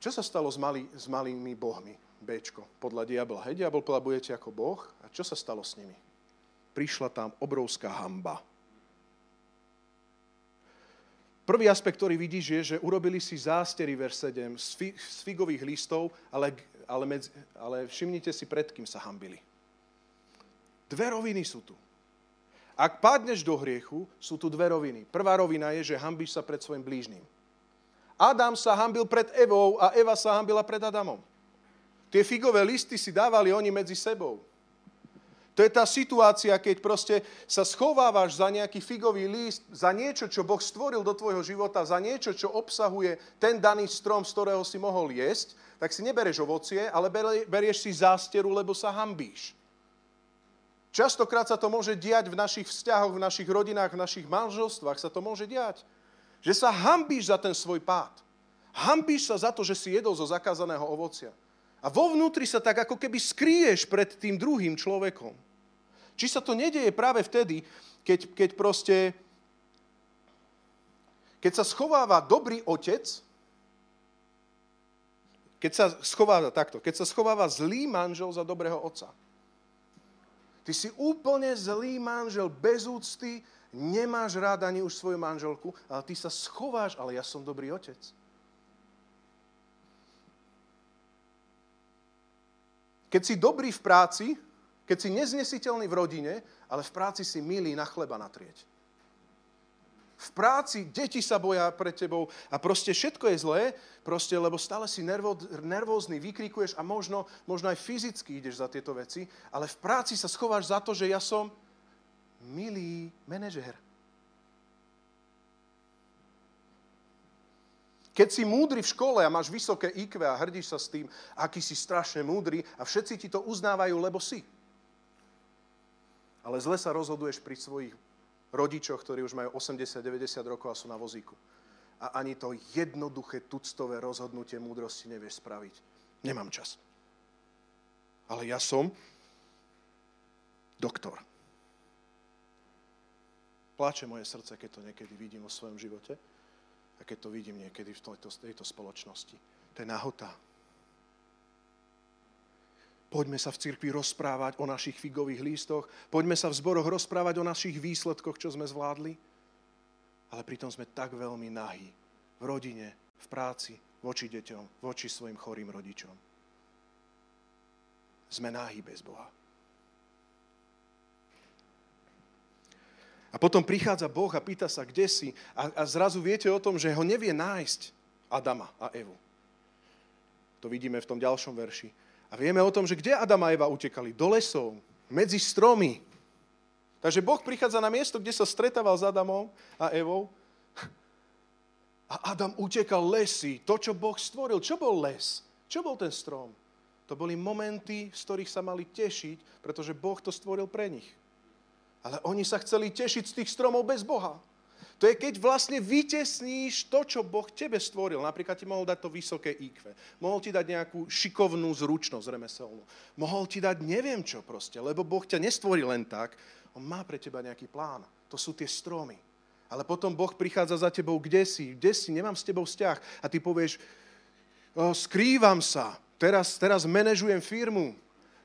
Čo 0.00 0.09
sa 0.09 0.24
stalo 0.24 0.48
s, 0.48 0.56
malý, 0.56 0.88
s 0.96 1.04
malými 1.04 1.52
bohmi? 1.52 1.92
Bčko, 2.24 2.64
podľa 2.80 3.04
diabla. 3.04 3.44
Hej, 3.44 3.61
diabol 3.61 3.84
povedal, 3.84 4.09
budete 4.09 4.32
ako 4.32 4.48
boh. 4.50 4.80
A 5.04 5.12
čo 5.12 5.20
sa 5.20 5.36
stalo 5.36 5.61
s 5.61 5.76
nimi? 5.76 5.94
Prišla 6.72 7.12
tam 7.12 7.30
obrovská 7.44 7.92
hamba. 7.92 8.40
Prvý 11.49 11.64
aspekt, 11.64 11.96
ktorý 11.96 12.20
vidíš, 12.20 12.44
je, 12.44 12.61
že 12.61 12.76
urobili 12.84 13.16
si 13.24 13.32
zástery, 13.32 13.96
verš 13.96 14.28
7, 14.28 14.53
z 15.01 15.18
figových 15.24 15.64
listov, 15.64 16.12
ale, 16.28 16.53
ale, 16.84 17.09
medzi, 17.09 17.32
ale 17.57 17.88
všimnite 17.88 18.28
si, 18.36 18.44
pred 18.44 18.68
kým 18.68 18.84
sa 18.84 19.01
hambili. 19.01 19.40
Dve 20.92 21.09
roviny 21.09 21.40
sú 21.49 21.64
tu. 21.64 21.72
Ak 22.76 23.01
padneš 23.01 23.40
do 23.40 23.57
hriechu, 23.57 24.05
sú 24.20 24.36
tu 24.36 24.53
dve 24.53 24.68
roviny. 24.68 25.09
Prvá 25.09 25.40
rovina 25.40 25.72
je, 25.72 25.88
že 25.88 25.96
hambíš 25.96 26.36
sa 26.36 26.44
pred 26.44 26.61
svojim 26.61 26.84
blížnym. 26.84 27.24
Adam 28.20 28.53
sa 28.53 28.76
hambil 28.76 29.09
pred 29.09 29.32
Evou 29.32 29.80
a 29.80 29.96
Eva 29.96 30.12
sa 30.20 30.36
hambila 30.36 30.61
pred 30.61 30.84
Adamom. 30.84 31.16
Tie 32.12 32.20
figové 32.28 32.61
listy 32.61 33.01
si 33.01 33.09
dávali 33.09 33.57
oni 33.57 33.72
medzi 33.72 33.96
sebou. 33.96 34.44
To 35.59 35.66
je 35.66 35.74
tá 35.74 35.82
situácia, 35.82 36.54
keď 36.54 36.78
proste 36.78 37.18
sa 37.50 37.66
schovávaš 37.66 38.38
za 38.38 38.46
nejaký 38.46 38.78
figový 38.78 39.26
líst, 39.26 39.66
za 39.74 39.90
niečo, 39.90 40.30
čo 40.30 40.46
Boh 40.46 40.62
stvoril 40.62 41.02
do 41.02 41.11
tvojho 41.11 41.42
života, 41.42 41.82
za 41.82 41.98
niečo, 41.98 42.30
čo 42.30 42.46
obsahuje 42.54 43.18
ten 43.42 43.59
daný 43.59 43.90
strom, 43.90 44.22
z 44.22 44.38
ktorého 44.38 44.62
si 44.62 44.78
mohol 44.78 45.11
jesť, 45.11 45.59
tak 45.82 45.90
si 45.90 46.06
nebereš 46.06 46.46
ovocie, 46.46 46.86
ale 46.86 47.11
berieš 47.50 47.82
si 47.82 47.90
zásteru, 47.90 48.54
lebo 48.54 48.70
sa 48.70 48.94
hambíš. 48.94 49.50
Častokrát 50.94 51.50
sa 51.50 51.59
to 51.59 51.66
môže 51.66 51.98
diať 51.98 52.30
v 52.30 52.38
našich 52.38 52.70
vzťahoch, 52.70 53.18
v 53.18 53.24
našich 53.26 53.50
rodinách, 53.50 53.98
v 53.98 54.02
našich 54.06 54.30
manželstvách 54.30 55.02
sa 55.02 55.11
to 55.11 55.18
môže 55.18 55.50
diať. 55.50 55.82
Že 56.38 56.54
sa 56.54 56.70
hambíš 56.70 57.34
za 57.34 57.38
ten 57.38 57.50
svoj 57.50 57.82
pád. 57.82 58.14
Hambíš 58.70 59.26
sa 59.26 59.34
za 59.34 59.50
to, 59.50 59.66
že 59.66 59.74
si 59.74 59.98
jedol 59.98 60.14
zo 60.14 60.22
zakázaného 60.22 60.86
ovocia. 60.86 61.34
A 61.82 61.90
vo 61.90 62.14
vnútri 62.14 62.46
sa 62.46 62.62
tak 62.62 62.86
ako 62.86 62.94
keby 62.94 63.18
skryješ 63.18 63.90
pred 63.90 64.14
tým 64.14 64.38
druhým 64.38 64.78
človekom. 64.78 65.47
Či 66.18 66.26
sa 66.26 66.42
to 66.42 66.58
nedieje 66.58 66.90
práve 66.90 67.22
vtedy, 67.22 67.62
keď, 68.02 68.34
keď 68.34 68.50
proste, 68.58 69.14
keď 71.38 71.62
sa 71.62 71.64
schováva 71.64 72.18
dobrý 72.18 72.58
otec, 72.66 73.06
keď 75.62 75.72
sa 75.74 75.86
schováva 76.02 76.50
takto, 76.50 76.82
keď 76.82 76.98
sa 76.98 77.06
schováva 77.06 77.46
zlý 77.46 77.86
manžel 77.86 78.34
za 78.34 78.42
dobrého 78.42 78.82
otca. 78.82 79.14
Ty 80.66 80.72
si 80.74 80.90
úplne 80.98 81.54
zlý 81.54 82.02
manžel, 82.02 82.50
bez 82.50 82.90
úcty, 82.90 83.38
nemáš 83.70 84.34
rád 84.42 84.66
ani 84.66 84.82
už 84.82 84.98
svoju 84.98 85.18
manželku, 85.18 85.70
ale 85.86 86.02
ty 86.02 86.18
sa 86.18 86.30
schováš, 86.30 86.98
ale 86.98 87.14
ja 87.14 87.22
som 87.22 87.46
dobrý 87.46 87.70
otec. 87.70 87.98
Keď 93.08 93.22
si 93.24 93.34
dobrý 93.38 93.72
v 93.72 93.80
práci, 93.80 94.26
keď 94.89 94.97
si 94.97 95.12
neznesiteľný 95.12 95.84
v 95.84 95.99
rodine, 96.01 96.34
ale 96.72 96.80
v 96.80 96.95
práci 96.97 97.20
si 97.20 97.45
milý 97.45 97.76
na 97.76 97.84
chleba 97.84 98.16
natrieť. 98.16 98.64
V 100.18 100.28
práci 100.34 100.89
deti 100.91 101.22
sa 101.22 101.39
boja 101.39 101.70
pred 101.70 101.95
tebou 101.95 102.26
a 102.51 102.59
proste 102.59 102.91
všetko 102.91 103.30
je 103.30 103.39
zlé, 103.39 103.62
proste, 104.03 104.34
lebo 104.34 104.59
stále 104.59 104.91
si 104.91 105.05
nervo, 105.05 105.39
nervózny, 105.62 106.18
vykrikuješ 106.18 106.74
a 106.74 106.82
možno, 106.82 107.28
možno 107.47 107.70
aj 107.70 107.78
fyzicky 107.78 108.43
ideš 108.43 108.59
za 108.59 108.66
tieto 108.66 108.97
veci, 108.97 109.28
ale 109.55 109.70
v 109.70 109.76
práci 109.78 110.18
sa 110.18 110.26
schováš 110.26 110.74
za 110.74 110.82
to, 110.82 110.91
že 110.91 111.07
ja 111.07 111.22
som 111.22 111.53
milý 112.51 113.14
manažér. 113.30 113.78
Keď 118.11 118.28
si 118.34 118.43
múdry 118.43 118.82
v 118.82 118.91
škole 118.91 119.22
a 119.22 119.30
máš 119.30 119.47
vysoké 119.47 119.95
IQ 119.95 120.18
a 120.26 120.34
hrdíš 120.34 120.74
sa 120.74 120.78
s 120.82 120.91
tým, 120.91 121.07
aký 121.39 121.62
si 121.62 121.78
strašne 121.78 122.26
múdry 122.26 122.66
a 122.74 122.82
všetci 122.82 123.14
ti 123.14 123.28
to 123.30 123.47
uznávajú, 123.47 123.95
lebo 123.95 124.18
si 124.18 124.43
ale 126.49 126.64
zle 126.64 126.80
sa 126.80 126.96
rozhoduješ 126.96 127.44
pri 127.44 127.61
svojich 127.61 127.92
rodičoch, 128.57 129.05
ktorí 129.05 129.20
už 129.20 129.36
majú 129.36 129.53
80-90 129.61 130.40
rokov 130.49 130.72
a 130.72 130.78
sú 130.80 130.88
na 130.88 130.96
vozíku. 130.96 131.36
A 132.01 132.16
ani 132.16 132.40
to 132.40 132.57
jednoduché, 132.72 133.44
tuctové 133.44 134.01
rozhodnutie 134.01 134.57
múdrosti 134.57 135.12
nevieš 135.12 135.44
spraviť. 135.44 135.74
Nemám 136.24 136.49
čas. 136.49 136.80
Ale 138.32 138.49
ja 138.49 138.57
som 138.57 138.88
doktor. 140.80 141.20
Pláče 143.76 144.09
moje 144.09 144.24
srdce, 144.24 144.57
keď 144.57 144.70
to 144.72 144.80
niekedy 144.80 145.12
vidím 145.20 145.44
vo 145.44 145.53
svojom 145.53 145.76
živote 145.76 146.16
a 146.96 147.05
keď 147.05 147.28
to 147.28 147.28
vidím 147.28 147.61
niekedy 147.61 147.92
v 147.92 148.01
tejto 148.24 148.64
spoločnosti. 148.64 149.36
To 149.76 149.78
je 149.84 149.86
nahota. 149.86 150.32
Poďme 153.09 153.40
sa 153.40 153.48
v 153.48 153.61
cirkvi 153.61 153.88
rozprávať 153.88 154.61
o 154.61 154.68
našich 154.68 155.00
figových 155.00 155.40
lístoch. 155.40 155.88
Poďme 156.12 156.36
sa 156.36 156.52
v 156.52 156.59
zboroch 156.61 156.84
rozprávať 156.84 157.40
o 157.40 157.44
našich 157.48 157.80
výsledkoch, 157.80 158.36
čo 158.36 158.52
sme 158.52 158.68
zvládli. 158.68 159.16
Ale 160.28 160.44
pritom 160.44 160.68
sme 160.68 160.84
tak 160.92 161.16
veľmi 161.16 161.48
nahí. 161.48 161.88
V 162.36 162.44
rodine, 162.44 162.92
v 163.16 163.26
práci, 163.32 163.80
voči 164.04 164.28
deťom, 164.28 164.84
voči 164.84 165.09
svojim 165.09 165.40
chorým 165.40 165.72
rodičom. 165.72 166.12
Sme 168.28 168.52
nahí 168.52 168.84
bez 168.84 169.00
Boha. 169.00 169.24
A 173.32 173.36
potom 173.40 173.64
prichádza 173.64 174.04
Boh 174.09 174.28
a 174.36 174.40
pýta 174.44 174.68
sa, 174.68 174.84
kde 174.84 175.09
si. 175.09 175.32
A, 175.56 175.72
a 175.72 175.82
zrazu 175.88 176.20
viete 176.20 176.52
o 176.52 176.61
tom, 176.61 176.76
že 176.76 176.92
ho 176.92 177.04
nevie 177.04 177.32
nájsť 177.32 177.92
Adama 178.28 178.68
a 178.76 178.92
Evu. 178.92 179.16
To 180.61 180.68
vidíme 180.68 181.00
v 181.00 181.09
tom 181.09 181.16
ďalšom 181.16 181.56
verši 181.56 181.88
a 182.28 182.36
vieme 182.36 182.60
o 182.60 182.70
tom, 182.72 182.84
že 182.84 182.96
kde 182.96 183.16
Adam 183.16 183.40
a 183.44 183.52
Eva 183.52 183.66
utekali? 183.66 184.12
Do 184.12 184.28
lesov, 184.28 184.76
medzi 185.08 185.40
stromy. 185.40 186.04
Takže 187.00 187.24
Boh 187.24 187.40
prichádza 187.40 187.80
na 187.80 187.88
miesto, 187.88 188.20
kde 188.20 188.34
sa 188.36 188.44
stretával 188.44 188.92
s 188.98 189.06
Adamom 189.06 189.48
a 189.80 189.88
Evou. 189.96 190.28
A 192.08 192.32
Adam 192.32 192.52
utekal 192.56 193.04
lesy. 193.04 193.60
To, 193.64 193.76
čo 193.80 193.92
Boh 193.96 194.16
stvoril. 194.16 194.60
Čo 194.60 194.76
bol 194.76 195.00
les? 195.04 195.44
Čo 195.68 195.84
bol 195.84 195.96
ten 195.96 196.12
strom? 196.12 196.52
To 197.08 197.16
boli 197.16 197.36
momenty, 197.36 198.12
z 198.12 198.20
ktorých 198.24 198.52
sa 198.52 198.60
mali 198.60 198.84
tešiť, 198.84 199.64
pretože 199.64 199.96
Boh 199.96 200.20
to 200.20 200.28
stvoril 200.28 200.68
pre 200.68 200.92
nich. 200.92 201.08
Ale 202.04 202.20
oni 202.24 202.44
sa 202.44 202.60
chceli 202.60 202.92
tešiť 202.92 203.24
z 203.24 203.36
tých 203.40 203.48
stromov 203.52 203.84
bez 203.88 204.04
Boha. 204.04 204.36
To 204.99 205.07
je, 205.07 205.14
keď 205.14 205.38
vlastne 205.38 205.78
vytesníš 205.78 206.90
to, 206.90 207.07
čo 207.07 207.20
Boh 207.22 207.46
tebe 207.55 207.78
stvoril. 207.78 208.18
Napríklad 208.18 208.59
ti 208.59 208.66
mohol 208.66 208.82
dať 208.82 208.99
to 208.99 209.11
vysoké 209.14 209.55
IQ. 209.55 209.94
Mohol 210.18 210.38
ti 210.42 210.51
dať 210.51 210.66
nejakú 210.66 211.07
šikovnú 211.07 211.70
zručnosť 211.70 212.26
remeselnú. 212.26 212.82
Mohol 213.14 213.46
ti 213.46 213.62
dať 213.62 213.78
neviem 213.86 214.26
čo 214.26 214.42
proste, 214.42 214.82
lebo 214.82 215.07
Boh 215.07 215.22
ťa 215.22 215.38
nestvoril 215.38 215.86
len 215.94 216.03
tak. 216.03 216.34
On 216.74 216.82
má 216.82 217.07
pre 217.07 217.22
teba 217.22 217.38
nejaký 217.38 217.70
plán. 217.70 218.03
To 218.26 218.34
sú 218.34 218.59
tie 218.59 218.66
stromy. 218.66 219.14
Ale 219.70 219.86
potom 219.86 220.11
Boh 220.11 220.34
prichádza 220.34 220.82
za 220.82 220.90
tebou, 220.90 221.20
kde 221.22 221.46
si, 221.46 221.78
kde 221.78 221.94
si, 221.94 222.11
nemám 222.11 222.34
s 222.34 222.42
tebou 222.42 222.66
vzťah. 222.66 222.99
A 223.22 223.26
ty 223.30 223.38
povieš, 223.38 223.78
skrývam 224.99 225.62
sa, 225.62 225.94
teraz, 226.18 226.59
teraz 226.59 226.82
manažujem 226.88 227.38
firmu, 227.38 227.94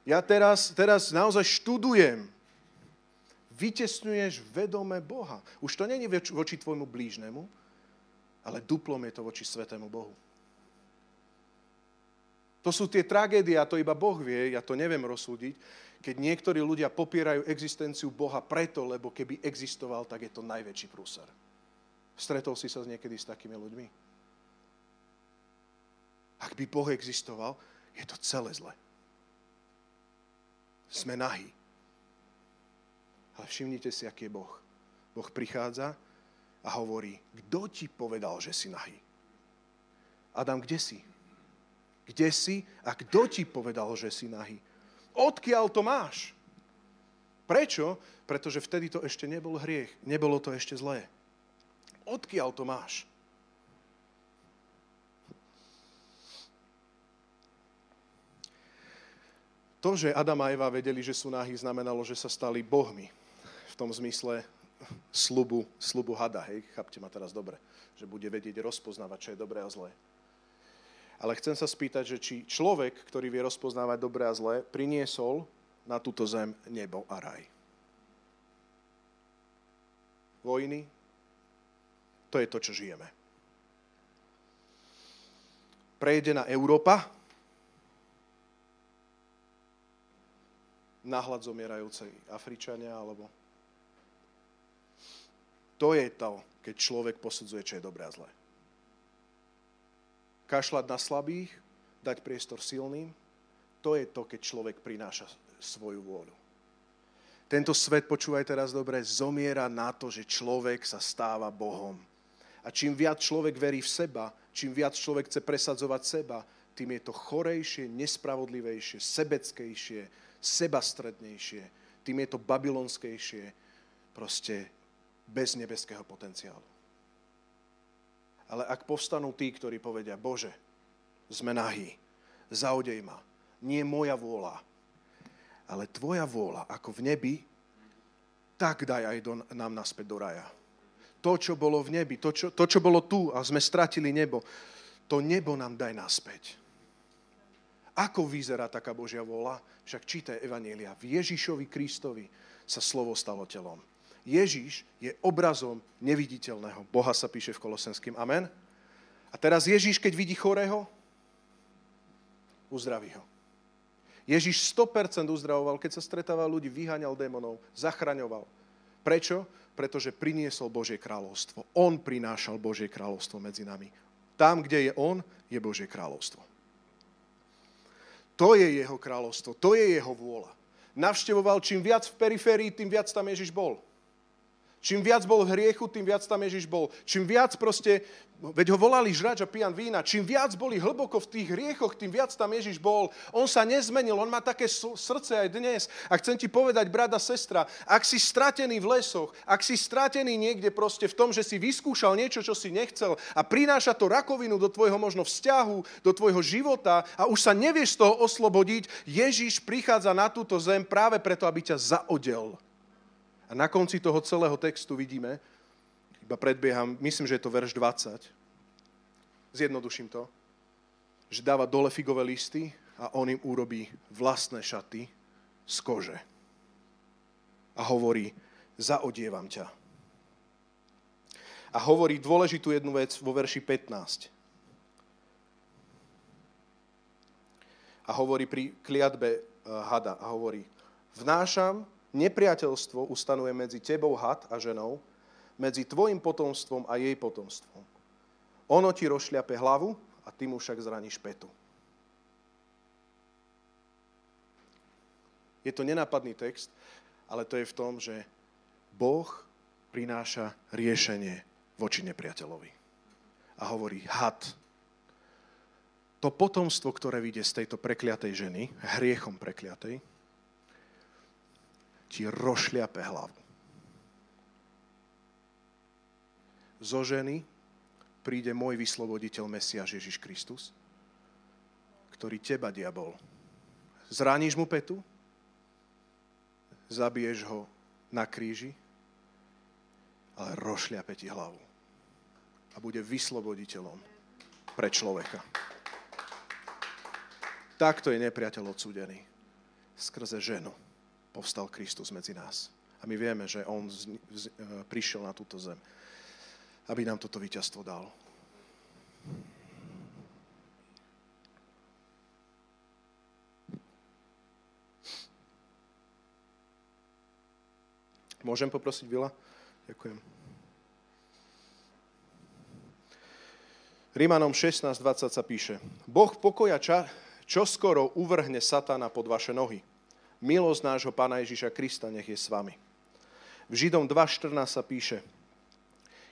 ja 0.04 0.20
teraz, 0.20 0.76
teraz 0.76 1.16
naozaj 1.16 1.48
študujem, 1.48 2.28
vytesňuješ 3.54 4.42
vedome 4.54 4.98
Boha. 5.02 5.42
Už 5.62 5.76
to 5.78 5.88
není 5.88 6.10
voči 6.10 6.58
tvojmu 6.58 6.86
blížnemu, 6.86 7.46
ale 8.44 8.62
duplom 8.62 9.00
je 9.06 9.14
to 9.14 9.22
voči 9.24 9.46
svetému 9.46 9.88
Bohu. 9.90 10.14
To 12.64 12.72
sú 12.72 12.88
tie 12.88 13.04
tragédie, 13.04 13.60
a 13.60 13.68
to 13.68 13.76
iba 13.76 13.92
Boh 13.92 14.16
vie, 14.24 14.56
ja 14.56 14.64
to 14.64 14.72
neviem 14.72 15.04
rozsúdiť, 15.04 15.56
keď 16.04 16.16
niektorí 16.20 16.60
ľudia 16.64 16.88
popierajú 16.92 17.48
existenciu 17.48 18.12
Boha 18.12 18.40
preto, 18.40 18.88
lebo 18.88 19.12
keby 19.12 19.44
existoval, 19.44 20.08
tak 20.08 20.28
je 20.28 20.32
to 20.32 20.44
najväčší 20.44 20.88
prúser. 20.92 21.28
Stretol 22.16 22.56
si 22.56 22.72
sa 22.72 22.84
niekedy 22.84 23.16
s 23.16 23.28
takými 23.28 23.56
ľuďmi? 23.56 23.88
Ak 26.44 26.56
by 26.60 26.66
Boh 26.68 26.88
existoval, 26.92 27.56
je 27.96 28.04
to 28.04 28.20
celé 28.20 28.52
zle. 28.52 28.74
Sme 30.92 31.16
nahí. 31.16 31.48
Ale 33.38 33.46
všimnite 33.50 33.90
si, 33.90 34.06
aký 34.06 34.30
je 34.30 34.36
Boh. 34.36 34.54
Boh 35.14 35.30
prichádza 35.30 35.98
a 36.64 36.70
hovorí, 36.80 37.18
kto 37.46 37.68
ti 37.70 37.86
povedal, 37.90 38.38
že 38.40 38.54
si 38.54 38.70
nahý? 38.70 38.96
Adam, 40.34 40.62
kde 40.62 40.80
si? 40.80 41.00
Kde 42.06 42.30
si 42.34 42.66
a 42.84 42.98
kto 42.98 43.30
ti 43.30 43.46
povedal, 43.46 43.94
že 43.94 44.10
si 44.10 44.26
nahý? 44.26 44.58
Odkiaľ 45.14 45.70
to 45.70 45.82
máš? 45.86 46.34
Prečo? 47.46 47.98
Pretože 48.26 48.64
vtedy 48.64 48.90
to 48.90 49.04
ešte 49.04 49.28
nebol 49.28 49.60
hriech, 49.60 49.92
nebolo 50.08 50.40
to 50.40 50.56
ešte 50.56 50.74
zlé. 50.74 51.06
Odkiaľ 52.08 52.50
to 52.56 52.64
máš? 52.66 53.06
To, 59.84 60.00
že 60.00 60.16
Adam 60.16 60.40
a 60.40 60.48
Eva 60.48 60.72
vedeli, 60.72 61.04
že 61.04 61.12
sú 61.12 61.28
nahý, 61.28 61.52
znamenalo, 61.60 62.00
že 62.08 62.16
sa 62.16 62.32
stali 62.32 62.64
bohmi. 62.64 63.12
Tom 63.84 63.92
zmysle 63.92 64.48
slubu, 65.12 65.68
slubu 65.76 66.16
hada, 66.16 66.40
hej, 66.48 66.64
chápte 66.72 67.04
ma 67.04 67.12
teraz 67.12 67.36
dobre, 67.36 67.60
že 68.00 68.08
bude 68.08 68.24
vedieť 68.32 68.64
rozpoznávať, 68.64 69.20
čo 69.20 69.30
je 69.36 69.44
dobré 69.44 69.60
a 69.60 69.68
zlé. 69.68 69.92
Ale 71.20 71.36
chcem 71.36 71.52
sa 71.52 71.68
spýtať, 71.68 72.16
že 72.16 72.18
či 72.24 72.36
človek, 72.48 72.96
ktorý 73.12 73.28
vie 73.28 73.44
rozpoznávať 73.44 74.00
dobré 74.00 74.24
a 74.24 74.32
zlé, 74.32 74.64
priniesol 74.64 75.44
na 75.84 76.00
túto 76.00 76.24
zem 76.24 76.56
nebo 76.72 77.04
a 77.12 77.20
raj. 77.20 77.44
Vojny, 80.48 80.88
to 82.32 82.40
je 82.40 82.48
to, 82.48 82.64
čo 82.64 82.72
žijeme. 82.72 83.12
Prejedená 86.00 86.48
Európa, 86.48 87.04
nahľad 91.04 91.44
zomierajúcej 91.44 92.32
Afričania, 92.32 92.96
alebo... 92.96 93.43
To 95.84 95.92
je 95.92 96.08
to, 96.16 96.40
keď 96.64 96.76
človek 96.80 97.16
posudzuje, 97.20 97.60
čo 97.68 97.76
je 97.76 97.84
dobré 97.84 98.08
a 98.08 98.16
zlé. 98.16 98.32
Kašľať 100.48 100.86
na 100.88 100.96
slabých, 100.96 101.52
dať 102.00 102.24
priestor 102.24 102.64
silným, 102.64 103.12
to 103.84 104.00
je 104.00 104.08
to, 104.08 104.24
keď 104.24 104.40
človek 104.40 104.80
prináša 104.80 105.28
svoju 105.60 106.00
vôľu. 106.00 106.32
Tento 107.52 107.76
svet, 107.76 108.08
počúvaj 108.08 108.48
teraz 108.48 108.72
dobre, 108.72 109.04
zomiera 109.04 109.68
na 109.68 109.92
to, 109.92 110.08
že 110.08 110.24
človek 110.24 110.88
sa 110.88 111.04
stáva 111.04 111.52
Bohom. 111.52 112.00
A 112.64 112.72
čím 112.72 112.96
viac 112.96 113.20
človek 113.20 113.60
verí 113.60 113.84
v 113.84 113.92
seba, 113.92 114.32
čím 114.56 114.72
viac 114.72 114.96
človek 114.96 115.28
chce 115.28 115.44
presadzovať 115.44 116.02
seba, 116.08 116.48
tým 116.80 116.96
je 116.96 117.02
to 117.04 117.12
chorejšie, 117.12 117.92
nespravodlivejšie, 117.92 119.04
sebeckejšie, 119.04 120.08
sebastrednejšie, 120.40 121.64
tým 122.08 122.24
je 122.24 122.28
to 122.32 122.40
babylonskejšie, 122.40 123.52
proste 124.16 124.72
bez 125.34 125.58
nebeského 125.58 126.06
potenciálu. 126.06 126.62
Ale 128.54 128.70
ak 128.70 128.86
povstanú 128.86 129.34
tí, 129.34 129.50
ktorí 129.50 129.82
povedia, 129.82 130.14
Bože, 130.14 130.54
sme 131.26 131.58
nahý, 131.58 131.98
zaudej 132.54 133.02
ma, 133.02 133.18
nie 133.66 133.82
moja 133.82 134.14
vôľa, 134.14 134.62
ale 135.66 135.90
tvoja 135.90 136.30
vôľa, 136.30 136.70
ako 136.70 137.02
v 137.02 137.02
nebi, 137.02 137.36
tak 138.54 138.86
daj 138.86 139.10
aj 139.10 139.18
do, 139.26 139.34
nám 139.58 139.74
naspäť 139.74 140.06
do 140.06 140.18
raja. 140.22 140.46
To, 141.24 141.40
čo 141.40 141.58
bolo 141.58 141.82
v 141.82 141.98
nebi, 141.98 142.22
to 142.22 142.30
čo, 142.30 142.54
to, 142.54 142.70
čo 142.70 142.78
bolo 142.84 143.02
tu 143.10 143.34
a 143.34 143.42
sme 143.42 143.58
stratili 143.58 144.14
nebo, 144.14 144.44
to 145.10 145.24
nebo 145.24 145.58
nám 145.58 145.74
daj 145.74 145.96
naspäť. 145.96 146.44
Ako 147.94 148.26
vyzerá 148.26 148.70
taká 148.70 148.94
Božia 148.94 149.22
vôľa? 149.22 149.62
Však 149.86 150.04
čítaj 150.06 150.38
Evanielia. 150.42 150.98
V 150.98 151.14
Ježišovi 151.18 151.70
Kristovi 151.70 152.26
sa 152.66 152.82
slovo 152.82 153.14
stalo 153.14 153.46
telom. 153.46 153.78
Ježiš 154.24 154.88
je 155.04 155.12
obrazom 155.20 155.84
neviditeľného. 156.00 156.88
Boha 156.88 157.12
sa 157.12 157.28
píše 157.28 157.52
v 157.52 157.60
Kolosenským. 157.60 158.16
Amen. 158.16 158.48
A 159.32 159.36
teraz 159.36 159.68
Ježiš, 159.68 160.00
keď 160.00 160.14
vidí 160.16 160.36
chorého, 160.36 160.88
uzdraví 162.72 163.12
ho. 163.14 163.24
Ježiš 164.24 164.72
100% 164.72 165.28
uzdravoval, 165.28 165.76
keď 165.76 166.00
sa 166.00 166.02
stretával 166.02 166.48
ľudí, 166.48 166.72
vyháňal 166.72 167.12
démonov, 167.12 167.60
zachraňoval. 167.76 168.48
Prečo? 169.04 169.44
Pretože 169.76 170.16
priniesol 170.16 170.72
Božie 170.72 170.96
kráľovstvo. 170.96 171.68
On 171.76 172.00
prinášal 172.00 172.56
Božie 172.56 172.88
kráľovstvo 172.88 173.44
medzi 173.44 173.68
nami. 173.68 173.92
Tam, 174.40 174.64
kde 174.64 174.90
je 174.90 174.92
On, 174.96 175.20
je 175.52 175.60
Božie 175.60 175.90
kráľovstvo. 175.92 176.40
To 178.40 178.58
je 178.58 178.82
jeho 178.82 178.98
kráľovstvo, 178.98 179.54
to 179.54 179.78
je 179.78 180.00
jeho 180.00 180.14
vôľa. 180.16 180.50
Navštevoval 180.98 181.62
čím 181.62 181.86
viac 181.86 182.06
v 182.06 182.18
periférii, 182.18 182.70
tým 182.74 182.90
viac 182.90 183.10
tam 183.10 183.30
Ježiš 183.30 183.54
bol. 183.54 183.78
Čím 184.84 185.00
viac 185.00 185.24
bol 185.24 185.48
v 185.48 185.56
hriechu, 185.56 185.88
tým 185.88 186.04
viac 186.04 186.28
tam 186.28 186.44
Ježiš 186.44 186.68
bol. 186.68 186.92
Čím 187.08 187.24
viac 187.24 187.56
proste, 187.56 188.04
veď 188.44 188.76
ho 188.76 188.78
volali 188.78 189.16
žrač 189.16 189.40
a 189.40 189.48
pijan 189.48 189.72
vína, 189.72 190.04
čím 190.04 190.28
viac 190.28 190.52
boli 190.60 190.76
hlboko 190.76 191.24
v 191.24 191.32
tých 191.40 191.48
hriechoch, 191.56 191.96
tým 191.96 192.12
viac 192.12 192.36
tam 192.36 192.52
Ježiš 192.52 192.84
bol. 192.84 193.08
On 193.32 193.48
sa 193.48 193.64
nezmenil, 193.64 194.20
on 194.20 194.28
má 194.28 194.44
také 194.44 194.68
srdce 194.68 195.40
aj 195.40 195.56
dnes. 195.56 195.88
A 196.12 196.20
chcem 196.20 196.36
ti 196.36 196.52
povedať, 196.52 196.92
brada, 196.92 197.16
sestra, 197.16 197.64
ak 197.88 198.04
si 198.04 198.20
stratený 198.20 198.84
v 198.84 199.00
lesoch, 199.00 199.32
ak 199.48 199.64
si 199.64 199.80
stratený 199.80 200.36
niekde 200.36 200.68
proste 200.68 201.08
v 201.08 201.16
tom, 201.16 201.32
že 201.32 201.48
si 201.48 201.56
vyskúšal 201.56 202.20
niečo, 202.20 202.44
čo 202.44 202.52
si 202.52 202.68
nechcel 202.68 203.16
a 203.32 203.40
prináša 203.40 203.96
to 203.96 204.12
rakovinu 204.12 204.60
do 204.60 204.68
tvojho 204.68 205.00
možno 205.00 205.24
vzťahu, 205.24 206.04
do 206.04 206.12
tvojho 206.12 206.44
života 206.44 207.08
a 207.16 207.24
už 207.24 207.40
sa 207.40 207.56
nevieš 207.56 207.96
z 207.96 208.00
toho 208.04 208.20
oslobodiť, 208.20 209.08
Ježiš 209.08 209.64
prichádza 209.64 210.12
na 210.12 210.28
túto 210.28 210.60
zem 210.60 210.84
práve 210.84 211.24
preto, 211.24 211.48
aby 211.48 211.64
ťa 211.72 211.80
zaodel 211.80 212.60
a 213.50 213.56
na 213.56 213.68
konci 213.68 214.00
toho 214.00 214.22
celého 214.22 214.58
textu 214.58 214.96
vidíme, 214.96 215.40
iba 216.24 216.38
predbieham, 216.40 216.98
myslím, 217.00 217.28
že 217.28 217.36
je 217.36 217.44
to 217.44 217.52
verš 217.52 217.74
20, 217.76 218.32
zjednoduším 219.54 220.08
to, 220.10 220.30
že 221.30 221.44
dáva 221.44 221.66
dole 221.66 221.90
figové 221.90 222.24
listy 222.24 222.74
a 222.98 223.14
on 223.14 223.30
im 223.30 223.40
urobí 223.44 223.90
vlastné 224.12 224.64
šaty 224.64 225.10
z 225.66 225.78
kože. 225.82 226.18
A 227.76 227.82
hovorí, 227.84 228.32
zaodievam 228.78 229.50
ťa. 229.50 229.66
A 231.74 231.78
hovorí 231.82 232.22
dôležitú 232.22 232.70
jednu 232.70 232.94
vec 232.94 233.18
vo 233.18 233.34
verši 233.34 233.60
15. 233.66 234.30
A 238.06 238.12
hovorí 238.14 238.46
pri 238.46 238.78
kliatbe 238.86 239.30
eh, 239.34 239.42
hada 239.66 240.22
a 240.22 240.30
hovorí, 240.30 240.70
vnášam 241.18 241.82
Nepriateľstvo 242.14 243.10
ustanuje 243.10 243.50
medzi 243.58 243.82
tebou 243.82 244.14
had 244.14 244.46
a 244.54 244.62
ženou, 244.62 245.02
medzi 245.58 245.86
tvojim 245.86 246.22
potomstvom 246.22 246.86
a 246.86 246.98
jej 246.98 247.18
potomstvom. 247.18 247.82
Ono 248.70 248.90
ti 248.94 249.10
rozšľape 249.10 249.58
hlavu 249.58 249.98
a 250.26 250.30
ty 250.30 250.46
mu 250.46 250.62
však 250.62 250.78
zraníš 250.82 251.18
petu. 251.18 251.50
Je 255.64 255.72
to 255.72 255.82
nenápadný 255.82 256.36
text, 256.36 256.70
ale 257.32 257.48
to 257.48 257.56
je 257.58 257.66
v 257.66 257.78
tom, 257.78 257.98
že 257.98 258.28
Boh 258.94 259.26
prináša 259.90 260.54
riešenie 260.76 261.40
voči 261.80 262.04
nepriateľovi. 262.06 262.72
A 263.62 263.64
hovorí, 263.72 264.04
had, 264.06 264.42
to 266.20 266.30
potomstvo, 266.32 266.92
ktoré 266.92 267.20
vyjde 267.24 267.44
z 267.44 267.56
tejto 267.64 267.76
prekliatej 267.80 268.32
ženy, 268.32 268.62
hriechom 269.00 269.40
prekliatej, 269.40 270.00
ti 272.14 272.30
rošliape 272.30 273.02
hlavu. 273.02 273.34
Zo 276.78 277.02
ženy 277.02 277.42
príde 278.22 278.54
môj 278.54 278.78
vysloboditeľ 278.78 279.50
Mesiaš 279.50 279.98
Ježiš 279.98 280.22
Kristus, 280.22 280.70
ktorý 282.14 282.38
teba, 282.38 282.70
diabol, 282.70 283.18
zraníš 284.14 284.54
mu 284.54 284.70
petu, 284.70 285.02
zabiješ 286.94 287.50
ho 287.50 287.66
na 288.14 288.30
kríži, 288.30 288.70
ale 290.38 290.54
rošliape 290.62 291.18
ti 291.18 291.26
hlavu 291.34 291.58
a 292.74 292.78
bude 292.78 293.02
vysloboditeľom 293.02 293.98
pre 294.78 294.90
človeka. 294.94 295.42
Takto 297.74 298.14
je 298.14 298.22
nepriateľ 298.22 298.70
odsúdený 298.70 299.18
skrze 299.98 300.38
ženu 300.38 300.83
povstal 301.34 301.66
Kristus 301.66 302.14
medzi 302.14 302.38
nás. 302.38 302.70
A 303.02 303.10
my 303.10 303.18
vieme, 303.18 303.50
že 303.50 303.66
On 303.66 303.90
z, 303.90 304.16
z, 304.32 304.48
e, 304.48 304.86
prišiel 304.88 305.26
na 305.26 305.34
túto 305.34 305.58
zem, 305.60 305.76
aby 306.88 307.04
nám 307.04 307.18
toto 307.20 307.42
víťazstvo 307.42 307.82
dal. 307.84 308.06
Môžem 318.44 318.68
poprosiť 318.68 319.08
Vila? 319.08 319.32
Ďakujem. 319.88 320.20
Rímanom 324.14 324.54
16.20 324.54 325.32
sa 325.32 325.42
píše 325.42 325.82
Boh 326.06 326.30
pokoja 326.38 326.78
ča, 326.78 327.10
čoskoro 327.50 328.14
uvrhne 328.20 328.62
satana 328.62 329.10
pod 329.10 329.26
vaše 329.26 329.56
nohy 329.56 329.82
milosť 330.44 330.84
nášho 330.84 331.16
Pána 331.16 331.40
Ježiša 331.40 331.72
Krista 331.72 332.12
nech 332.12 332.28
je 332.28 332.36
s 332.36 332.52
vami. 332.52 332.76
V 333.72 333.88
Židom 333.88 334.04
2.14 334.04 334.52
sa 334.68 334.84
píše, 334.84 335.24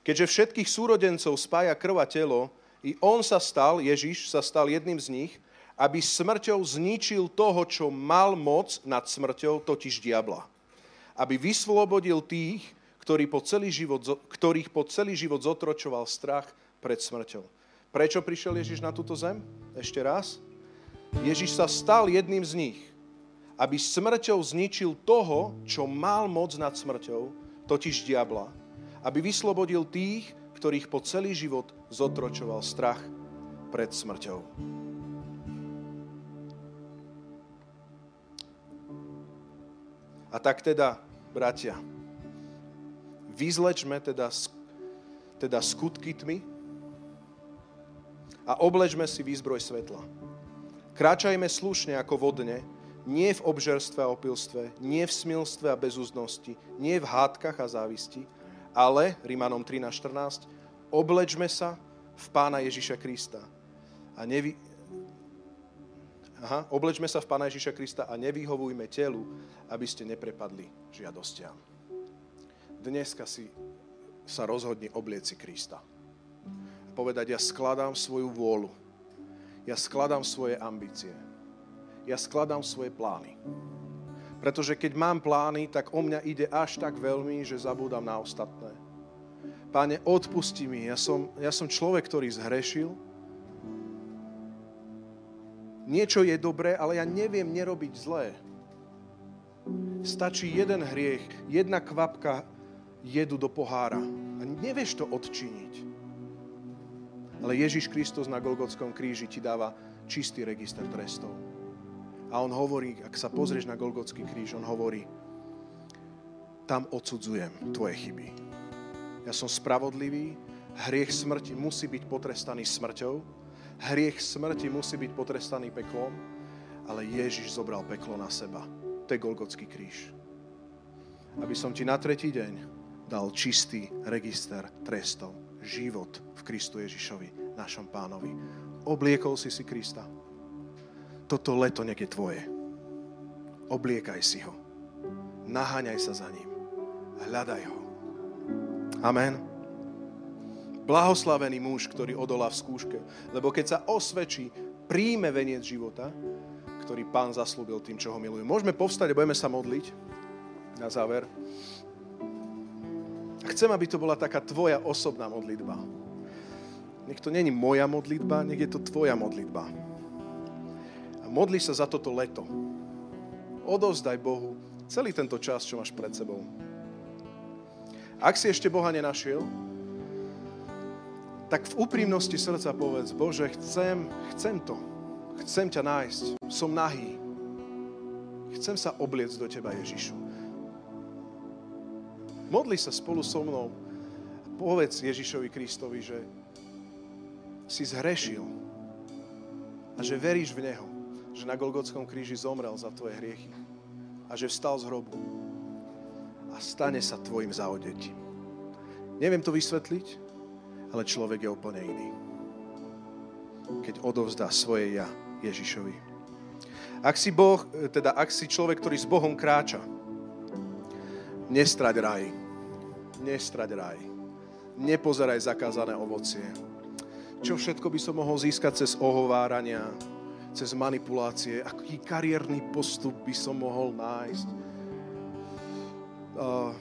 keďže 0.03 0.27
všetkých 0.27 0.67
súrodencov 0.67 1.39
spája 1.39 1.71
krv 1.73 2.03
a 2.03 2.05
telo, 2.05 2.51
i 2.83 2.99
on 2.99 3.23
sa 3.23 3.39
stal, 3.39 3.79
Ježiš 3.79 4.27
sa 4.27 4.43
stal 4.43 4.67
jedným 4.67 4.99
z 4.99 5.07
nich, 5.07 5.33
aby 5.79 6.03
smrťou 6.03 6.59
zničil 6.61 7.31
toho, 7.31 7.65
čo 7.65 7.89
mal 7.89 8.35
moc 8.37 8.83
nad 8.85 9.07
smrťou, 9.07 9.63
totiž 9.63 10.03
diabla. 10.03 10.45
Aby 11.15 11.39
vyslobodil 11.39 12.21
tých, 12.21 12.61
ktorý 13.01 13.25
po 13.25 13.41
celý 13.41 13.73
život, 13.73 14.01
ktorých 14.29 14.69
po 14.69 14.85
celý 14.85 15.17
život 15.17 15.41
zotročoval 15.41 16.05
strach 16.05 16.45
pred 16.83 17.01
smrťou. 17.01 17.41
Prečo 17.89 18.21
prišiel 18.21 18.61
Ježiš 18.61 18.79
na 18.81 18.93
túto 18.93 19.17
zem? 19.17 19.41
Ešte 19.73 19.99
raz. 20.05 20.37
Ježiš 21.25 21.57
sa 21.57 21.65
stal 21.67 22.07
jedným 22.07 22.45
z 22.45 22.53
nich, 22.55 22.79
aby 23.57 23.77
smrťou 23.79 24.39
zničil 24.39 24.95
toho, 25.03 25.55
čo 25.67 25.87
mal 25.89 26.27
moc 26.27 26.55
nad 26.55 26.75
smrťou, 26.75 27.31
totiž 27.67 28.03
diabla. 28.07 28.51
Aby 29.01 29.25
vyslobodil 29.31 29.87
tých, 29.87 30.31
ktorých 30.59 30.87
po 30.91 31.01
celý 31.01 31.33
život 31.33 31.73
zotročoval 31.89 32.61
strach 32.61 33.01
pred 33.73 33.89
smrťou. 33.89 34.43
A 40.31 40.37
tak 40.39 40.63
teda, 40.63 40.95
bratia, 41.35 41.75
vyzlečme 43.35 43.99
teda, 43.99 44.31
teda 45.35 45.59
skutky 45.59 46.15
tmy 46.15 46.39
a 48.47 48.55
oblečme 48.63 49.03
si 49.07 49.27
výzbroj 49.27 49.59
svetla. 49.59 49.99
Kráčajme 50.95 51.47
slušne 51.47 51.99
ako 51.99 52.15
vodne, 52.15 52.63
nie 53.05 53.33
v 53.33 53.41
obžerstve 53.41 54.03
a 54.03 54.11
opilstve, 54.11 54.71
nie 54.77 55.01
v 55.05 55.13
smilstve 55.13 55.67
a 55.69 55.79
bezúznosti, 55.79 56.53
nie 56.77 56.97
v 57.01 57.09
hádkach 57.09 57.57
a 57.57 57.67
závisti, 57.67 58.25
ale, 58.71 59.17
Rímanom 59.25 59.65
13.14, 59.65 60.47
oblečme 60.93 61.47
sa 61.49 61.75
v 62.15 62.25
Pána 62.29 62.61
Ježiša 62.61 62.95
Krista 62.99 63.41
a 64.15 64.21
nevy, 64.23 64.55
Aha, 66.41 66.65
oblečme 66.73 67.05
sa 67.05 67.21
v 67.21 67.29
Pána 67.29 67.45
Ježiša 67.53 67.69
Krista 67.77 68.03
a 68.09 68.17
nevyhovujme 68.17 68.89
telu, 68.89 69.21
aby 69.69 69.85
ste 69.85 70.09
neprepadli 70.09 70.65
žiadostiam. 70.89 71.53
Dneska 72.81 73.29
si 73.29 73.45
sa 74.25 74.49
rozhodni 74.49 74.89
oblieci 74.89 75.37
Krista. 75.37 75.77
Povedať, 76.97 77.37
ja 77.37 77.39
skladám 77.39 77.93
svoju 77.93 78.33
vôľu. 78.33 78.73
Ja 79.69 79.77
skladám 79.77 80.25
svoje 80.25 80.57
ambície. 80.57 81.13
Ja 82.09 82.17
skladám 82.17 82.65
svoje 82.65 82.89
plány. 82.89 83.37
Pretože 84.41 84.73
keď 84.73 84.97
mám 84.97 85.21
plány, 85.21 85.69
tak 85.69 85.93
o 85.93 86.01
mňa 86.01 86.25
ide 86.25 86.49
až 86.49 86.81
tak 86.81 86.97
veľmi, 86.97 87.45
že 87.45 87.61
zabúdam 87.61 88.01
na 88.01 88.17
ostatné. 88.17 88.73
Páne, 89.69 90.01
odpusti 90.03 90.65
mi. 90.65 90.89
Ja 90.89 90.97
som, 90.97 91.29
ja 91.37 91.53
som 91.53 91.69
človek, 91.69 92.09
ktorý 92.09 92.27
zhrešil, 92.27 92.89
niečo 95.85 96.25
je 96.25 96.35
dobré, 96.41 96.73
ale 96.73 96.97
ja 96.97 97.05
neviem 97.05 97.45
nerobiť 97.45 97.93
zlé. 97.95 98.33
Stačí 100.01 100.49
jeden 100.49 100.81
hriech, 100.81 101.21
jedna 101.45 101.77
kvapka 101.77 102.41
jedu 103.05 103.37
do 103.37 103.45
pohára 103.45 104.01
a 104.41 104.43
nevieš 104.43 104.97
to 104.97 105.05
odčiniť. 105.05 105.73
Ale 107.45 107.57
Ježiš 107.57 107.89
Kristus 107.89 108.25
na 108.25 108.41
Golgotskom 108.41 108.93
kríži 108.93 109.29
ti 109.29 109.37
dáva 109.37 109.73
čistý 110.09 110.45
register 110.45 110.85
trestov. 110.89 111.50
A 112.31 112.39
on 112.39 112.51
hovorí, 112.55 112.95
ak 113.03 113.13
sa 113.19 113.27
pozrieš 113.27 113.67
na 113.67 113.75
Golgotský 113.75 114.23
kríž, 114.23 114.55
on 114.55 114.63
hovorí, 114.63 115.03
tam 116.63 116.87
odsudzujem 116.87 117.75
tvoje 117.75 117.95
chyby. 118.07 118.27
Ja 119.27 119.35
som 119.35 119.51
spravodlivý, 119.51 120.39
hriech 120.87 121.11
smrti 121.11 121.51
musí 121.51 121.91
byť 121.91 122.07
potrestaný 122.07 122.63
smrťou, 122.63 123.41
Hriech 123.81 124.21
smrti 124.21 124.69
musí 124.69 124.93
byť 124.93 125.11
potrestaný 125.17 125.73
peklom, 125.73 126.13
ale 126.85 127.01
Ježiš 127.01 127.57
zobral 127.57 127.81
peklo 127.81 128.13
na 128.13 128.29
seba. 128.29 128.61
To 129.09 129.09
je 129.09 129.17
Golgotský 129.17 129.65
kríž. 129.65 130.13
Aby 131.41 131.57
som 131.57 131.73
ti 131.73 131.81
na 131.81 131.97
tretí 131.97 132.29
deň 132.29 132.53
dal 133.09 133.33
čistý 133.33 133.89
register 134.05 134.69
trestov. 134.85 135.33
Život 135.65 136.21
v 136.37 136.41
Kristu 136.45 136.77
Ježišovi, 136.77 137.57
našom 137.57 137.89
pánovi. 137.89 138.29
Obliekol 138.85 139.33
si 139.33 139.49
si 139.49 139.65
Krista. 139.65 140.05
Toto 141.31 141.55
leto 141.55 141.87
nech 141.87 141.95
je 141.95 142.11
tvoje. 142.11 142.43
Obliekaj 143.71 144.19
si 144.19 144.43
ho. 144.43 144.51
Naháňaj 145.47 145.95
sa 145.95 146.11
za 146.11 146.27
ním. 146.27 146.51
Hľadaj 147.23 147.71
ho. 147.71 147.77
Amen. 148.99 149.39
Blahoslavený 150.83 151.63
muž, 151.63 151.87
ktorý 151.87 152.19
odolá 152.19 152.51
v 152.51 152.59
skúške. 152.59 152.99
Lebo 153.31 153.47
keď 153.47 153.65
sa 153.65 153.77
osvedčí, 153.87 154.51
príjme 154.91 155.31
veniec 155.31 155.63
života, 155.63 156.11
ktorý 156.83 157.07
pán 157.07 157.31
zaslúbil 157.31 157.79
tým, 157.79 157.95
čo 157.95 158.11
ho 158.11 158.19
milujú. 158.19 158.43
Môžeme 158.43 158.75
povstať 158.75 159.15
a 159.15 159.17
budeme 159.17 159.37
sa 159.37 159.47
modliť 159.47 159.85
na 160.83 160.91
záver. 160.91 161.23
Chcem, 163.47 163.71
aby 163.71 163.87
to 163.87 163.95
bola 163.95 164.19
taká 164.19 164.43
tvoja 164.43 164.83
osobná 164.83 165.31
modlitba. 165.31 165.79
Nech 167.07 167.23
to 167.23 167.31
není 167.31 167.55
moja 167.55 167.87
modlitba, 167.87 168.43
nech 168.43 168.67
je 168.67 168.69
to 168.75 168.83
tvoja 168.83 169.15
modlitba. 169.15 169.90
Modli 171.31 171.63
sa 171.63 171.71
za 171.71 171.87
toto 171.87 172.11
leto. 172.11 172.43
Odovzdaj 173.63 174.19
Bohu 174.19 174.59
celý 174.91 175.15
tento 175.15 175.39
čas, 175.39 175.63
čo 175.63 175.79
máš 175.79 175.95
pred 175.95 176.11
sebou. 176.11 176.43
Ak 178.19 178.35
si 178.35 178.51
ešte 178.51 178.67
Boha 178.67 178.91
nenašiel, 178.91 179.39
tak 181.47 181.63
v 181.71 181.87
úprimnosti 181.87 182.35
srdca 182.35 182.75
povedz, 182.75 183.15
Bože, 183.15 183.47
chcem, 183.55 184.11
chcem 184.35 184.59
to. 184.59 184.75
Chcem 185.41 185.71
ťa 185.71 185.81
nájsť. 185.83 186.23
Som 186.51 186.75
nahý. 186.75 187.15
Chcem 188.59 188.75
sa 188.75 188.91
obliecť 188.99 189.35
do 189.39 189.47
Teba, 189.47 189.71
Ježišu. 189.71 190.15
Modli 192.51 192.75
sa 192.75 192.91
spolu 192.91 193.23
so 193.23 193.39
mnou. 193.47 193.71
Povedz 194.59 194.99
Ježišovi 194.99 195.47
Kristovi, 195.47 196.03
že 196.03 196.19
si 197.71 197.87
zhrešil 197.87 198.43
a 199.95 200.03
že 200.03 200.19
veríš 200.19 200.51
v 200.51 200.67
Neho, 200.67 200.90
že 201.31 201.47
na 201.47 201.55
Golgotskom 201.55 202.03
kríži 202.03 202.35
zomrel 202.35 202.75
za 202.75 202.91
tvoje 202.91 203.15
hriechy 203.17 203.51
a 204.27 204.35
že 204.35 204.51
vstal 204.51 204.79
z 204.79 204.87
hrobu 204.87 205.15
a 206.51 206.59
stane 206.59 206.99
sa 206.99 207.19
tvojim 207.19 207.51
zaodetím. 207.51 208.15
Neviem 209.21 209.43
to 209.43 209.53
vysvetliť, 209.53 210.07
ale 210.91 211.07
človek 211.07 211.47
je 211.47 211.49
úplne 211.51 211.81
iný. 211.83 212.09
Keď 213.85 214.03
odovzdá 214.03 214.51
svoje 214.51 214.99
ja 214.99 215.07
Ježišovi. 215.39 215.95
Ak 217.01 217.17
si, 217.17 217.33
boh, 217.33 217.65
teda 217.89 218.13
ak 218.13 218.29
si 218.29 218.45
človek, 218.45 218.77
ktorý 218.77 218.97
s 218.99 219.09
Bohom 219.09 219.33
kráča, 219.33 219.81
nestrať 221.49 221.95
raj. 221.97 222.23
Nestrať 223.25 223.69
raj. 223.73 223.99
Nepozeraj 224.77 225.41
zakázané 225.41 225.97
ovocie. 225.97 226.45
Čo 227.41 227.57
všetko 227.57 227.89
by 227.89 227.99
som 228.01 228.21
mohol 228.21 228.37
získať 228.37 228.85
cez 228.85 228.93
ohovárania, 229.01 229.81
cez 230.51 230.75
manipulácie, 230.75 231.63
aký 231.63 231.99
kariérny 232.03 232.71
postup 232.75 233.15
by 233.23 233.33
som 233.35 233.59
mohol 233.59 233.95
nájsť. 233.95 234.47
Uh, 236.31 236.71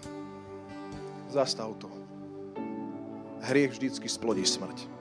zastav 1.30 1.74
to 1.78 1.90
hriech 3.50 3.72
vždycky 3.74 4.06
splodí 4.06 4.44
smrť. 4.44 4.99